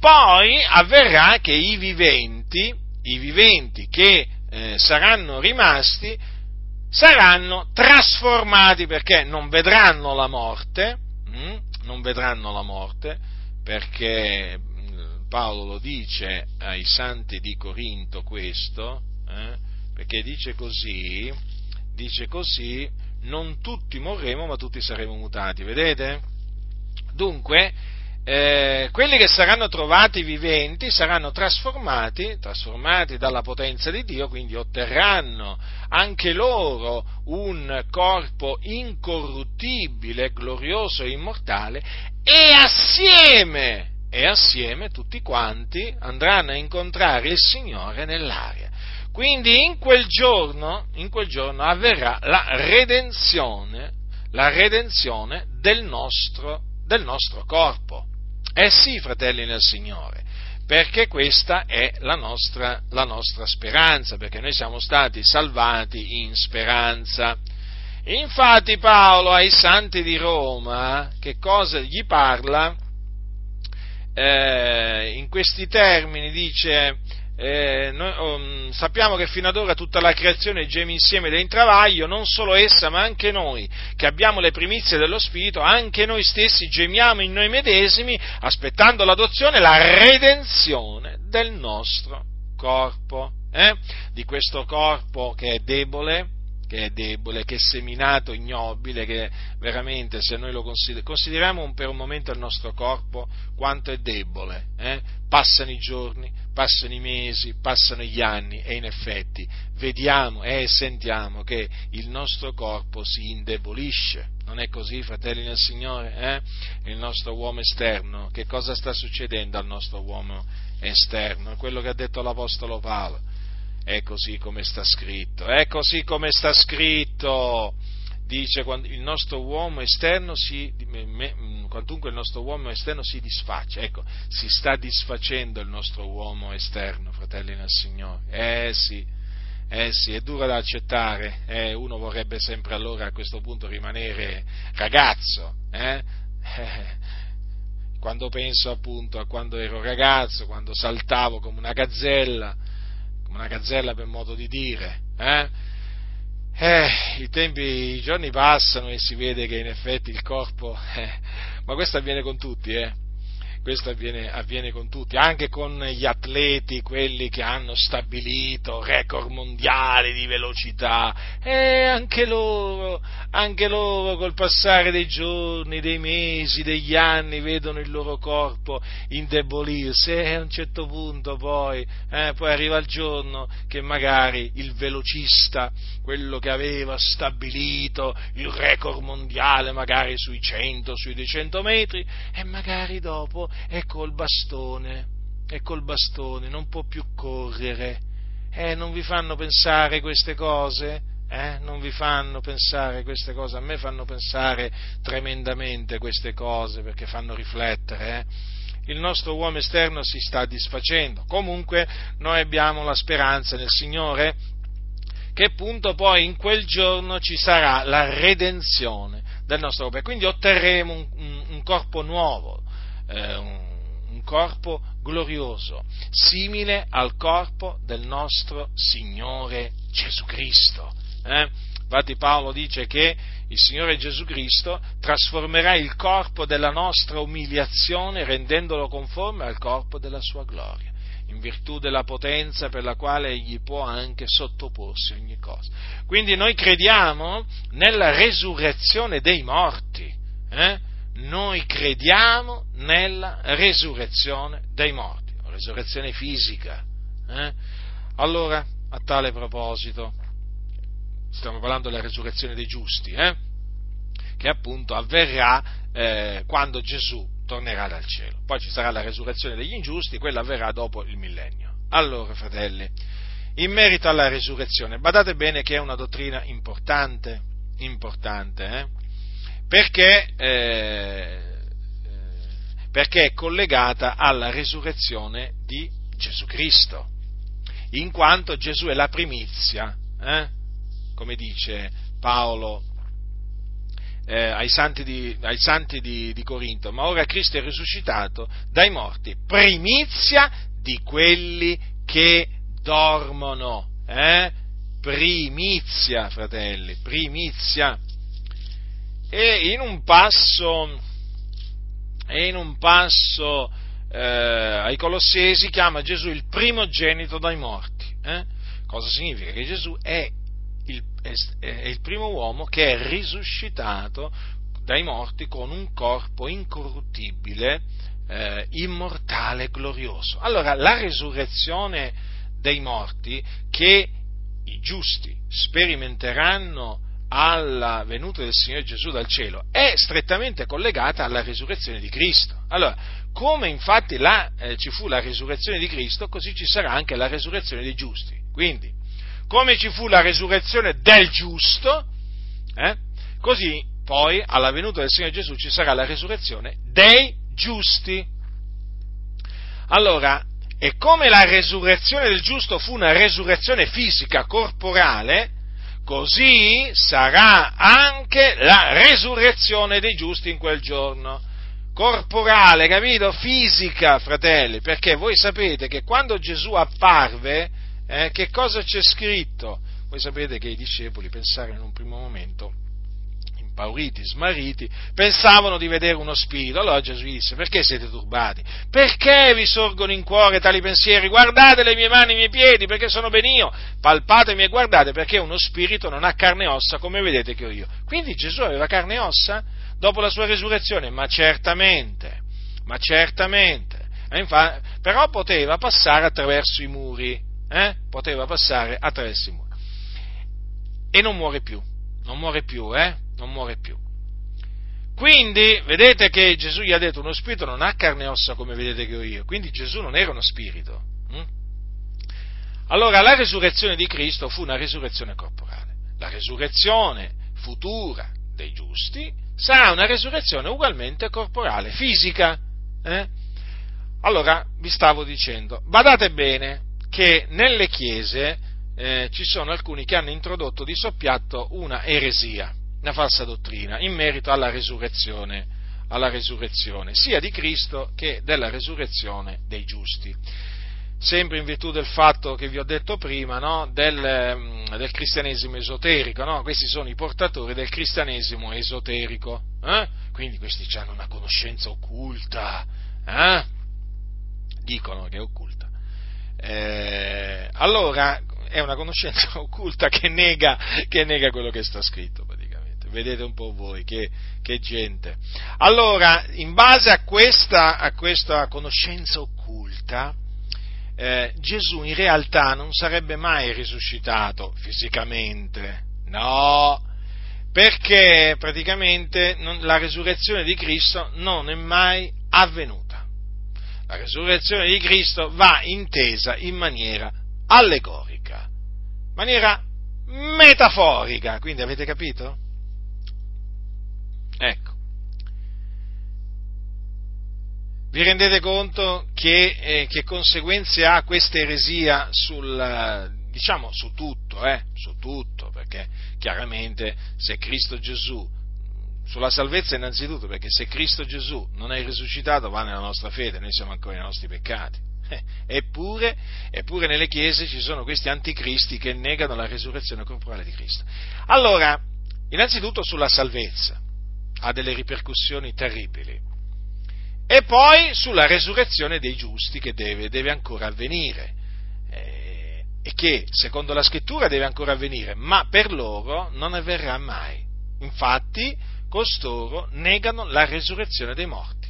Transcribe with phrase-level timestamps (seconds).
[0.00, 6.18] Poi avverrà che i viventi, i viventi che eh, saranno rimasti,
[6.90, 11.56] saranno trasformati perché non vedranno la morte, hm?
[11.84, 13.18] non vedranno la morte
[13.62, 19.56] perché mm, Paolo lo dice ai santi di Corinto questo, eh?
[19.94, 21.32] perché dice così,
[21.94, 22.88] dice così,
[23.22, 26.20] non tutti morremo ma tutti saremo mutati, vedete?
[27.12, 27.72] Dunque,
[28.22, 35.58] eh, quelli che saranno trovati viventi saranno trasformati, trasformati dalla potenza di Dio, quindi otterranno
[35.88, 41.82] anche loro un corpo incorruttibile, glorioso e immortale
[42.22, 48.68] e assieme, e assieme tutti quanti andranno a incontrare il Signore nell'aria.
[49.12, 53.92] Quindi in quel giorno, in quel giorno avverrà la redenzione,
[54.32, 58.09] la redenzione del nostro, del nostro corpo.
[58.62, 60.22] Eh sì, fratelli nel Signore,
[60.66, 67.38] perché questa è la nostra, la nostra speranza, perché noi siamo stati salvati in speranza.
[68.04, 72.76] Infatti Paolo ai santi di Roma, che cosa gli parla?
[74.12, 76.98] Eh, in questi termini dice,
[77.42, 81.38] eh, noi, um, sappiamo che fino ad ora tutta la creazione geme insieme ed è
[81.38, 83.66] in travaglio, non solo essa, ma anche noi,
[83.96, 89.58] che abbiamo le primizie dello Spirito, anche noi stessi gemiamo in noi medesimi, aspettando l'adozione
[89.58, 92.24] la redenzione del nostro
[92.58, 93.74] corpo, eh?
[94.12, 96.28] di questo corpo che è debole,
[96.68, 101.88] che è debole, che è seminato, ignobile, che veramente se noi lo consider- consideriamo per
[101.88, 103.26] un momento il nostro corpo
[103.56, 105.00] quanto è debole, eh?
[105.26, 106.30] passano i giorni,
[106.60, 112.52] passano i mesi, passano gli anni e in effetti vediamo e sentiamo che il nostro
[112.52, 114.28] corpo si indebolisce.
[114.44, 116.42] Non è così, fratelli nel Signore?
[116.84, 116.90] Eh?
[116.90, 120.44] Il nostro uomo esterno, che cosa sta succedendo al nostro uomo
[120.80, 121.56] esterno?
[121.56, 123.22] Quello che ha detto l'Apostolo Paolo
[123.82, 127.72] è così come sta scritto, è così come sta scritto.
[128.30, 130.72] Dice il nostro uomo esterno si,
[131.68, 137.10] quantunque il nostro uomo esterno si disfaccia, ecco, si sta disfacendo il nostro uomo esterno,
[137.10, 138.20] fratelli nel Signore.
[138.30, 139.04] Eh sì,
[139.68, 144.44] eh sì, è dura da accettare, eh, uno vorrebbe sempre allora a questo punto rimanere
[144.76, 146.00] ragazzo, eh?
[147.98, 152.54] Quando penso appunto a quando ero ragazzo, quando saltavo come una gazzella,
[153.24, 155.48] come una gazzella per modo di dire, eh?
[156.62, 156.90] Eh,
[157.20, 161.10] i tempi, i giorni passano e si vede che in effetti il corpo, eh,
[161.64, 162.92] ma questo avviene con tutti, eh,
[163.62, 170.14] questo avviene, avviene, con tutti, anche con gli atleti, quelli che hanno stabilito record mondiali
[170.14, 177.40] di velocità, e anche loro, anche loro col passare dei giorni, dei mesi, degli anni
[177.40, 182.86] vedono il loro corpo indebolirsi e a un certo punto poi, eh, poi arriva il
[182.86, 185.70] giorno che magari il velocista,
[186.02, 193.00] quello che aveva stabilito il record mondiale magari sui 100, sui 200 metri, e magari
[193.00, 195.06] dopo è col bastone,
[195.46, 198.00] è col bastone, non può più correre.
[198.52, 201.02] Eh, non vi fanno pensare queste cose?
[201.28, 201.58] Eh?
[201.60, 203.56] Non vi fanno pensare queste cose?
[203.56, 204.70] A me fanno pensare
[205.02, 208.18] tremendamente queste cose perché fanno riflettere.
[208.18, 208.58] Eh?
[208.86, 211.24] il nostro uomo esterno si sta disfacendo.
[211.26, 211.86] Comunque
[212.18, 214.34] noi abbiamo la speranza nel Signore
[215.32, 220.24] che appunto poi in quel giorno ci sarà la redenzione del nostro corpo e quindi
[220.24, 222.59] otterremo un, un corpo nuovo,
[223.10, 223.60] eh, un,
[224.10, 230.92] un corpo glorioso, simile al corpo del nostro Signore Gesù Cristo.
[231.24, 231.48] Eh?
[231.82, 233.16] Infatti Paolo dice che
[233.48, 240.20] il Signore Gesù Cristo trasformerà il corpo della nostra umiliazione rendendolo conforme al corpo della
[240.20, 240.92] sua gloria,
[241.26, 245.68] in virtù della potenza per la quale egli può anche sottoporsi ogni cosa.
[246.06, 250.14] Quindi noi crediamo nella resurrezione dei morti.
[250.48, 250.78] Eh?
[251.20, 256.82] Noi crediamo nella resurrezione dei morti, resurrezione fisica.
[257.28, 257.52] Eh?
[258.16, 260.12] Allora, a tale proposito,
[261.30, 263.34] stiamo parlando della resurrezione dei giusti, eh?
[264.36, 265.62] che appunto avverrà
[265.92, 268.38] eh, quando Gesù tornerà dal cielo.
[268.46, 271.74] Poi ci sarà la resurrezione degli ingiusti, quella avverrà dopo il millennio.
[271.90, 272.88] Allora, fratelli,
[273.56, 277.40] in merito alla resurrezione, badate bene che è una dottrina importante,
[277.78, 278.86] importante, eh?
[279.70, 281.38] Perché, eh,
[282.90, 287.06] perché è collegata alla resurrezione di Gesù Cristo,
[287.90, 290.48] in quanto Gesù è la primizia, eh?
[291.14, 292.82] come dice Paolo
[294.26, 298.90] eh, ai santi, di, ai santi di, di, Corinto, ma ora Cristo è risuscitato dai
[298.90, 300.50] morti, primizia
[300.82, 302.48] di quelli che
[302.82, 303.86] dormono.
[304.04, 304.50] Eh?
[305.00, 307.98] primizia, fratelli, primizia.
[309.32, 310.98] E in un passo,
[312.26, 313.72] e in un passo
[314.10, 318.06] eh, ai Colossesi chiama Gesù il primogenito dai morti.
[318.24, 318.44] Eh?
[318.88, 319.52] Cosa significa?
[319.52, 320.28] Che Gesù è
[320.86, 324.32] il, è, è il primo uomo che è risuscitato
[324.84, 327.82] dai morti con un corpo incorruttibile,
[328.26, 330.40] eh, immortale, glorioso.
[330.40, 332.12] Allora, la resurrezione
[332.60, 334.08] dei morti che
[334.64, 342.00] i giusti sperimenteranno alla venuta del Signore Gesù dal cielo è strettamente collegata alla risurrezione
[342.00, 342.64] di Cristo.
[342.68, 342.96] Allora,
[343.32, 347.28] come infatti la, eh, ci fu la risurrezione di Cristo, così ci sarà anche la
[347.28, 348.36] risurrezione dei giusti.
[348.52, 348.92] Quindi,
[349.46, 352.04] come ci fu la risurrezione del giusto,
[352.74, 352.96] eh,
[353.40, 358.26] così poi alla venuta del Signore Gesù ci sarà la risurrezione dei giusti.
[359.88, 360.44] Allora,
[360.78, 365.50] e come la resurrezione del giusto fu una resurrezione fisica, corporale,
[366.10, 371.40] così sarà anche la resurrezione dei giusti in quel giorno.
[371.94, 373.30] Corporale, capito?
[373.30, 377.70] Fisica, fratelli, perché voi sapete che quando Gesù apparve,
[378.08, 379.78] eh, che cosa c'è scritto?
[380.08, 382.72] Voi sapete che i discepoli pensarono in un primo momento
[383.80, 386.80] impauriti, smarriti, pensavano di vedere uno spirito.
[386.80, 388.62] Allora Gesù disse, perché siete turbati?
[388.90, 391.28] Perché vi sorgono in cuore tali pensieri?
[391.28, 393.72] Guardate le mie mani i miei piedi, perché sono ben io.
[394.00, 397.70] Palpatemi e guardate, perché uno spirito non ha carne e ossa, come vedete che ho
[397.70, 397.86] io.
[398.04, 399.62] Quindi Gesù aveva carne e ossa
[399.98, 401.10] dopo la sua resurrezione?
[401.10, 402.40] Ma certamente,
[402.84, 404.08] ma certamente.
[404.32, 407.94] Infatti, però poteva passare attraverso i muri, eh?
[408.10, 409.68] poteva passare attraverso i muri.
[411.12, 411.82] E non muore più,
[412.24, 413.16] non muore più, eh?
[413.40, 413.96] Non muore più.
[415.16, 418.74] Quindi, vedete che Gesù gli ha detto, uno spirito non ha carne e ossa come
[418.74, 421.02] vedete che ho io, quindi Gesù non era uno spirito.
[421.30, 421.44] Hm?
[422.88, 425.94] Allora, la resurrezione di Cristo fu una resurrezione corporale.
[426.18, 432.58] La resurrezione futura dei giusti sarà una resurrezione ugualmente corporale, fisica.
[433.02, 433.26] Eh?
[434.22, 436.80] Allora, vi stavo dicendo, badate bene
[437.10, 438.58] che nelle chiese
[438.96, 444.14] eh, ci sono alcuni che hanno introdotto di soppiatto una eresia una falsa dottrina in
[444.14, 445.66] merito alla resurrezione,
[446.08, 450.34] alla resurrezione sia di Cristo che della resurrezione dei giusti.
[451.18, 453.90] Sempre in virtù del fatto che vi ho detto prima, no?
[453.92, 456.62] del, mm, del, cristianesimo esoterico, no?
[456.62, 460.08] questi sono i portatori del cristianesimo esoterico, eh?
[460.32, 462.86] quindi questi hanno una conoscenza occulta,
[463.26, 463.64] eh?
[464.82, 465.88] dicono che è occulta.
[466.56, 468.40] Eh, allora
[468.70, 470.78] è una conoscenza occulta che nega,
[471.08, 472.44] che nega quello che sta scritto
[473.10, 474.30] vedete un po' voi che,
[474.62, 475.36] che gente.
[475.78, 480.34] Allora, in base a questa, a questa conoscenza occulta,
[481.16, 486.98] eh, Gesù in realtà non sarebbe mai risuscitato fisicamente, no,
[487.72, 493.26] perché praticamente non, la resurrezione di Cristo non è mai avvenuta.
[494.06, 497.30] La resurrezione di Cristo va intesa in maniera
[497.66, 498.68] allegorica,
[499.34, 499.80] maniera
[500.26, 502.56] metaforica, quindi avete capito?
[504.62, 504.92] Ecco.
[508.10, 514.82] Vi rendete conto che, eh, che conseguenze ha questa eresia sul, diciamo, su tutto, eh?
[514.94, 516.06] su tutto, perché
[516.38, 518.46] chiaramente se Cristo Gesù,
[519.24, 523.72] sulla salvezza innanzitutto, perché se Cristo Gesù non è risuscitato va nella nostra fede, noi
[523.72, 525.08] siamo ancora nei nostri peccati.
[525.30, 525.42] Eh,
[525.76, 526.36] eppure,
[526.70, 531.04] eppure nelle chiese ci sono questi anticristi che negano la risurrezione corporale di Cristo.
[531.46, 531.96] Allora,
[532.48, 533.99] innanzitutto sulla salvezza
[534.60, 536.38] ha delle ripercussioni terribili.
[537.46, 541.52] E poi sulla resurrezione dei giusti che deve, deve ancora avvenire
[542.10, 547.64] eh, e che secondo la scrittura deve ancora avvenire, ma per loro non avverrà mai.
[548.00, 548.76] Infatti
[549.08, 551.88] costoro negano la resurrezione dei morti,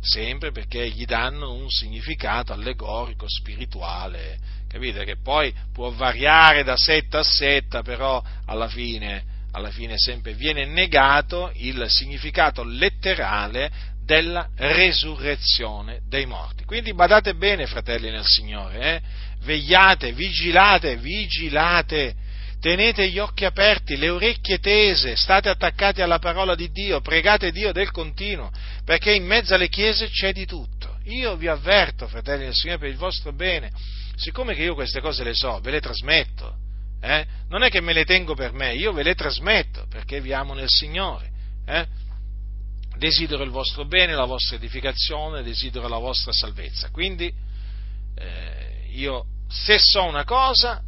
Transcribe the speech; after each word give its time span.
sempre 0.00 0.50
perché 0.50 0.88
gli 0.90 1.04
danno 1.04 1.52
un 1.52 1.70
significato 1.70 2.52
allegorico, 2.52 3.28
spirituale, 3.28 4.38
capite? 4.66 5.04
Che 5.04 5.18
poi 5.18 5.54
può 5.72 5.90
variare 5.92 6.64
da 6.64 6.76
setta 6.76 7.20
a 7.20 7.24
setta, 7.24 7.82
però 7.82 8.20
alla 8.46 8.68
fine 8.68 9.33
alla 9.54 9.70
fine 9.70 9.96
sempre 9.96 10.34
viene 10.34 10.66
negato 10.66 11.52
il 11.54 11.86
significato 11.88 12.64
letterale 12.64 13.70
della 14.04 14.48
resurrezione 14.56 16.00
dei 16.08 16.26
morti. 16.26 16.64
Quindi 16.64 16.92
badate 16.92 17.34
bene, 17.34 17.66
fratelli 17.66 18.10
nel 18.10 18.26
Signore, 18.26 18.80
eh? 18.80 19.00
vegliate, 19.44 20.12
vigilate, 20.12 20.96
vigilate, 20.96 22.14
tenete 22.60 23.08
gli 23.08 23.18
occhi 23.18 23.44
aperti, 23.44 23.96
le 23.96 24.10
orecchie 24.10 24.58
tese, 24.58 25.14
state 25.14 25.48
attaccati 25.48 26.02
alla 26.02 26.18
parola 26.18 26.56
di 26.56 26.70
Dio, 26.72 27.00
pregate 27.00 27.52
Dio 27.52 27.72
del 27.72 27.92
continuo, 27.92 28.50
perché 28.84 29.12
in 29.12 29.24
mezzo 29.24 29.54
alle 29.54 29.68
chiese 29.68 30.08
c'è 30.08 30.32
di 30.32 30.46
tutto. 30.46 30.98
Io 31.04 31.36
vi 31.36 31.46
avverto, 31.46 32.08
fratelli 32.08 32.44
del 32.44 32.54
Signore, 32.54 32.80
per 32.80 32.88
il 32.88 32.96
vostro 32.96 33.32
bene, 33.32 33.70
siccome 34.16 34.54
che 34.54 34.62
io 34.62 34.74
queste 34.74 35.00
cose 35.00 35.22
le 35.22 35.34
so, 35.34 35.60
ve 35.60 35.70
le 35.70 35.80
trasmetto, 35.80 36.63
eh? 37.04 37.26
non 37.48 37.62
è 37.62 37.68
che 37.68 37.82
me 37.82 37.92
le 37.92 38.06
tengo 38.06 38.34
per 38.34 38.52
me, 38.52 38.74
io 38.74 38.92
ve 38.92 39.02
le 39.02 39.14
trasmetto 39.14 39.86
perché 39.90 40.22
vi 40.22 40.32
amo 40.32 40.54
nel 40.54 40.70
Signore. 40.70 41.30
Eh? 41.66 41.86
Desidero 42.96 43.42
il 43.42 43.50
vostro 43.50 43.84
bene, 43.84 44.14
la 44.14 44.24
vostra 44.24 44.56
edificazione, 44.56 45.42
desidero 45.42 45.86
la 45.86 45.98
vostra 45.98 46.32
salvezza. 46.32 46.88
Quindi 46.90 47.32
eh, 48.14 48.88
io 48.92 49.26
se 49.48 49.78
so 49.78 50.04
una 50.04 50.24
cosa, 50.24 50.82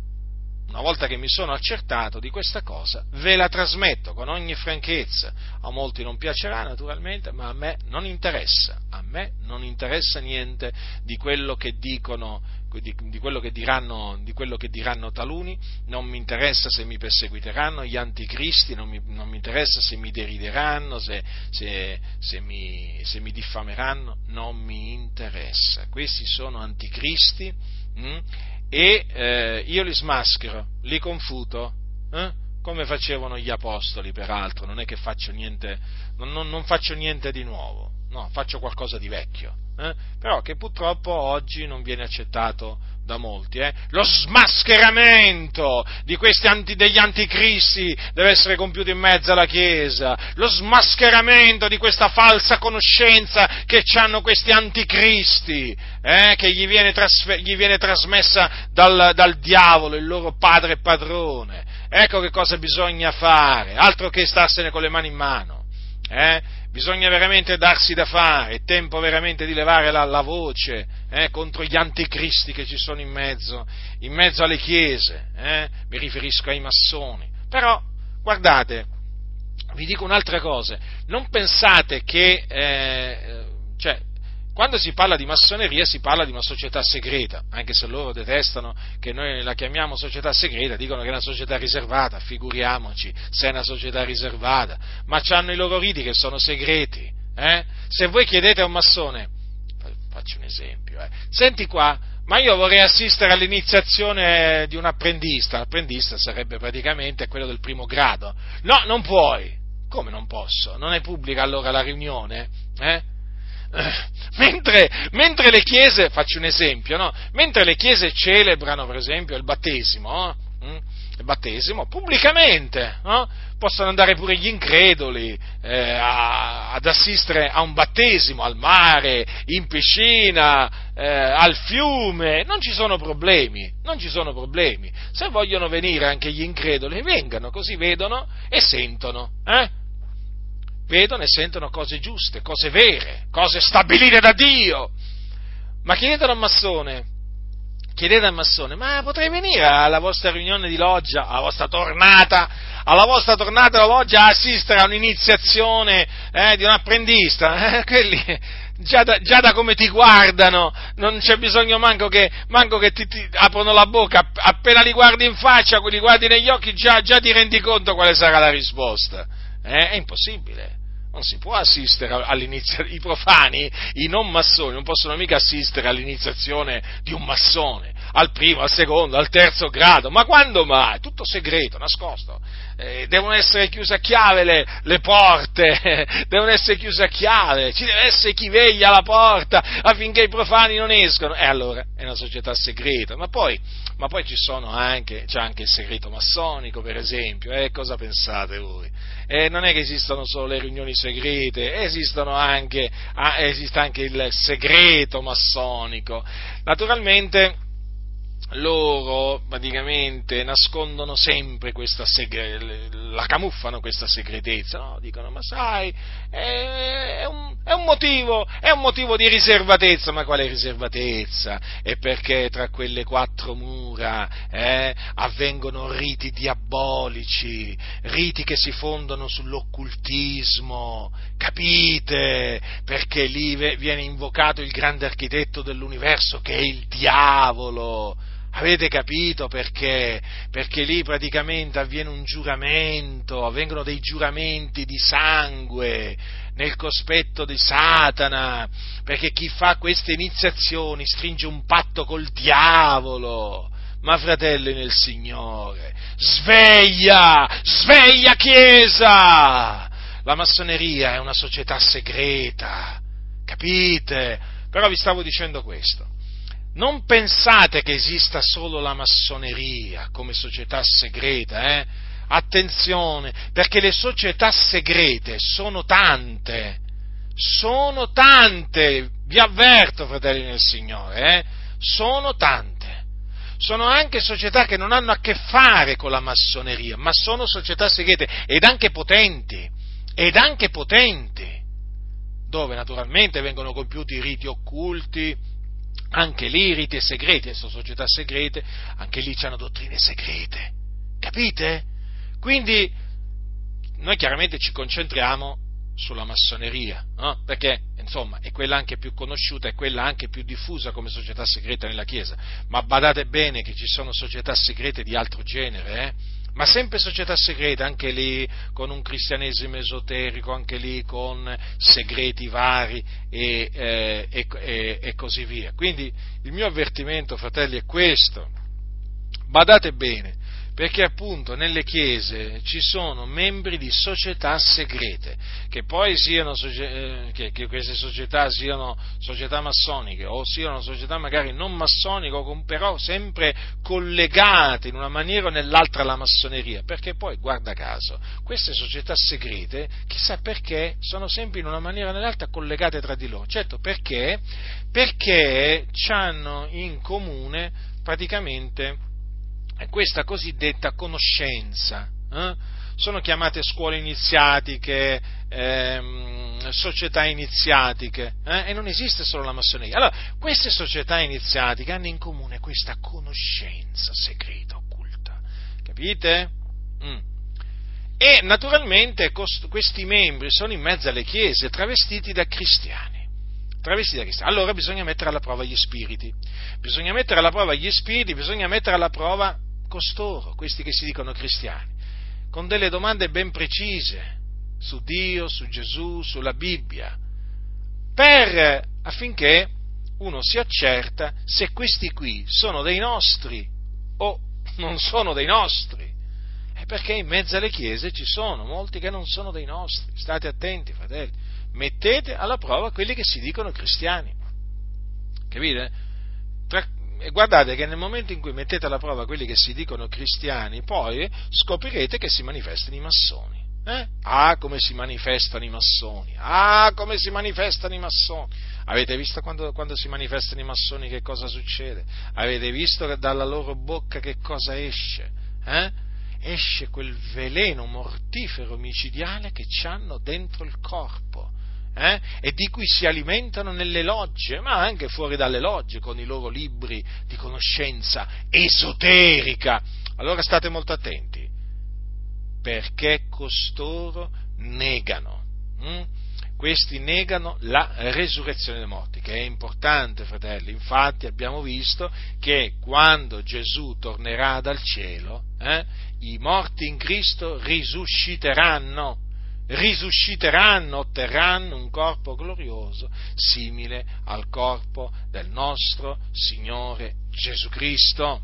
una 0.69 0.81
volta 0.81 1.07
che 1.07 1.19
mi 1.19 1.29
sono 1.29 1.53
accertato 1.53 2.19
di 2.19 2.31
questa 2.31 2.63
cosa, 2.63 3.05
ve 3.17 3.37
la 3.37 3.49
trasmetto 3.49 4.15
con 4.15 4.29
ogni 4.29 4.55
franchezza. 4.55 5.33
A 5.61 5.71
molti 5.71 6.03
non 6.03 6.17
piacerà 6.17 6.63
naturalmente, 6.63 7.31
ma 7.31 7.49
a 7.49 7.53
me 7.53 7.77
non 7.89 8.07
interessa, 8.07 8.79
a 8.91 9.03
me 9.03 9.33
non 9.43 9.63
interessa 9.63 10.19
niente 10.21 10.73
di 11.03 11.17
quello 11.17 11.57
che 11.57 11.75
dicono, 11.79 12.41
di, 12.81 12.95
di, 13.09 13.19
quello, 13.19 13.41
che 13.41 13.51
diranno, 13.51 14.19
di 14.23 14.33
quello 14.33 14.57
che 14.57 14.69
diranno 14.69 15.11
taluni, 15.11 15.59
non 15.87 16.05
mi 16.05 16.17
interessa 16.17 16.69
se 16.69 16.85
mi 16.85 16.99
perseguiteranno 16.99 17.85
gli 17.85 17.97
anticristi, 17.97 18.75
non 18.75 18.89
mi, 18.89 19.01
non 19.07 19.29
mi 19.29 19.37
interessa 19.37 19.81
se 19.81 19.97
mi 19.97 20.11
derideranno, 20.11 20.99
se, 20.99 21.23
se, 21.51 22.01
se, 22.19 22.41
mi, 22.41 23.01
se 23.05 23.21
mi 23.21 23.33
diffameranno, 23.33 24.19
non 24.29 24.57
mi 24.57 24.93
interessa. 24.93 25.87
Questi 25.89 26.27
sono 26.27 26.59
anticristi. 26.59 27.53
Hm? 27.97 28.19
e 28.69 29.07
eh, 29.09 29.65
io 29.67 29.83
li 29.83 29.95
smaschero, 29.95 30.67
li 30.83 30.99
confuto, 30.99 31.73
eh? 32.13 32.33
come 32.63 32.85
facevano 32.85 33.39
gli 33.39 33.51
apostoli 33.51 34.13
peraltro, 34.13 34.67
non 34.67 34.81
è 34.81 34.85
che 34.85 34.97
faccio 34.97 35.31
niente, 35.31 35.79
non, 36.17 36.33
non, 36.33 36.49
non 36.49 36.65
faccio 36.65 36.95
niente 36.95 37.31
di 37.31 37.45
nuovo, 37.45 37.93
no, 38.17 38.29
faccio 38.33 38.59
qualcosa 38.59 38.97
di 38.97 39.09
vecchio, 39.09 39.55
eh? 39.79 39.95
però 40.19 40.41
che 40.41 40.57
purtroppo 40.57 41.13
oggi 41.13 41.67
non 41.67 41.83
viene 41.83 42.05
accettato 42.05 42.79
da 43.05 43.19
molti. 43.19 43.59
Eh? 43.59 43.73
Lo 43.91 44.03
smascheramento 44.03 45.85
anti, 46.45 46.75
degli 46.75 46.99
anticristi 46.99 47.97
deve 48.15 48.31
essere 48.31 48.57
compiuto 48.57 48.91
in 48.91 48.99
mezzo 48.99 49.33
alla 49.33 49.45
Chiesa, 49.45 50.17
lo 50.35 50.49
smascheramento 50.49 51.69
di 51.69 51.77
questa 51.77 52.09
falsa 52.09 52.59
conoscenza 52.59 53.49
che 53.67 53.83
hanno 53.99 54.23
questi 54.23 54.51
anticristi, 54.51 55.77
eh? 56.03 56.35
che 56.37 56.53
gli 56.53 56.67
viene, 56.67 56.93
trasfer- 56.93 57.41
gli 57.41 57.55
viene 57.55 57.77
trasmessa 57.77 58.69
dal, 58.73 59.13
dal 59.15 59.39
diavolo, 59.39 59.95
il 59.95 60.07
loro 60.07 60.37
padre 60.39 60.73
e 60.73 60.81
padrone. 60.81 61.65
Ecco 61.89 62.21
che 62.21 62.31
cosa 62.31 62.57
bisogna 62.57 63.13
fare, 63.13 63.75
altro 63.77 64.09
che 64.09 64.27
starsene 64.27 64.71
con 64.71 64.81
le 64.81 64.89
mani 64.89 65.09
in 65.09 65.15
mano. 65.15 65.65
Eh? 66.09 66.41
Bisogna 66.77 67.09
veramente 67.09 67.57
darsi 67.57 67.95
da 67.95 68.05
fare, 68.05 68.57
è 68.57 68.63
tempo 68.63 69.01
veramente 69.01 69.47
di 69.47 69.55
levare 69.55 69.91
la, 69.91 70.05
la 70.05 70.21
voce 70.21 70.87
eh, 71.09 71.31
contro 71.31 71.65
gli 71.65 71.75
anticristi 71.75 72.53
che 72.53 72.67
ci 72.67 72.77
sono 72.77 73.01
in 73.01 73.09
mezzo, 73.09 73.67
in 74.01 74.13
mezzo 74.13 74.45
alle 74.45 74.59
chiese, 74.59 75.29
eh? 75.35 75.69
mi 75.89 75.97
riferisco 75.97 76.51
ai 76.51 76.61
massoni. 76.61 77.27
Però, 77.49 77.81
guardate, 78.23 78.85
vi 79.73 79.87
dico 79.87 80.05
un'altra 80.05 80.39
cosa, 80.39 80.79
non 81.07 81.31
pensate 81.31 82.03
che, 82.05 82.45
eh, 82.47 83.45
cioè, 83.79 83.99
quando 84.57 84.79
si 84.79 84.95
parla 84.95 85.17
di 85.17 85.27
massoneria 85.27 85.85
si 85.85 86.01
parla 86.01 86.25
di 86.25 86.31
una 86.31 86.41
società 86.41 86.83
segreta, 86.83 87.43
anche 87.51 87.75
se 87.75 87.87
loro 87.87 88.15
detestano 88.15 88.75
che 88.99 89.13
noi 89.13 89.43
la 89.43 89.53
chiamiamo 89.53 89.99
società 89.99 90.33
segreta, 90.33 90.77
dicono 90.77 91.03
che 91.03 91.09
è 91.09 91.11
una 91.11 91.21
società 91.21 91.59
riservata, 91.59 92.19
figuriamoci 92.21 93.13
se 93.29 93.49
è 93.49 93.51
una 93.51 93.63
società 93.63 94.03
riservata, 94.03 94.79
ma 95.05 95.21
hanno 95.29 95.53
i 95.53 95.57
loro 95.57 95.79
riti 95.79 96.03
che 96.03 96.15
sono 96.15 96.39
segreti. 96.39 97.07
Eh? 97.37 97.65
Se 97.89 98.07
voi 98.07 98.25
chiedete 98.25 98.63
a 98.63 98.65
un 98.65 98.73
massone, 98.73 99.29
faccio 100.09 100.39
un 100.39 100.45
esempio, 100.45 101.03
eh, 101.03 101.11
senti 101.29 101.67
qua, 101.67 101.99
ma 102.25 102.39
io 102.39 102.57
vorrei 102.57 102.81
assistere 102.81 103.35
all'iniziazione 103.35 104.65
di 104.69 104.77
un 104.77 104.87
apprendista, 104.87 105.59
l'apprendista 105.59 106.17
sarebbe 106.17 106.57
praticamente 106.57 107.29
quello 107.29 107.45
del 107.45 107.61
primo 107.61 107.85
grado. 107.85 108.35
No, 108.63 108.85
non 108.87 109.03
puoi. 109.03 109.55
Come 109.91 110.11
non 110.11 110.27
posso? 110.27 110.79
Non 110.79 110.95
è 110.95 111.03
pubblica 111.03 111.43
allora 111.43 111.71
la 111.71 111.83
riunione? 111.83 112.49
Eh? 112.79 113.15
Mentre, 114.37 114.91
mentre, 115.13 115.51
le 115.51 115.63
chiese, 115.63 116.11
faccio 116.11 116.39
un 116.39 116.45
esempio, 116.45 116.97
no? 116.97 117.13
mentre 117.33 117.65
le 117.65 117.75
chiese 117.75 118.13
celebrano 118.13 118.87
per 118.87 118.97
esempio 118.97 119.35
il 119.37 119.45
battesimo, 119.45 120.11
no? 120.11 120.37
Mm? 120.65 120.77
il 121.19 121.25
battesimo 121.25 121.87
pubblicamente, 121.87 122.97
no? 123.03 123.29
possono 123.59 123.89
andare 123.89 124.15
pure 124.15 124.37
gli 124.37 124.49
increduli 124.49 125.39
eh, 125.63 125.91
a, 125.93 126.73
ad 126.73 126.85
assistere 126.85 127.49
a 127.49 127.63
un 127.63 127.73
battesimo 127.73 128.43
al 128.43 128.57
mare, 128.57 129.27
in 129.47 129.67
piscina, 129.67 130.71
eh, 130.95 131.07
al 131.07 131.55
fiume, 131.57 132.43
non 132.45 132.61
ci 132.61 132.73
sono 132.73 132.99
problemi, 132.99 133.73
non 133.85 133.99
ci 133.99 134.09
sono 134.09 134.33
problemi. 134.35 134.93
Se 135.13 135.29
vogliono 135.29 135.69
venire 135.69 136.07
anche 136.07 136.31
gli 136.31 136.43
increduli, 136.43 137.01
vengano, 137.01 137.51
così 137.51 137.77
vedono 137.77 138.27
e 138.49 138.61
sentono. 138.61 139.31
Eh? 139.47 139.85
Vedono 140.87 141.23
e 141.23 141.29
sentono 141.29 141.69
cose 141.71 141.99
giuste, 141.99 142.43
cose 142.43 142.71
vere, 142.71 143.27
cose 143.31 143.61
stabilite 143.61 144.21
da 144.21 144.33
Dio. 144.33 144.91
Ma 145.85 145.95
chiedete 145.95 146.25
al 146.25 146.37
massone, 146.37 147.05
chiedete 147.95 148.27
al 148.27 148.35
massone, 148.35 148.75
ma 148.75 149.01
potrei 149.03 149.29
venire 149.29 149.65
alla 149.65 149.99
vostra 149.99 150.31
riunione 150.31 150.69
di 150.69 150.77
loggia, 150.77 151.27
alla 151.27 151.41
vostra 151.41 151.69
tornata, 151.69 152.49
alla 152.85 153.05
vostra 153.05 153.37
tornata 153.37 153.79
alla 153.79 153.95
loggia 153.95 154.25
a 154.25 154.29
assistere 154.29 154.81
a 154.81 154.85
un'iniziazione 154.85 156.07
eh, 156.33 156.57
di 156.57 156.65
un 156.65 156.71
apprendista? 156.71 157.55
Eh, 157.79 157.85
quelli, 157.85 158.23
già 158.79 159.03
da, 159.03 159.19
già 159.21 159.41
da, 159.41 159.53
come 159.53 159.75
ti 159.75 159.89
guardano, 159.89 160.73
non 160.97 161.19
c'è 161.19 161.37
bisogno 161.37 161.79
manco 161.79 162.09
che, 162.09 162.31
manco 162.49 162.79
che 162.79 162.93
ti, 162.93 163.07
ti, 163.07 163.27
aprono 163.33 163.73
la 163.73 163.87
bocca, 163.87 164.29
appena 164.35 164.83
li 164.83 164.93
guardi 164.93 165.25
in 165.25 165.35
faccia, 165.35 165.79
li 165.79 165.99
guardi 165.99 166.29
negli 166.29 166.49
occhi, 166.49 166.75
già, 166.75 167.01
già 167.01 167.19
ti 167.19 167.33
rendi 167.33 167.61
conto 167.61 167.95
quale 167.95 168.15
sarà 168.15 168.39
la 168.39 168.51
risposta. 168.51 169.27
Eh, 169.67 169.91
è 169.91 169.95
impossibile. 169.97 170.85
Non 171.11 171.23
si 171.23 171.39
può 171.39 171.55
assistere 171.55 172.13
all'iniziazione, 172.13 172.91
i 172.91 173.01
profani, 173.01 173.71
i 173.95 174.07
non 174.07 174.31
massoni, 174.31 174.75
non 174.75 174.85
possono 174.85 175.17
mica 175.17 175.37
assistere 175.37 175.89
all'iniziazione 175.89 176.83
di 177.03 177.13
un 177.13 177.25
massone, 177.25 177.93
al 178.17 178.31
primo, 178.33 178.63
al 178.63 178.71
secondo, 178.71 179.19
al 179.19 179.29
terzo 179.29 179.69
grado, 179.69 180.11
ma 180.11 180.25
quando 180.25 180.65
mai? 180.65 181.01
Tutto 181.01 181.25
segreto, 181.25 181.77
nascosto. 181.77 182.41
Eh, 182.79 183.07
devono 183.09 183.33
essere 183.33 183.69
chiuse 183.69 183.95
a 183.95 183.99
chiave 183.99 184.43
le, 184.43 184.67
le 184.83 185.01
porte, 185.01 186.07
devono 186.29 186.51
essere 186.51 186.77
chiuse 186.77 187.05
a 187.05 187.09
chiave, 187.09 187.75
ci 187.75 187.85
deve 187.85 188.05
essere 188.05 188.33
chi 188.33 188.49
veglia 188.49 188.89
alla 188.89 189.03
porta 189.03 189.63
affinché 189.83 190.23
i 190.23 190.29
profani 190.29 190.77
non 190.77 190.91
escono. 190.91 191.35
E 191.35 191.45
allora 191.45 191.85
è 191.95 192.05
una 192.05 192.15
società 192.15 192.55
segreta, 192.55 193.17
ma 193.17 193.29
poi, 193.29 193.61
ma 193.99 194.09
poi 194.09 194.25
anche, 194.65 195.25
c'è 195.27 195.39
anche 195.39 195.63
il 195.63 195.69
segreto 195.69 196.09
massonico, 196.09 196.81
per 196.81 196.97
esempio, 196.97 197.53
eh, 197.53 197.71
cosa 197.71 197.97
pensate 197.97 198.59
voi? 198.59 198.91
Eh, 199.27 199.51
non 199.51 199.65
è 199.65 199.73
che 199.73 199.81
esistono 199.81 200.25
solo 200.25 200.47
le 200.47 200.59
riunioni 200.59 200.95
segrete, 200.95 201.83
esistono 201.83 202.33
anche, 202.33 202.91
ah, 203.15 203.41
esiste 203.41 203.79
anche 203.79 204.03
il 204.03 204.29
segreto 204.31 205.21
massonico. 205.21 206.25
Naturalmente, 206.65 207.65
loro 208.51 209.43
praticamente 209.49 210.45
nascondono 210.45 211.17
sempre 211.17 211.73
questa 211.73 212.05
segre, 212.07 212.89
la 212.93 213.27
camuffano 213.27 213.81
questa 213.81 214.07
segretezza, 214.07 214.79
no? 214.79 214.99
dicono 215.01 215.31
ma 215.31 215.41
sai, 215.43 215.93
è, 216.31 217.19
è, 217.23 217.25
un, 217.27 217.57
è, 217.65 217.73
un 217.73 217.85
motivo, 217.85 218.47
è, 218.61 218.71
un, 218.71 218.81
motivo, 218.81 219.17
di 219.17 219.29
riservatezza, 219.29 220.13
ma 220.13 220.25
quale 220.25 220.47
riservatezza? 220.47 221.61
È 221.83 221.97
perché 221.97 222.49
tra 222.49 222.69
quelle 222.69 223.05
quattro 223.05 223.55
mura 223.55 224.29
eh, 224.49 224.95
avvengono 225.15 225.91
riti 225.91 226.31
diabolici, 226.31 227.77
riti 228.03 228.45
che 228.45 228.57
si 228.57 228.71
fondano 228.71 229.27
sull'occultismo, 229.27 231.13
capite? 231.37 232.61
Perché 232.85 233.25
lì 233.25 233.57
viene 233.57 234.03
invocato 234.03 234.63
il 234.63 234.71
grande 234.71 235.05
architetto 235.05 235.63
dell'universo 235.63 236.41
che 236.41 236.57
è 236.57 236.61
il 236.61 236.87
diavolo 236.87 238.17
Avete 238.59 238.89
capito 238.89 239.49
perché? 239.49 240.19
Perché 240.51 240.85
lì 240.85 241.03
praticamente 241.03 241.79
avviene 241.79 242.09
un 242.09 242.25
giuramento, 242.25 243.45
avvengono 243.45 243.83
dei 243.83 244.01
giuramenti 244.01 244.87
di 244.87 244.97
sangue 244.97 246.17
nel 246.55 246.75
cospetto 246.75 247.45
di 247.45 247.59
Satana, 247.59 248.67
perché 249.05 249.31
chi 249.31 249.51
fa 249.51 249.77
queste 249.77 250.13
iniziazioni 250.15 251.05
stringe 251.05 251.47
un 251.47 251.67
patto 251.67 252.07
col 252.07 252.29
diavolo. 252.29 253.71
Ma 254.01 254.17
fratelli 254.17 254.73
nel 254.73 254.93
Signore, 254.93 255.95
sveglia, 256.17 257.61
sveglia 257.63 258.37
Chiesa! 258.37 259.91
La 260.23 260.35
massoneria 260.35 261.13
è 261.13 261.19
una 261.19 261.35
società 261.35 261.79
segreta, 261.79 263.03
capite? 263.45 264.41
Però 264.71 264.89
vi 264.89 264.97
stavo 264.97 265.23
dicendo 265.23 265.63
questo 265.63 266.15
non 266.77 267.05
pensate 267.05 267.83
che 267.83 267.95
esista 267.95 268.41
solo 268.41 268.81
la 268.81 268.95
massoneria 268.95 270.09
come 270.13 270.33
società 270.33 270.83
segreta, 270.83 271.79
eh? 271.79 271.87
Attenzione, 272.29 273.33
perché 273.53 273.81
le 273.81 273.93
società 273.93 274.51
segrete 274.51 275.37
sono 275.39 275.85
tante, 275.85 276.79
sono 277.35 278.11
tante, 278.11 279.11
vi 279.27 279.39
avverto, 279.39 280.07
fratelli 280.07 280.43
nel 280.43 280.61
Signore, 280.61 281.39
eh? 281.39 281.45
sono 281.79 282.35
tante. 282.35 282.75
Sono 283.59 283.85
anche 283.85 284.21
società 284.21 284.67
che 284.67 284.77
non 284.77 284.93
hanno 284.93 285.13
a 285.13 285.19
che 285.19 285.35
fare 285.35 285.97
con 285.97 286.11
la 286.11 286.21
massoneria, 286.21 286.99
ma 286.99 287.11
sono 287.13 287.47
società 287.47 287.89
segrete 287.89 288.29
ed 288.45 288.63
anche 288.65 288.91
potenti, 288.91 289.67
ed 290.15 290.37
anche 290.37 290.69
potenti, 290.69 291.49
dove 292.51 292.75
naturalmente 292.75 293.41
vengono 293.41 293.73
compiuti 293.73 294.21
riti 294.21 294.47
occulti, 294.47 295.35
anche 296.11 296.49
lì 296.49 296.73
riti 296.75 296.97
e 296.97 297.01
segreti, 297.01 297.53
sono 297.55 297.71
società 297.71 298.05
segrete, 298.07 298.63
anche 298.97 299.21
lì 299.21 299.35
hanno 299.43 299.57
dottrine 299.57 299.99
segrete, 299.99 300.73
capite? 301.19 301.85
Quindi 302.41 302.91
noi 303.99 304.17
chiaramente 304.17 304.59
ci 304.59 304.73
concentriamo 304.73 305.59
sulla 305.97 306.25
massoneria, 306.25 307.03
no? 307.17 307.43
perché 307.45 307.81
insomma 307.99 308.39
è 308.41 308.53
quella 308.53 308.77
anche 308.77 308.99
più 308.99 309.15
conosciuta, 309.15 309.69
è 309.69 309.75
quella 309.75 310.05
anche 310.05 310.29
più 310.29 310.43
diffusa 310.43 310.93
come 310.93 311.09
società 311.09 311.45
segreta 311.45 311.87
nella 311.89 312.05
Chiesa, 312.05 312.37
ma 312.69 312.83
badate 312.83 313.27
bene 313.27 313.63
che 313.63 313.75
ci 313.75 313.87
sono 313.87 314.13
società 314.13 314.55
segrete 314.55 315.03
di 315.03 315.17
altro 315.17 315.43
genere, 315.43 316.07
eh? 316.07 316.15
Ma 316.57 316.65
sempre 316.65 316.99
società 316.99 317.37
segrete, 317.37 317.83
anche 317.83 318.11
lì 318.11 318.49
con 318.73 318.91
un 318.91 319.03
cristianesimo 319.03 319.77
esoterico, 319.77 320.53
anche 320.53 320.79
lì 320.79 321.03
con 321.05 321.55
segreti 321.77 322.49
vari 322.49 323.05
e, 323.29 323.71
eh, 323.73 324.29
e, 324.31 324.99
e, 325.03 325.15
così 325.15 325.45
via. 325.45 325.73
Quindi 325.75 326.11
il 326.45 326.53
mio 326.53 326.67
avvertimento, 326.67 327.37
fratelli, 327.37 327.79
è 327.79 327.85
questo. 327.85 328.49
Badate 329.49 329.93
bene, 329.93 330.35
perché 330.77 331.03
appunto 331.05 331.55
nelle 331.55 331.83
chiese 331.85 332.61
ci 332.63 332.83
sono 332.83 333.25
membri 333.25 333.79
di 333.79 333.91
società 333.91 334.59
segrete, 334.59 335.35
che 335.71 335.85
poi 335.85 336.19
siano 336.19 336.53
eh, 336.53 337.31
che, 337.33 337.51
che, 337.51 337.67
queste 337.67 337.95
società 337.95 338.51
siano 338.51 338.95
società 339.19 339.63
massoniche 339.63 340.27
o 340.27 340.43
siano 340.45 340.83
società 340.83 341.17
magari 341.17 341.55
non 341.55 341.73
massoniche, 341.73 342.37
però 342.67 342.99
sempre 342.99 343.57
collegate 343.83 344.89
in 344.89 344.97
una 344.97 345.09
maniera 345.09 345.47
o 345.47 345.51
nell'altra 345.51 346.03
alla 346.03 346.17
massoneria, 346.17 346.83
perché 346.85 347.15
poi, 347.15 347.39
guarda 347.39 347.73
caso, 347.73 348.21
queste 348.45 348.75
società 348.75 349.15
segrete, 349.17 349.89
chissà 350.07 350.37
perché, 350.43 350.97
sono 351.01 351.27
sempre 351.27 351.61
in 351.61 351.67
una 351.67 351.81
maniera 351.81 352.11
o 352.11 352.13
nell'altra 352.13 352.49
collegate 352.49 353.01
tra 353.01 353.15
di 353.15 353.29
loro. 353.29 353.47
Certo, 353.47 353.79
perché? 353.79 354.41
Perché 354.93 355.87
hanno 356.11 356.69
in 356.71 357.01
comune 357.01 357.73
praticamente 358.03 359.06
questa 359.91 360.25
cosiddetta 360.25 360.93
conoscenza. 360.93 362.09
Eh? 362.33 362.55
Sono 362.97 363.21
chiamate 363.21 363.63
scuole 363.63 363.99
iniziatiche, 363.99 365.21
ehm, 365.49 366.69
società 366.71 367.25
iniziatiche, 367.25 368.35
eh? 368.45 368.71
e 368.71 368.73
non 368.73 368.87
esiste 368.87 369.25
solo 369.25 369.45
la 369.45 369.53
massoneria. 369.53 369.97
Allora, 369.97 370.15
queste 370.39 370.71
società 370.71 371.21
iniziatiche 371.21 371.93
hanno 371.93 372.07
in 372.07 372.19
comune 372.19 372.59
questa 372.59 372.97
conoscenza 373.01 374.13
segreta, 374.15 374.77
occulta, 374.77 375.39
capite? 375.83 376.49
Mm. 377.05 377.19
E 378.19 378.41
naturalmente 378.43 379.31
cost- 379.31 379.69
questi 379.69 380.07
membri 380.07 380.51
sono 380.51 380.73
in 380.73 380.81
mezzo 380.81 381.11
alle 381.11 381.23
chiese 381.23 381.69
travestiti 381.69 382.33
da 382.33 382.47
cristiani 382.47 383.17
travestiti 383.87 384.17
da 384.17 384.23
cristiani. 384.25 384.51
Allora 384.51 384.75
bisogna 384.75 385.05
mettere 385.05 385.31
alla 385.31 385.39
prova 385.39 385.63
gli 385.63 385.77
spiriti, 385.77 386.33
bisogna 386.81 387.13
mettere 387.13 387.39
alla 387.39 387.51
prova 387.51 387.73
gli 387.73 387.89
spiriti, 387.91 388.35
bisogna 388.35 388.67
mettere 388.67 388.97
alla 388.97 389.11
prova 389.11 389.57
costoro, 389.97 390.55
questi 390.55 390.83
che 390.83 390.93
si 390.93 391.07
dicono 391.07 391.33
cristiani, 391.33 391.91
con 392.51 392.69
delle 392.69 392.91
domande 392.91 393.31
ben 393.31 393.51
precise 393.51 394.37
su 394.79 395.03
Dio, 395.03 395.49
su 395.49 395.67
Gesù, 395.69 396.21
sulla 396.21 396.53
Bibbia, 396.53 397.17
per, 398.15 398.85
affinché 399.03 399.71
uno 400.19 400.41
si 400.43 400.59
accerta 400.59 401.33
se 401.47 401.73
questi 401.73 402.11
qui 402.11 402.45
sono 402.47 402.83
dei 402.83 402.99
nostri 402.99 403.67
o 404.19 404.39
non 404.77 404.99
sono 404.99 405.33
dei 405.33 405.47
nostri. 405.47 406.13
È 406.75 406.85
perché 406.85 407.15
in 407.15 407.27
mezzo 407.27 407.57
alle 407.57 407.71
chiese 407.71 408.13
ci 408.13 408.27
sono 408.27 408.67
molti 408.67 409.01
che 409.01 409.09
non 409.09 409.25
sono 409.25 409.51
dei 409.51 409.65
nostri. 409.65 410.13
State 410.15 410.47
attenti, 410.47 410.93
fratelli. 410.93 411.33
Mettete 411.73 412.35
alla 412.35 412.59
prova 412.59 412.93
quelli 412.93 413.15
che 413.15 413.25
si 413.25 413.41
dicono 413.41 413.71
cristiani. 413.71 414.31
Capite? 415.49 415.91
E 417.19 417.31
guardate 417.31 417.75
che 417.75 417.87
nel 417.87 417.97
momento 417.97 418.33
in 418.33 418.41
cui 418.41 418.53
mettete 418.53 418.87
alla 418.87 418.99
prova 418.99 419.27
quelli 419.27 419.47
che 419.47 419.57
si 419.57 419.73
dicono 419.75 420.09
cristiani, 420.09 420.83
poi 420.83 421.29
scoprirete 421.51 422.19
che 422.19 422.29
si 422.29 422.43
manifestano 422.43 422.97
i 422.97 423.01
massoni. 423.01 423.65
Eh? 423.85 424.07
Ah, 424.23 424.57
come 424.59 424.79
si 424.81 424.95
manifestano 424.95 425.65
i 425.65 425.69
massoni! 425.69 426.35
Ah, 426.37 426.91
come 426.93 427.19
si 427.19 427.31
manifestano 427.31 427.95
i 427.95 428.01
massoni! 428.01 428.53
Avete 428.87 429.17
visto 429.17 429.41
quando, 429.41 429.71
quando, 429.71 429.95
si 429.95 430.09
manifestano 430.09 430.61
i 430.61 430.65
massoni 430.65 431.09
che 431.09 431.23
cosa 431.23 431.47
succede? 431.47 432.05
Avete 432.35 432.73
visto 432.73 433.07
che 433.07 433.17
dalla 433.17 433.45
loro 433.45 433.77
bocca 433.77 434.19
che 434.19 434.39
cosa 434.43 434.77
esce? 434.77 435.31
Eh? 435.65 435.93
Esce 436.41 436.89
quel 436.89 437.15
veleno 437.33 437.87
mortifero 437.87 438.77
micidiale 438.77 439.53
che 439.53 439.67
hanno 439.85 440.19
dentro 440.19 440.65
il 440.65 440.79
corpo 440.81 441.53
eh? 441.97 442.21
e 442.41 442.53
di 442.53 442.69
cui 442.69 442.87
si 442.87 443.07
alimentano 443.07 443.73
nelle 443.73 444.03
logge, 444.03 444.61
ma 444.61 444.75
anche 444.75 445.09
fuori 445.09 445.37
dalle 445.37 445.61
logge 445.61 445.99
con 445.99 446.19
i 446.19 446.25
loro 446.25 446.49
libri 446.49 447.03
di 447.27 447.37
conoscenza 447.37 448.29
esoterica. 448.51 449.83
Allora 450.17 450.43
state 450.43 450.69
molto 450.69 450.93
attenti, 450.93 451.49
perché 452.63 453.23
costoro 453.31 454.31
negano. 454.59 455.45
Hm? 455.81 456.03
Questi 456.57 456.99
negano 456.99 457.59
la 457.61 457.91
resurrezione 457.97 458.79
dei 458.79 458.89
morti, 458.89 459.21
che 459.21 459.35
è 459.35 459.41
importante, 459.41 460.25
fratelli. 460.25 460.71
Infatti 460.71 461.27
abbiamo 461.27 461.61
visto 461.61 462.11
che 462.41 462.75
quando 462.81 463.43
Gesù 463.43 463.97
tornerà 463.99 464.61
dal 464.63 464.81
cielo, 464.83 465.45
eh, 465.59 465.85
i 466.21 466.39
morti 466.39 466.87
in 466.87 466.97
Cristo 466.97 467.59
risusciteranno 467.63 469.19
risusciteranno, 469.69 470.99
otterranno 470.99 471.77
un 471.77 471.91
corpo 471.91 472.35
glorioso 472.35 473.11
simile 473.35 474.05
al 474.25 474.49
corpo 474.49 475.13
del 475.31 475.49
nostro 475.49 476.19
Signore 476.33 477.15
Gesù 477.31 477.69
Cristo. 477.69 478.43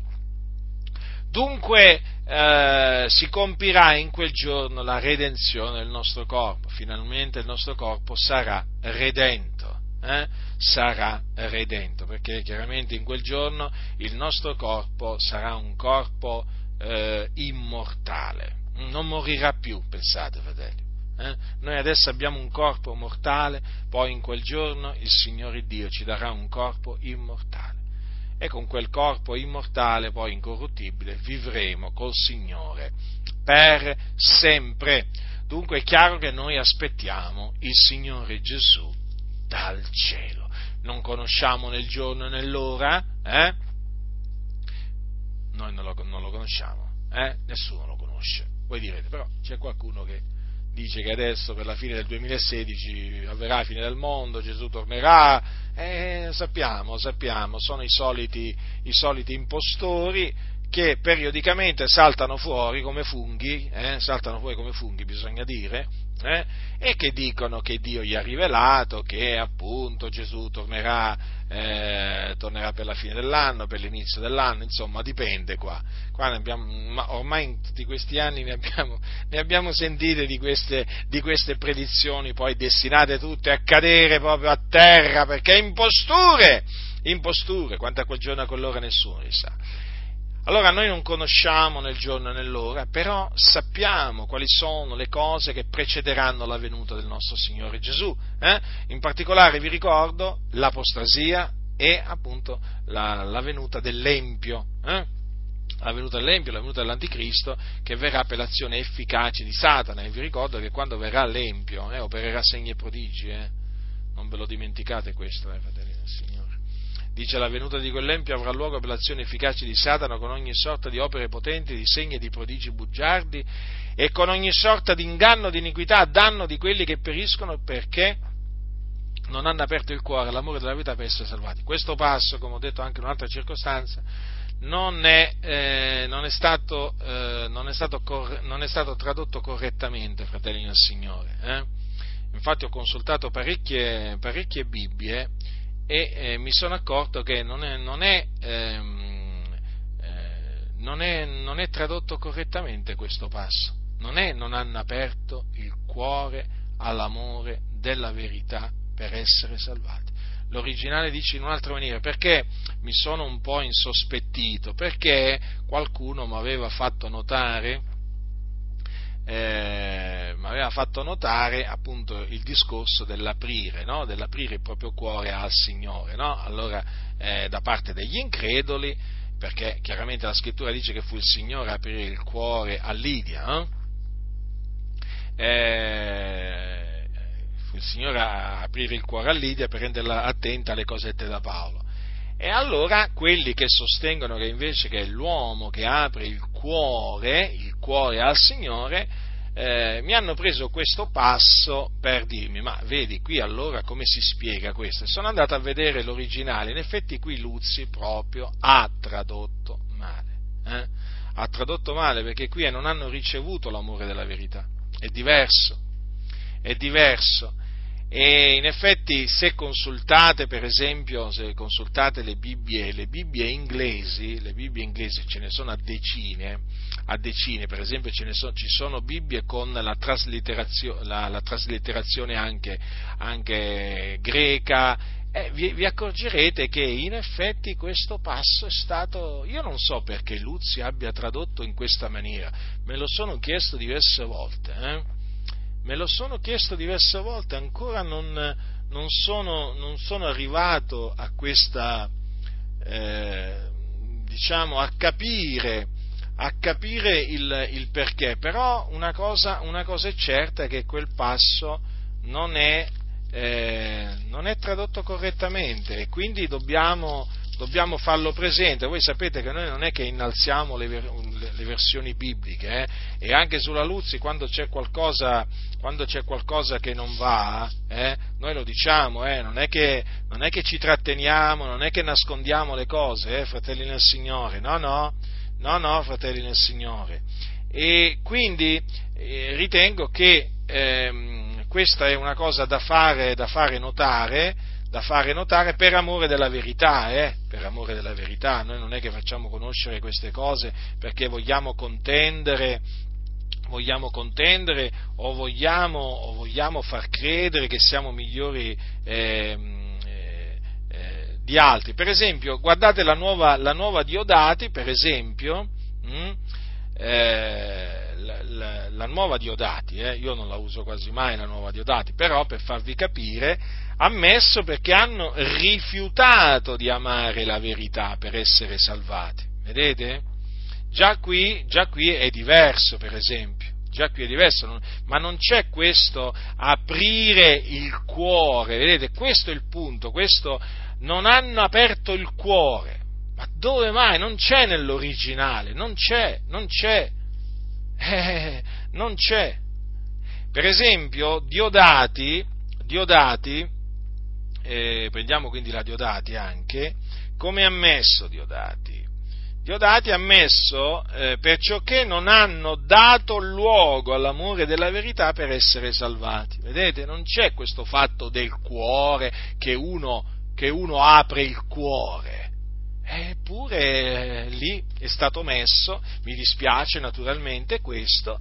Dunque 1.29 2.01
eh, 2.25 3.05
si 3.09 3.27
compirà 3.29 3.95
in 3.95 4.11
quel 4.11 4.31
giorno 4.31 4.83
la 4.83 4.99
redenzione 4.99 5.79
del 5.79 5.87
nostro 5.87 6.25
corpo, 6.25 6.69
finalmente 6.69 7.39
il 7.39 7.45
nostro 7.45 7.73
corpo 7.73 8.13
sarà 8.15 8.63
redento, 8.81 9.79
eh? 10.03 10.27
sarà 10.57 11.19
redento, 11.33 12.05
perché 12.05 12.43
chiaramente 12.43 12.93
in 12.93 13.03
quel 13.03 13.23
giorno 13.23 13.71
il 13.97 14.13
nostro 14.13 14.55
corpo 14.55 15.15
sarà 15.17 15.55
un 15.55 15.75
corpo 15.75 16.45
eh, 16.77 17.27
immortale, 17.33 18.57
non 18.91 19.07
morirà 19.07 19.53
più, 19.59 19.81
pensate 19.89 20.39
fratelli 20.39 20.82
eh? 21.23 21.35
Noi 21.61 21.77
adesso 21.77 22.09
abbiamo 22.09 22.37
un 22.37 22.49
corpo 22.49 22.93
mortale, 22.93 23.61
poi 23.89 24.11
in 24.11 24.19
quel 24.19 24.41
giorno 24.43 24.93
il 24.99 25.09
Signore 25.09 25.65
Dio 25.65 25.89
ci 25.89 26.03
darà 26.03 26.31
un 26.31 26.49
corpo 26.49 26.97
immortale. 26.99 27.81
E 28.37 28.49
con 28.49 28.67
quel 28.67 28.89
corpo 28.89 29.35
immortale, 29.35 30.11
poi 30.11 30.33
incorruttibile, 30.33 31.15
vivremo 31.15 31.93
col 31.93 32.13
Signore 32.13 32.91
per 33.43 33.95
sempre. 34.15 35.07
Dunque 35.47 35.79
è 35.79 35.83
chiaro 35.83 36.17
che 36.17 36.31
noi 36.31 36.57
aspettiamo 36.57 37.53
il 37.59 37.73
Signore 37.73 38.41
Gesù 38.41 38.91
dal 39.47 39.81
cielo. 39.91 40.49
Non 40.81 41.01
conosciamo 41.01 41.69
nel 41.69 41.87
giorno 41.87 42.25
e 42.25 42.29
nell'ora, 42.29 43.01
eh? 43.23 43.53
Noi 45.53 45.73
non 45.73 45.85
lo, 45.85 45.93
non 46.03 46.21
lo 46.21 46.31
conosciamo, 46.31 46.89
eh? 47.11 47.37
Nessuno 47.45 47.85
lo 47.85 47.95
conosce. 47.95 48.45
Voi 48.67 48.81
direte, 48.81 49.07
però 49.07 49.25
c'è 49.41 49.57
qualcuno 49.57 50.03
che 50.03 50.32
dice 50.73 51.01
che 51.01 51.11
adesso 51.11 51.53
per 51.53 51.65
la 51.65 51.75
fine 51.75 51.93
del 51.93 52.05
2016 52.05 53.25
avverrà 53.27 53.57
la 53.57 53.63
fine 53.63 53.81
del 53.81 53.95
mondo, 53.95 54.41
Gesù 54.41 54.67
tornerà, 54.69 55.41
eh, 55.75 56.29
sappiamo, 56.31 56.97
sappiamo, 56.97 57.59
sono 57.59 57.83
i 57.83 57.89
soliti, 57.89 58.55
i 58.83 58.93
soliti 58.93 59.33
impostori 59.33 60.33
che 60.69 60.97
periodicamente 60.99 61.87
saltano 61.87 62.35
fuori 62.35 62.81
come 62.81 63.03
funghi, 63.03 63.69
eh, 63.71 63.99
saltano 63.99 64.39
fuori 64.39 64.55
come 64.55 64.71
funghi 64.71 65.05
bisogna 65.05 65.43
dire, 65.43 65.85
eh, 66.25 66.45
e 66.79 66.95
che 66.95 67.11
dicono 67.11 67.61
che 67.61 67.79
Dio 67.79 68.03
gli 68.03 68.13
ha 68.13 68.21
rivelato 68.21 69.01
che 69.01 69.37
appunto 69.37 70.09
Gesù 70.09 70.49
tornerà, 70.49 71.17
eh, 71.47 72.35
tornerà, 72.37 72.73
per 72.73 72.85
la 72.85 72.93
fine 72.93 73.13
dell'anno, 73.13 73.67
per 73.67 73.79
l'inizio 73.79 74.19
dell'anno, 74.19 74.63
insomma 74.63 75.01
dipende 75.01 75.55
qua. 75.55 75.81
qua 76.11 76.33
abbiamo, 76.33 76.65
ormai 77.13 77.45
in 77.45 77.61
tutti 77.61 77.85
questi 77.85 78.19
anni 78.19 78.43
ne 78.43 78.53
abbiamo, 78.53 78.99
ne 79.29 79.39
abbiamo 79.39 79.71
sentite 79.71 80.25
di 80.25 80.37
queste, 80.37 80.85
di 81.07 81.21
queste, 81.21 81.57
predizioni 81.57 82.33
poi 82.33 82.55
destinate 82.55 83.17
tutte 83.17 83.51
a 83.51 83.61
cadere 83.63 84.19
proprio 84.19 84.49
a 84.49 84.59
terra 84.69 85.25
perché 85.25 85.55
imposture, 85.55 86.63
imposture, 87.03 87.77
quanto 87.77 88.01
a 88.01 88.05
quel 88.05 88.19
giorno 88.19 88.41
e 88.41 88.43
a 88.43 88.47
quell'ora 88.47 88.79
nessuno 88.79 89.19
li 89.21 89.31
sa. 89.31 89.51
Allora 90.45 90.71
noi 90.71 90.87
non 90.87 91.01
conosciamo 91.01 91.79
nel 91.79 91.97
giorno 91.97 92.31
e 92.31 92.33
nell'ora, 92.33 92.85
però 92.85 93.31
sappiamo 93.33 94.25
quali 94.25 94.45
sono 94.45 94.93
le 94.95 95.07
cose 95.07 95.53
che 95.53 95.65
precederanno 95.69 96.45
la 96.45 96.57
venuta 96.57 96.95
del 96.95 97.05
nostro 97.05 97.37
Signore 97.37 97.79
Gesù. 97.79 98.15
Eh? 98.39 98.59
In 98.87 98.99
particolare 98.99 99.61
vi 99.61 99.69
ricordo 99.69 100.39
l'apostasia 100.51 101.49
e 101.77 102.01
appunto 102.05 102.59
la, 102.87 103.23
la 103.23 103.39
venuta 103.39 103.79
dell'Empio. 103.79 104.65
Eh? 104.85 105.05
la 105.79 105.91
venuta 105.91 106.17
dell'Empio, 106.17 106.51
la 106.51 106.59
venuta 106.59 106.81
dell'Anticristo, 106.81 107.57
che 107.81 107.95
verrà 107.95 108.23
per 108.23 108.37
l'azione 108.37 108.77
efficace 108.77 109.43
di 109.43 109.51
Satana. 109.51 110.03
E 110.03 110.09
vi 110.09 110.19
ricordo 110.21 110.59
che 110.59 110.69
quando 110.71 110.97
verrà 110.97 111.25
l'Empio 111.25 111.89
eh, 111.91 111.99
opererà 111.99 112.41
segni 112.41 112.69
e 112.71 112.75
prodigi. 112.75 113.29
Eh? 113.29 113.49
Non 114.15 114.29
ve 114.29 114.37
lo 114.37 114.45
dimenticate 114.45 115.13
questo, 115.13 115.51
eh, 115.51 115.59
fratelli 115.59 115.93
del 115.93 116.07
Signore 116.07 116.52
Dice 117.13 117.37
la 117.37 117.47
venuta 117.47 117.77
di 117.77 117.91
quell'empio 117.91 118.33
avrà 118.33 118.51
luogo 118.51 118.79
per 118.79 118.89
l'azione 118.89 119.21
efficace 119.21 119.65
di 119.65 119.75
Satana 119.75 120.17
con 120.17 120.31
ogni 120.31 120.55
sorta 120.55 120.89
di 120.89 120.97
opere 120.97 121.29
potenti, 121.29 121.75
di 121.75 121.85
segni 121.85 122.15
e 122.15 122.19
di 122.19 122.31
prodigi 122.31 122.71
bugiardi 122.71 123.45
e 123.93 124.09
con 124.09 124.29
ogni 124.29 124.51
sorta 124.51 124.95
di 124.95 125.03
inganno, 125.03 125.51
di 125.51 125.59
iniquità 125.59 125.99
a 125.99 126.05
danno 126.05 126.47
di 126.47 126.57
quelli 126.57 126.85
che 126.85 126.97
periscono 126.97 127.61
perché 127.63 128.17
non 129.27 129.45
hanno 129.45 129.61
aperto 129.61 129.93
il 129.93 130.01
cuore 130.01 130.29
all'amore 130.29 130.57
della 130.57 130.73
vita 130.73 130.95
per 130.95 131.05
essere 131.05 131.25
salvati. 131.25 131.61
Questo 131.61 131.93
passo, 131.93 132.39
come 132.39 132.55
ho 132.55 132.59
detto 132.59 132.81
anche 132.81 132.97
in 132.99 133.05
un'altra 133.05 133.27
circostanza, 133.27 134.01
non 134.61 135.05
è, 135.05 135.35
stato 136.29 136.95
tradotto 138.97 139.39
correttamente, 139.39 140.25
fratelli 140.25 140.63
del 140.63 140.75
Signore. 140.75 141.37
Eh? 141.43 141.63
Infatti 142.33 142.65
ho 142.65 142.69
consultato 142.69 143.29
parecchie, 143.29 144.17
parecchie 144.19 144.65
Bibbie 144.65 145.29
e 145.85 146.13
eh, 146.15 146.37
mi 146.37 146.51
sono 146.51 146.75
accorto 146.75 147.21
che 147.23 147.43
non 147.43 147.63
è, 147.63 147.77
non, 147.77 148.01
è, 148.01 148.25
ehm, 148.39 149.43
eh, 150.01 150.67
non, 150.77 151.01
è, 151.01 151.25
non 151.25 151.59
è, 151.59 151.69
tradotto 151.69 152.17
correttamente 152.17 152.95
questo 152.95 153.27
passo. 153.27 153.73
Non 153.99 154.17
è 154.17 154.33
non 154.33 154.53
hanno 154.53 154.79
aperto 154.79 155.45
il 155.53 155.71
cuore 155.85 156.45
all'amore 156.77 157.61
della 157.79 158.11
verità 158.11 158.71
per 158.95 159.13
essere 159.13 159.57
salvati. 159.57 160.11
L'originale 160.49 161.09
dice 161.09 161.37
in 161.37 161.43
un'altra 161.43 161.73
maniera, 161.73 161.99
perché 161.99 162.45
mi 162.81 162.93
sono 162.93 163.25
un 163.25 163.41
po' 163.41 163.61
insospettito, 163.61 164.73
perché 164.73 165.39
qualcuno 165.65 166.27
mi 166.27 166.35
aveva 166.35 166.69
fatto 166.69 167.09
notare, 167.09 167.81
eh, 169.25 170.35
aveva 170.41 170.69
fatto 170.69 171.01
notare 171.03 171.65
appunto 171.65 172.21
il 172.23 172.41
discorso 172.43 173.05
dell'aprire, 173.05 173.85
no? 173.85 174.05
dell'aprire 174.05 174.55
il 174.55 174.61
proprio 174.61 174.91
cuore 174.93 175.31
al 175.31 175.51
Signore, 175.51 176.15
no? 176.15 176.41
allora 176.41 176.83
eh, 177.17 177.47
da 177.49 177.61
parte 177.61 177.93
degli 177.93 178.17
increduli, 178.17 178.95
perché 179.39 179.79
chiaramente 179.81 180.25
la 180.25 180.33
scrittura 180.33 180.71
dice 180.71 180.93
che 180.93 181.01
fu 181.01 181.15
il 181.15 181.23
Signore 181.23 181.71
a 181.71 181.73
aprire 181.73 182.03
il 182.03 182.21
cuore 182.21 182.79
a 182.79 182.91
Lidia, 182.91 183.65
eh, 185.35 187.07
il 187.73 187.81
Signore 187.81 188.19
a 188.19 188.61
aprire 188.61 188.93
il 188.93 189.03
cuore 189.03 189.29
a 189.29 189.33
Lidia 189.33 189.67
per 189.67 189.81
renderla 189.81 190.23
attenta 190.23 190.73
alle 190.73 190.85
cosette 190.85 191.27
da 191.27 191.39
Paolo. 191.39 191.82
E 192.43 192.49
allora 192.49 193.07
quelli 193.13 193.53
che 193.53 193.69
sostengono 193.69 194.35
che 194.35 194.47
invece 194.47 194.89
che 194.89 194.99
è 194.99 195.05
l'uomo 195.05 195.69
che 195.69 195.85
apre 195.85 196.25
il 196.25 196.41
cuore, 196.51 197.45
il 197.45 197.77
cuore 197.79 198.19
al 198.19 198.35
Signore, 198.35 199.07
eh, 199.53 200.01
mi 200.03 200.13
hanno 200.13 200.33
preso 200.33 200.67
questo 200.67 201.09
passo 201.09 201.91
per 202.01 202.25
dirmi, 202.25 202.59
ma 202.59 202.81
vedi 202.83 203.21
qui 203.21 203.39
allora 203.39 203.81
come 203.83 204.03
si 204.05 204.19
spiega 204.19 204.73
questo? 204.73 205.07
Sono 205.07 205.29
andato 205.29 205.55
a 205.55 205.59
vedere 205.59 206.03
l'originale, 206.03 206.71
in 206.71 206.77
effetti 206.77 207.17
qui 207.17 207.39
Luzzi 207.39 207.87
proprio 207.87 208.51
ha 208.59 208.89
tradotto 208.99 209.79
male, 209.95 210.31
eh? 210.65 210.85
ha 211.35 211.47
tradotto 211.47 211.93
male 211.93 212.23
perché 212.23 212.49
qui 212.49 212.69
non 212.69 212.85
hanno 212.85 213.07
ricevuto 213.07 213.69
l'amore 213.69 214.05
della 214.05 214.25
verità, 214.25 214.65
è 214.99 215.07
diverso, 215.07 215.77
è 216.61 216.75
diverso. 216.75 217.53
E 218.15 218.57
in 218.57 218.65
effetti 218.65 219.27
se 219.27 219.55
consultate, 219.55 220.45
per 220.45 220.63
esempio, 220.63 221.31
se 221.31 221.55
consultate 221.55 222.21
le 222.21 222.35
Bibbie, 222.35 222.91
le 222.91 223.07
Bibbie 223.07 223.47
inglesi, 223.47 224.39
le 224.39 224.53
Bibbie 224.53 224.83
inglesi 224.83 225.25
ce 225.25 225.39
ne 225.39 225.49
sono 225.49 225.71
a 225.71 225.77
decine, 225.83 226.59
a 227.05 227.17
decine, 227.17 227.65
per 227.65 227.79
esempio 227.79 228.11
so, 228.33 228.53
ci 228.53 228.67
sono 228.67 229.01
Bibbie 229.01 229.45
con 229.45 229.73
la 229.73 229.95
traslitterazione, 229.95 231.03
la, 231.05 231.27
la 231.27 231.41
traslitterazione 231.41 232.35
anche, 232.35 232.77
anche 233.17 234.19
greca, 234.21 234.95
eh, 235.31 235.49
vi, 235.53 235.73
vi, 235.73 235.83
accorgerete 235.83 236.67
che 236.67 236.83
in 236.83 237.13
effetti 237.13 237.73
questo 237.73 238.19
passo 238.19 238.67
è 238.67 238.71
stato, 238.71 239.43
io 239.43 239.63
non 239.63 239.79
so 239.79 240.03
perché 240.03 240.37
Luzzi 240.37 240.81
abbia 240.81 241.11
tradotto 241.11 241.63
in 241.63 241.73
questa 241.73 242.09
maniera, 242.09 242.51
me 242.85 242.95
lo 242.95 243.07
sono 243.07 243.39
chiesto 243.39 243.75
diverse 243.75 244.23
volte, 244.23 244.71
eh? 244.71 245.21
Me 245.83 245.95
lo 245.95 246.07
sono 246.07 246.39
chiesto 246.39 246.75
diverse 246.75 247.19
volte, 247.19 247.55
ancora 247.55 248.01
non, 248.01 248.31
non, 248.89 249.09
sono, 249.09 249.73
non 249.73 249.97
sono, 249.97 250.25
arrivato 250.25 251.13
a 251.15 251.31
questa, 251.35 252.09
eh, 252.83 253.57
diciamo, 254.25 254.79
a 254.79 254.89
capire, 254.97 255.87
a 256.37 256.53
capire 256.59 257.19
il, 257.19 257.69
il, 257.71 257.89
perché, 257.89 258.37
però 258.37 258.87
una 258.91 259.13
cosa, 259.13 259.61
una 259.61 259.83
cosa, 259.83 260.07
è 260.07 260.13
certa 260.13 260.63
è 260.63 260.67
che 260.67 260.85
quel 260.85 261.13
passo 261.15 261.81
non 262.23 262.55
è, 262.55 262.87
eh, 263.31 264.15
non 264.27 264.47
è 264.47 264.55
tradotto 264.57 265.03
correttamente. 265.03 265.97
E 265.97 266.07
quindi 266.07 266.47
dobbiamo, 266.47 267.27
dobbiamo 267.57 267.97
farlo 267.97 268.33
presente. 268.33 268.85
Voi 268.85 269.01
sapete 269.01 269.41
che 269.41 269.51
noi 269.51 269.67
non 269.69 269.83
è 269.83 269.91
che 269.91 270.03
innalziamo 270.03 270.75
le, 270.77 270.87
le 270.87 271.63
versioni 271.63 272.13
bibliche 272.15 272.83
eh? 272.83 272.87
e 273.19 273.33
anche 273.33 273.59
sulla 273.59 273.83
Luzzi 273.83 274.17
quando 274.17 274.47
c'è 274.47 274.69
qualcosa, 274.69 275.45
quando 275.79 276.05
c'è 276.05 276.23
qualcosa 276.23 276.79
che 276.79 276.93
non 276.93 277.15
va, 277.15 277.69
eh? 277.87 278.15
noi 278.39 278.53
lo 278.53 278.63
diciamo, 278.63 279.25
eh? 279.25 279.41
non, 279.41 279.57
è 279.57 279.67
che, 279.67 280.03
non, 280.29 280.43
è 280.43 280.49
che, 280.49 280.63
ci 280.63 280.77
tratteniamo, 280.77 281.65
non 281.65 281.83
è 281.83 281.91
che 281.91 282.01
nascondiamo 282.01 282.75
le 282.75 282.85
cose, 282.85 283.39
eh, 283.39 283.45
fratelli 283.45 283.85
nel 283.85 284.01
Signore, 284.01 284.59
no, 284.59 284.77
no, 284.77 285.13
no, 285.59 285.77
no, 285.77 286.01
fratelli 286.03 286.41
nel 286.41 286.55
Signore. 286.55 287.21
E 287.71 288.17
quindi 288.23 288.81
eh, 289.15 289.55
ritengo 289.55 290.09
che 290.09 290.49
ehm, 290.65 291.67
questa 291.67 292.07
è 292.07 292.15
una 292.15 292.35
cosa 292.35 292.65
da 292.65 292.79
fare, 292.79 293.33
da 293.33 293.47
fare 293.47 293.79
notare, 293.79 294.55
da 294.93 295.01
fare 295.01 295.33
notare 295.33 295.73
per 295.73 295.95
amore 295.95 296.27
della 296.27 296.49
verità, 296.49 297.11
eh? 297.11 297.33
per 297.49 297.65
amore 297.65 297.95
della 297.95 298.13
verità, 298.13 298.61
noi 298.61 298.77
non 298.77 298.93
è 298.93 299.01
che 299.01 299.09
facciamo 299.09 299.49
conoscere 299.49 299.99
queste 299.99 300.29
cose 300.29 300.71
perché 300.99 301.27
vogliamo 301.27 301.73
contendere, 301.73 302.79
vogliamo 303.69 304.11
contendere 304.11 304.91
o 305.15 305.33
vogliamo, 305.33 305.97
o 305.97 306.33
vogliamo 306.33 306.83
far 306.83 307.09
credere 307.09 307.65
che 307.65 307.79
siamo 307.79 308.11
migliori 308.11 308.77
eh, 309.03 309.57
eh, 310.05 311.37
di 311.43 311.57
altri. 311.57 311.95
Per 311.95 312.07
esempio, 312.07 312.59
guardate 312.59 313.01
la 313.01 313.15
nuova, 313.15 313.57
la 313.57 313.73
nuova 313.73 314.03
Diodati, 314.03 314.69
per 314.69 314.87
esempio, 314.87 315.69
mh, 316.03 316.07
hm, 316.07 316.33
eh, 316.97 318.02
la, 318.23 318.89
la, 318.89 319.05
nuova 319.05 319.37
Diodati, 319.37 319.97
eh, 319.97 320.15
io 320.15 320.33
non 320.33 320.47
la 320.47 320.55
uso 320.55 320.83
quasi 320.83 321.11
mai 321.11 321.37
la 321.37 321.45
nuova 321.45 321.71
Diodati, 321.71 322.13
però 322.13 322.45
per 322.45 322.61
farvi 322.61 322.95
capire, 322.95 323.59
ammesso 323.97 324.63
perché 324.63 324.93
hanno 324.93 325.33
rifiutato 325.35 326.75
di 326.75 326.89
amare 326.89 327.45
la 327.45 327.59
verità 327.59 328.15
per 328.17 328.35
essere 328.35 328.77
salvati. 328.77 329.43
Vedete? 329.63 330.21
Già 330.89 331.17
qui, 331.17 331.65
già 331.67 331.87
qui 331.87 332.09
è 332.09 332.29
diverso, 332.29 332.97
per 332.97 333.15
esempio. 333.15 333.71
Già 333.89 334.09
qui 334.09 334.23
è 334.23 334.27
diverso, 334.27 334.79
ma 335.05 335.17
non 335.17 335.37
c'è 335.37 335.69
questo 335.69 336.33
aprire 336.57 337.53
il 337.53 338.03
cuore, 338.05 338.77
vedete? 338.77 339.11
Questo 339.11 339.51
è 339.51 339.53
il 339.53 339.67
punto, 339.69 340.09
questo 340.09 340.59
non 340.99 341.27
hanno 341.27 341.61
aperto 341.61 342.13
il 342.13 342.27
cuore. 342.35 343.01
Ma 343.35 343.47
dove 343.55 343.91
mai? 343.91 344.17
Non 344.17 344.35
c'è 344.35 344.65
nell'originale, 344.65 345.73
non 345.73 345.93
c'è, 345.93 346.39
non 346.47 346.65
c'è. 346.65 347.09
Eh, 347.97 348.61
non 348.91 349.15
c'è. 349.15 349.55
Per 350.51 350.65
esempio, 350.65 351.39
Diodati, 351.39 352.45
Diodati 352.85 353.67
eh, 354.63 355.09
prendiamo 355.11 355.49
quindi 355.49 355.71
la 355.71 355.83
Diodati 355.83 356.35
anche, 356.35 356.95
come 357.37 357.63
ha 357.63 357.67
ammesso 357.67 358.27
Diodati? 358.27 359.01
Diodati 359.63 360.11
ha 360.11 360.15
ammesso 360.15 361.05
eh, 361.13 361.37
perciò 361.39 361.79
che 361.79 362.03
non 362.03 362.27
hanno 362.27 362.75
dato 362.75 363.37
luogo 363.37 364.13
all'amore 364.13 364.65
della 364.65 364.89
verità 364.89 365.31
per 365.31 365.51
essere 365.51 365.93
salvati. 365.93 366.59
Vedete, 366.61 367.05
non 367.05 367.23
c'è 367.23 367.53
questo 367.53 367.85
fatto 367.85 368.27
del 368.27 368.51
cuore 368.61 369.31
che 369.57 369.73
uno, 369.73 370.25
che 370.53 370.67
uno 370.67 371.01
apre 371.01 371.43
il 371.43 371.65
cuore. 371.67 372.42
Eppure 373.15 374.45
eh, 374.45 374.49
lì 374.49 374.83
è 374.99 375.07
stato 375.07 375.43
messo, 375.43 376.01
mi 376.23 376.33
dispiace 376.33 376.99
naturalmente 376.99 377.79
questo, 377.79 378.39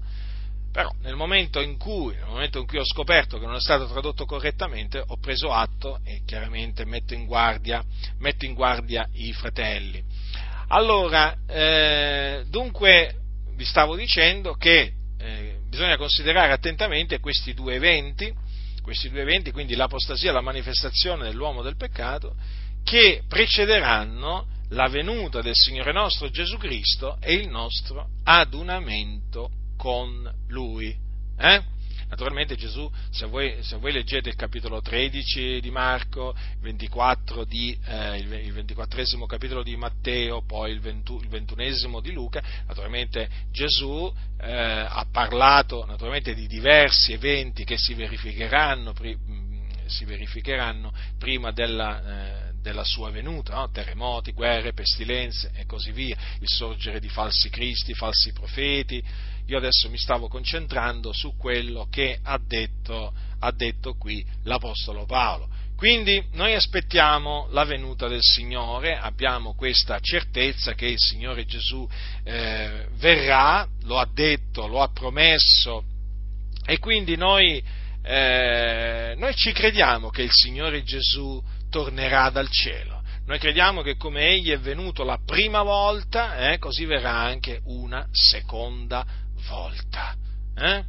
però 0.73 0.91
nel 1.03 1.15
momento, 1.15 1.61
cui, 1.77 2.15
nel 2.15 2.27
momento 2.27 2.59
in 2.59 2.67
cui, 2.67 2.79
ho 2.79 2.85
scoperto 2.85 3.39
che 3.39 3.45
non 3.45 3.57
è 3.57 3.61
stato 3.61 3.87
tradotto 3.87 4.25
correttamente, 4.25 5.03
ho 5.07 5.19
preso 5.19 5.53
atto 5.53 6.01
e 6.03 6.23
chiaramente 6.25 6.87
metto 6.87 7.13
in 7.13 7.27
guardia, 7.27 7.85
metto 8.19 8.47
in 8.47 8.55
guardia 8.55 9.07
i 9.13 9.33
fratelli. 9.35 10.03
Allora, 10.69 11.37
eh, 11.47 12.45
dunque 12.49 13.17
vi 13.55 13.65
stavo 13.67 13.95
dicendo 13.95 14.55
che 14.55 14.95
eh, 15.19 15.59
bisogna 15.69 15.99
considerare 15.99 16.53
attentamente 16.53 17.21
questi 17.21 17.53
due 17.53 17.75
eventi, 17.75 18.33
questi 18.83 19.11
due 19.11 19.21
eventi, 19.21 19.53
quindi 19.53 19.75
l'apostasia 19.75 20.31
e 20.31 20.33
la 20.33 20.41
manifestazione 20.41 21.25
dell'uomo 21.25 21.61
del 21.61 21.77
peccato, 21.77 22.35
che 22.83 23.23
precederanno 23.29 24.47
la 24.73 24.89
venuta 24.89 25.41
del 25.41 25.55
Signore 25.55 25.93
nostro 25.93 26.31
Gesù 26.31 26.57
Cristo 26.57 27.17
e 27.21 27.35
il 27.35 27.49
nostro 27.49 28.09
adunamento 28.25 29.51
con 29.77 30.31
lui. 30.49 30.97
Eh? 31.39 31.71
Naturalmente 32.09 32.57
Gesù, 32.57 32.91
se 33.11 33.25
voi, 33.25 33.57
se 33.63 33.79
voi 33.79 33.91
leggete 33.91 34.29
il 34.29 34.35
capitolo 34.35 34.83
13 34.83 35.61
di 35.61 35.71
Marco, 35.71 36.35
il, 36.63 37.47
di, 37.47 37.79
eh, 37.87 38.19
il 38.19 38.53
24 38.53 39.27
capitolo 39.27 39.63
di 39.63 39.77
Matteo, 39.77 40.43
poi 40.43 40.73
il, 40.73 40.81
20, 40.81 41.15
il 41.15 41.29
21 41.29 41.63
di 42.01 42.13
Luca, 42.13 42.43
naturalmente 42.67 43.31
Gesù 43.51 44.13
eh, 44.41 44.53
ha 44.53 45.07
parlato 45.11 45.87
naturalmente 45.87 46.35
di 46.35 46.47
diversi 46.47 47.15
eventi 47.15 47.65
che 47.65 47.79
si 47.79 47.95
verificheranno, 47.95 48.93
si 49.87 50.05
verificheranno 50.05 50.93
prima 51.19 51.51
della, 51.51 52.51
eh, 52.51 52.52
della 52.63 52.85
sua 52.85 53.11
venuta, 53.11 53.55
no? 53.55 53.71
terremoti, 53.71 54.33
guerre, 54.33 54.73
pestilenze 54.73 55.51
e 55.55 55.67
così 55.67 55.93
via, 55.93 56.17
il 56.41 56.49
sorgere 56.49 57.01
di 57.01 57.09
falsi 57.09 57.51
cristi, 57.51 57.95
falsi 57.95 58.33
profeti. 58.33 59.03
Io 59.47 59.59
adesso 59.59 59.91
mi 59.91 59.99
stavo 59.99 60.29
concentrando 60.29 61.13
su 61.13 61.37
quello 61.37 61.89
che 61.91 62.19
ha 62.23 62.39
detto, 62.43 63.13
ha 63.41 63.53
detto 63.53 63.95
qui 63.95 64.25
l'Apostolo 64.45 65.05
Paolo. 65.05 65.49
Quindi 65.77 66.25
noi 66.35 66.55
aspettiamo 66.55 67.49
la 67.51 67.65
venuta 67.65 68.07
del 68.07 68.21
Signore, 68.23 68.97
abbiamo 68.97 69.55
questa 69.55 69.99
certezza 69.99 70.75
che 70.75 70.87
il 70.87 70.99
Signore 70.99 71.45
Gesù 71.45 71.89
eh, 72.23 72.87
verrà, 72.99 73.67
lo 73.83 73.99
ha 73.99 74.09
detto, 74.09 74.69
lo 74.69 74.81
ha 74.81 74.93
promesso 74.93 75.83
e 76.65 76.79
quindi 76.79 77.17
noi, 77.17 77.61
eh, 78.03 79.15
noi 79.17 79.35
ci 79.35 79.51
crediamo 79.51 80.11
che 80.11 80.23
il 80.23 80.31
Signore 80.31 80.85
Gesù 80.85 81.43
tornerà 81.73 82.29
dal 82.29 82.51
cielo. 82.51 83.03
Noi 83.25 83.39
crediamo 83.39 83.81
che 83.81 83.97
come 83.97 84.29
egli 84.29 84.51
è 84.51 84.59
venuto 84.59 85.05
la 85.05 85.19
prima 85.25 85.63
volta, 85.63 86.51
eh, 86.51 86.59
così 86.59 86.85
verrà 86.85 87.17
anche 87.17 87.63
una 87.65 88.07
seconda 88.11 89.07
volta. 89.49 90.15
Eh? 90.55 90.85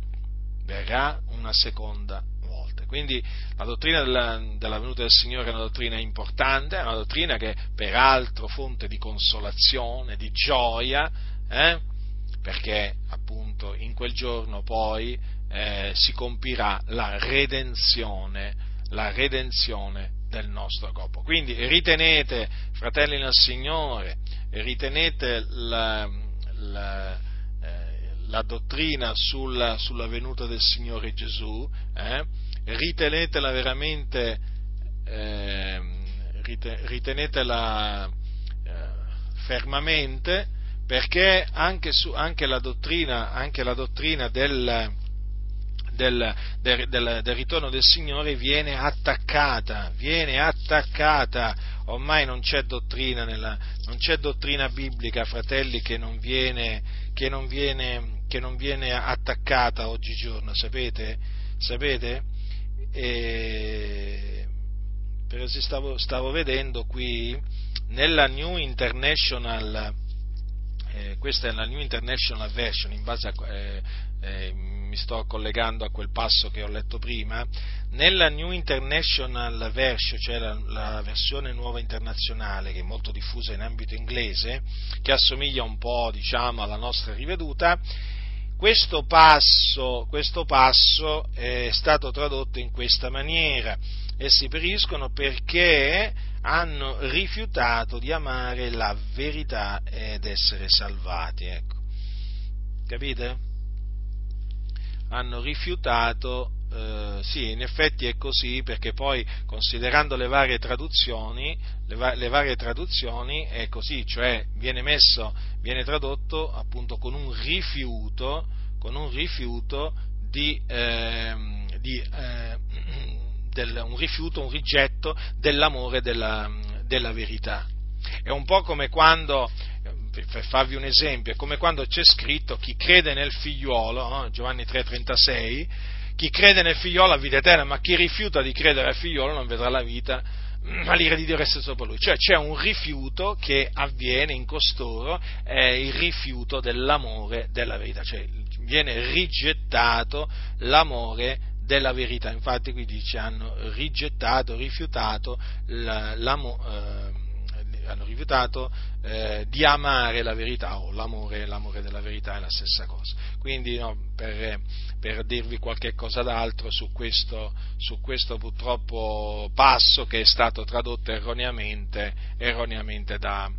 Verrà 0.66 1.18
una 1.30 1.54
seconda 1.54 2.22
volta. 2.42 2.86
Quindi 2.86 3.24
la 3.56 3.64
dottrina 3.64 4.04
della, 4.04 4.44
della, 4.58 4.78
venuta 4.78 5.04
del 5.04 5.12
Signore 5.12 5.46
è 5.46 5.54
una 5.54 5.64
dottrina 5.64 5.98
importante, 5.98 6.78
è 6.78 6.82
una 6.82 6.96
dottrina 6.96 7.38
che 7.38 7.56
peraltro 7.76 8.48
fonte 8.48 8.90
di 8.90 8.98
consolazione, 8.98 10.18
di 10.18 10.30
gioia, 10.32 11.10
eh? 11.50 11.80
perché 12.42 12.96
appunto 13.12 13.74
in 13.74 13.94
quel 13.94 14.12
giorno 14.12 14.64
poi 14.64 15.18
eh, 15.50 15.92
si 15.94 16.12
compirà 16.12 16.82
la 16.88 17.18
redenzione, 17.20 18.54
la 18.90 19.12
redenzione 19.12 20.13
del 20.42 20.50
nostro 20.50 20.92
corpo. 20.92 21.22
Quindi 21.22 21.54
ritenete, 21.68 22.50
fratelli 22.74 23.18
nel 23.20 23.32
Signore, 23.32 24.18
ritenete 24.52 25.46
la, 25.50 26.10
la, 26.56 27.20
eh, 27.62 28.28
la 28.28 28.42
dottrina 28.42 29.12
sulla, 29.14 29.78
sulla, 29.78 30.08
venuta 30.08 30.46
del 30.46 30.62
Signore 30.62 31.14
Gesù, 31.14 31.70
eh? 31.96 32.24
ritenetela 32.66 33.52
veramente, 33.52 34.40
eh, 35.06 35.82
ritenetela 36.86 38.10
fermamente, 39.46 40.48
perché 40.88 41.46
anche, 41.52 41.92
su, 41.92 42.12
anche, 42.12 42.46
la 42.46 42.60
dottrina, 42.60 43.32
anche 43.32 43.64
la 43.64 43.74
dottrina 43.74 44.30
del, 44.30 44.92
del, 45.96 46.34
del, 46.62 46.88
del, 46.90 47.22
del 47.24 47.36
ritorno 47.36 47.70
del 47.70 47.82
Signore 47.82 48.36
viene 48.36 48.78
attaccata, 48.78 49.92
viene 49.96 50.40
attaccata. 50.40 51.56
Ormai 51.86 52.26
non 52.26 52.40
c'è 52.40 52.64
dottrina, 52.64 53.26
nella, 53.26 53.58
non 53.86 53.98
c'è 53.98 54.18
dottrina 54.18 54.70
biblica, 54.70 55.26
fratelli, 55.26 55.82
che 55.82 55.98
non 55.98 56.18
viene, 56.20 56.82
che 57.14 57.30
non 57.30 57.48
viene, 57.48 58.22
che 58.28 58.40
non 58.40 58.56
viene 58.56 58.94
attaccata 58.94 59.90
oggigiorno, 59.90 60.54
sapete? 60.54 61.18
Sapete? 61.58 62.22
E, 62.92 64.48
stavo, 65.60 65.98
stavo 65.98 66.32
vedendo 66.32 66.86
qui 66.86 67.38
nella 67.90 68.28
New 68.28 68.58
International 68.58 69.94
eh, 70.94 71.18
questa 71.18 71.48
è 71.48 71.52
la 71.52 71.66
New 71.66 71.80
International 71.80 72.52
Version, 72.52 72.92
in 72.92 73.04
base 73.04 73.28
a, 73.28 73.34
eh, 73.48 73.82
eh, 74.22 74.54
mi 74.54 74.96
sto 74.96 75.26
collegando 75.26 75.84
a 75.84 75.90
quel 75.90 76.12
passo 76.12 76.52
che 76.52 76.62
ho 76.62 76.68
letto 76.68 77.00
prima, 77.00 77.44
nella 77.92 78.30
New 78.30 78.52
International 78.52 79.72
Version, 79.72 80.20
cioè 80.20 80.38
la, 80.38 80.60
la, 80.68 81.02
versione 81.02 81.52
nuova 81.52 81.80
internazionale, 81.80 82.74
che 82.74 82.80
è 82.80 82.84
molto 82.84 83.12
diffusa 83.12 83.54
in 83.54 83.62
ambito 83.62 83.96
inglese, 83.96 84.62
che 85.02 85.12
assomiglia 85.12 85.64
un 85.64 85.80
po' 85.80 86.12
diciamo, 86.12 86.62
alla 86.62 86.78
nostra 86.78 87.14
riveduta, 87.14 87.80
questo 88.56 89.04
passo, 89.06 90.06
questo 90.10 90.46
passo 90.46 91.26
è 91.34 91.70
stato 91.72 92.12
tradotto 92.12 92.60
in 92.60 92.72
questa 92.72 93.10
maniera. 93.10 93.78
Essi 94.16 94.48
periscono 94.48 95.12
perché 95.12 96.14
hanno 96.44 97.00
rifiutato 97.10 98.00
di 98.00 98.12
amare 98.12 98.70
la 98.70 98.96
verità 99.14 99.82
ed 99.84 100.26
essere 100.26 100.66
salvati. 100.68 101.46
Ecco. 101.46 101.82
Capite? 102.88 103.52
hanno 105.14 105.42
rifiutato, 105.42 106.52
eh, 106.72 107.20
sì, 107.22 107.52
in 107.52 107.62
effetti 107.62 108.08
è 108.08 108.18
così, 108.18 108.64
perché 108.64 108.94
poi 108.94 109.26
considerando 109.46 110.16
le 110.16 110.28
varie 110.28 110.58
traduzioni, 110.58 111.58
le, 111.88 111.96
va- 111.96 112.16
le 112.16 112.28
varie 112.28 112.56
traduzioni 112.56 113.46
è 113.46 113.70
così, 113.70 114.06
cioè 114.06 114.44
viene 114.58 114.82
messo, 114.82 115.34
viene 115.62 115.84
tradotto 115.84 116.52
appunto 116.52 116.98
con 116.98 117.14
un 117.14 117.32
rifiuto, 117.44 118.48
con 118.80 118.96
un 118.96 119.10
rifiuto 119.12 119.94
di, 120.30 120.60
eh, 120.68 121.36
di 121.80 122.00
eh, 122.00 122.58
del, 123.54 123.82
un 123.86 123.98
rifiuto, 123.98 124.42
un 124.42 124.50
rigetto 124.50 125.16
dell'amore 125.40 126.02
della, 126.02 126.52
della 126.86 127.12
verità. 127.12 127.66
È 128.22 128.30
un 128.30 128.44
po' 128.46 128.62
come 128.62 128.90
quando 128.90 129.50
per 130.14 130.46
farvi 130.46 130.76
un 130.76 130.86
esempio, 130.86 131.34
è 131.34 131.36
come 131.36 131.58
quando 131.58 131.86
c'è 131.86 132.04
scritto 132.04 132.58
chi 132.58 132.76
crede 132.76 133.14
nel 133.14 133.32
figliuolo, 133.32 134.08
no? 134.08 134.30
Giovanni 134.30 134.64
3,36, 134.64 135.68
chi 136.16 136.30
crede 136.30 136.62
nel 136.62 136.76
figliuolo 136.76 137.14
ha 137.14 137.18
vita 137.18 137.38
eterna, 137.38 137.64
ma 137.64 137.80
chi 137.80 137.96
rifiuta 137.96 138.42
di 138.42 138.52
credere 138.52 138.90
al 138.90 138.96
figliuolo 138.96 139.34
non 139.34 139.48
vedrà 139.48 139.70
la 139.70 139.82
vita, 139.82 140.22
ma 140.86 140.94
l'ira 140.94 141.16
di 141.16 141.26
Dio 141.26 141.36
resta 141.36 141.62
sopra 141.62 141.86
lui. 141.86 141.98
Cioè 141.98 142.16
c'è 142.16 142.36
un 142.36 142.56
rifiuto 142.60 143.36
che 143.40 143.70
avviene 143.74 144.34
in 144.34 144.46
costoro, 144.46 145.20
è 145.44 145.64
il 145.64 145.94
rifiuto 145.94 146.60
dell'amore 146.60 147.48
della 147.52 147.78
verità, 147.78 148.04
cioè 148.04 148.28
viene 148.60 149.12
rigettato 149.12 150.30
l'amore 150.60 151.52
della 151.66 151.94
verità. 151.94 152.32
Infatti 152.32 152.72
qui 152.72 152.86
dice 152.86 153.18
hanno 153.18 153.54
rigettato, 153.72 154.56
rifiutato 154.56 155.40
l'amore. 155.68 157.12
Eh, 157.18 157.32
hanno 157.86 158.06
rifiutato 158.06 158.72
eh, 159.02 159.46
di 159.50 159.66
amare 159.66 160.24
la 160.24 160.34
verità 160.34 160.80
o 160.80 160.92
l'amore, 160.92 161.46
l'amore, 161.46 161.82
della 161.82 162.00
verità 162.00 162.38
è 162.38 162.40
la 162.40 162.50
stessa 162.50 162.86
cosa. 162.86 163.14
Quindi 163.40 163.78
no, 163.78 163.98
per, 164.16 164.62
per, 165.00 165.26
dirvi 165.26 165.58
qualche 165.58 165.94
cosa 165.94 166.22
d'altro 166.22 166.72
su 166.72 166.92
questo, 166.92 167.54
su 167.78 168.00
questo, 168.00 168.38
purtroppo 168.38 169.52
passo 169.54 170.06
che 170.06 170.22
è 170.22 170.26
stato 170.26 170.64
tradotto 170.64 171.12
erroneamente, 171.12 172.14
erroneamente 172.38 173.18
da, 173.18 173.52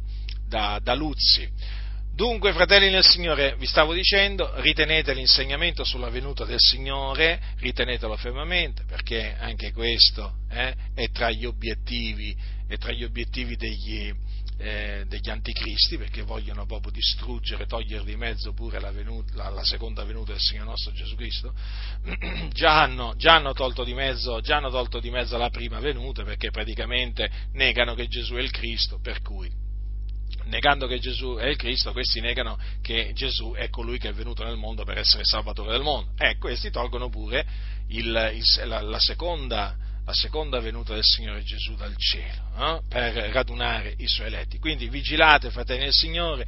da, 0.47 0.81
da 0.83 0.95
Luzzi. 0.95 1.83
Dunque, 2.15 2.53
fratelli 2.53 2.91
nel 2.91 3.03
Signore, 3.03 3.57
vi 3.59 3.67
stavo 3.67 3.93
dicendo, 3.93 4.53
ritenete 4.61 5.15
l'insegnamento 5.15 5.83
sulla 5.83 6.11
venuta 6.11 6.45
del 6.45 6.61
Signore, 6.61 7.41
ritenetelo 7.59 8.17
fermamente, 8.17 8.85
perché 8.87 9.35
anche 9.37 9.73
questo 9.73 10.37
eh, 10.49 10.73
è 10.95 11.11
tra 11.11 11.33
gli 11.33 11.45
obiettivi, 11.45 12.37
tra 12.79 12.93
gli 12.93 13.03
obiettivi 13.03 13.57
degli, 13.57 14.15
eh, 14.59 15.05
degli 15.09 15.29
anticristi, 15.29 15.99
perché 15.99 16.23
vogliono 16.23 16.67
proprio 16.67 16.93
distruggere, 16.93 17.67
togliere 17.67 18.05
di 18.05 18.15
mezzo 18.15 18.53
pure 18.53 18.79
la, 18.79 18.93
venuta, 18.93 19.35
la, 19.35 19.49
la 19.49 19.65
seconda 19.65 20.05
venuta 20.05 20.31
del 20.31 20.41
Signore 20.41 20.69
nostro 20.69 20.93
Gesù 20.93 21.17
Cristo. 21.17 21.53
già, 22.55 22.81
hanno, 22.81 23.15
già, 23.17 23.35
hanno 23.35 23.53
mezzo, 23.93 24.41
già 24.41 24.59
hanno 24.59 24.71
tolto 24.71 25.01
di 25.01 25.11
mezzo 25.11 25.37
la 25.37 25.51
prima 25.51 25.81
venuta, 25.81 26.23
perché 26.23 26.53
praticamente 26.53 27.29
negano 27.55 27.95
che 27.95 28.07
Gesù 28.07 28.35
è 28.35 28.41
il 28.41 28.53
Cristo, 28.53 29.01
per 29.03 29.21
cui 29.21 29.63
negando 30.45 30.87
che 30.87 30.99
Gesù 30.99 31.37
è 31.37 31.47
il 31.47 31.57
Cristo, 31.57 31.93
questi 31.93 32.21
negano 32.21 32.59
che 32.83 33.13
Gesù 33.15 33.53
è 33.53 33.69
colui 33.71 33.99
che 33.99 34.09
è 34.09 34.13
venuto 34.13 34.45
nel 34.45 34.57
mondo 34.57 34.85
per 34.85 34.99
essere 34.99 35.25
salvatore 35.25 35.73
del 35.73 35.83
mondo. 35.83 36.11
E 36.19 36.31
ecco, 36.31 36.49
questi 36.49 36.71
tolgono 36.71 37.09
pure 37.09 37.47
il, 37.89 38.33
il, 38.35 38.69
la, 38.69 38.81
la, 38.81 38.99
seconda, 38.99 39.77
la, 40.05 40.13
seconda, 40.13 40.61
venuta 40.61 40.95
del 40.95 41.05
Signore 41.05 41.43
Gesù 41.43 41.75
dal 41.75 41.95
cielo 41.97 42.51
eh, 42.59 42.81
per 42.89 43.15
radunare 43.33 43.95
i 43.99 44.07
suoi 44.07 44.29
eletti. 44.29 44.59
Quindi 44.59 44.89
vigilate, 44.89 45.51
fratelli 45.51 45.85
del 45.85 45.93
Signore, 45.93 46.47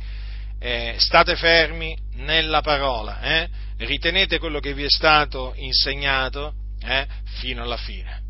eh, 0.59 0.95
state 0.99 1.37
fermi 1.37 1.97
nella 2.15 2.61
parola, 2.61 3.21
eh, 3.21 3.49
ritenete 3.79 4.39
quello 4.39 4.61
che 4.61 4.75
vi 4.75 4.85
è 4.85 4.91
stato 4.91 5.53
insegnato 5.57 6.55
eh, 6.83 7.07
fino 7.39 7.63
alla 7.63 7.77
fine. 7.77 8.26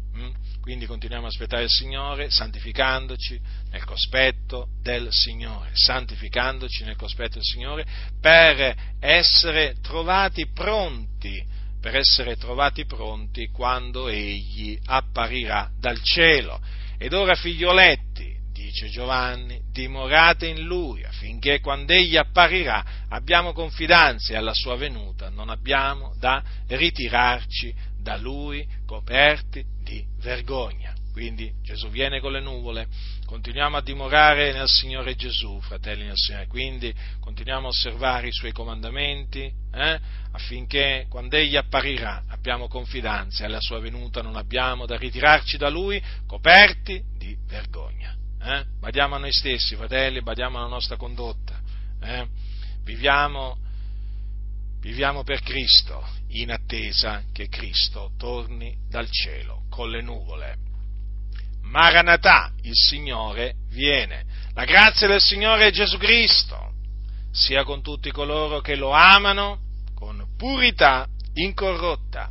Quindi 0.67 0.87
continuiamo 0.87 1.27
a 1.27 1.29
aspettare 1.29 1.63
il 1.63 1.71
Signore, 1.71 2.29
santificandoci 2.29 3.41
nel 3.71 3.85
cospetto 3.85 4.71
del 4.83 5.13
Signore, 5.13 5.71
santificandoci 5.73 6.83
nel 6.83 6.97
cospetto 6.97 7.35
del 7.35 7.45
Signore 7.45 7.87
per 8.21 8.75
essere 8.99 9.77
trovati 9.81 10.49
pronti 10.49 11.41
per 11.81 11.95
essere 11.95 12.35
trovati 12.35 12.85
pronti 12.85 13.47
quando 13.51 14.09
egli 14.09 14.77
apparirà 14.87 15.71
dal 15.79 16.03
cielo. 16.03 16.61
Ed 16.99 17.13
ora, 17.13 17.37
figlioletti, 17.37 18.37
dice 18.53 18.89
Giovanni, 18.89 19.61
dimorate 19.71 20.49
in 20.49 20.65
lui 20.65 21.05
affinché 21.05 21.61
quando 21.61 21.93
egli 21.93 22.17
apparirà 22.17 22.85
abbiamo 23.11 23.53
confidenza 23.53 24.37
alla 24.37 24.53
sua 24.53 24.75
venuta 24.75 25.29
non 25.29 25.49
abbiamo 25.49 26.13
da 26.19 26.43
ritirarci 26.67 27.95
da 28.07 28.17
lui 28.17 28.65
coperti 28.87 29.65
di 29.83 30.07
vergogna. 30.21 30.95
Quindi 31.11 31.51
Gesù 31.61 31.89
viene 31.89 32.21
con 32.21 32.31
le 32.31 32.41
nuvole, 32.41 32.87
continuiamo 33.25 33.79
a 33.79 33.83
dimorare 33.83 34.53
nel 34.53 34.69
Signore 34.69 35.17
Gesù, 35.17 35.59
fratelli 35.61 36.05
nel 36.05 36.15
Signore, 36.15 36.47
quindi 36.47 36.95
continuiamo 37.19 37.67
a 37.67 37.71
osservare 37.71 38.29
i 38.29 38.33
suoi 38.33 38.53
comandamenti 38.53 39.51
eh, 39.73 40.01
affinché 40.31 41.07
quando 41.09 41.35
Egli 41.37 41.57
apparirà 41.57 42.23
abbiamo 42.29 42.69
confidenza 42.69 43.43
e 43.43 43.47
alla 43.47 43.61
sua 43.61 43.81
venuta 43.81 44.23
non 44.23 44.37
abbiamo 44.37 44.87
da 44.87 44.97
ritirarci 44.97 45.57
da 45.57 45.69
Lui 45.69 46.01
coperti 46.29 47.03
di 47.19 47.37
vergogna. 47.49 48.15
Eh? 48.41 48.65
Badiamo 48.79 49.17
a 49.17 49.19
noi 49.19 49.33
stessi, 49.33 49.75
fratelli, 49.75 50.23
badiamo 50.23 50.59
alla 50.59 50.69
nostra 50.69 50.97
condotta. 50.97 51.61
Eh? 52.03 52.29
Viviamo, 52.85 53.59
viviamo 54.81 55.25
per 55.25 55.41
Cristo 55.41 56.07
in 56.41 56.51
attesa 56.53 57.23
che 57.33 57.49
Cristo 57.49 58.13
torni 58.17 58.77
dal 58.89 59.11
cielo 59.11 59.65
con 59.71 59.91
le 59.91 60.03
nuvole. 60.03 60.57
Maranatà, 61.63 62.53
il 62.63 62.75
Signore 62.75 63.55
viene. 63.71 64.25
La 64.55 64.65
grazia 64.65 65.07
del 65.07 65.21
Signore 65.21 65.71
Gesù 65.73 65.99
Cristo 65.99 66.75
sia 67.33 67.65
con 67.65 67.83
tutti 67.83 68.11
coloro 68.11 68.61
che 68.61 68.77
lo 68.77 68.91
amano 68.91 69.61
con 69.95 70.27
purità 70.37 71.07
incorrotta. 71.35 72.31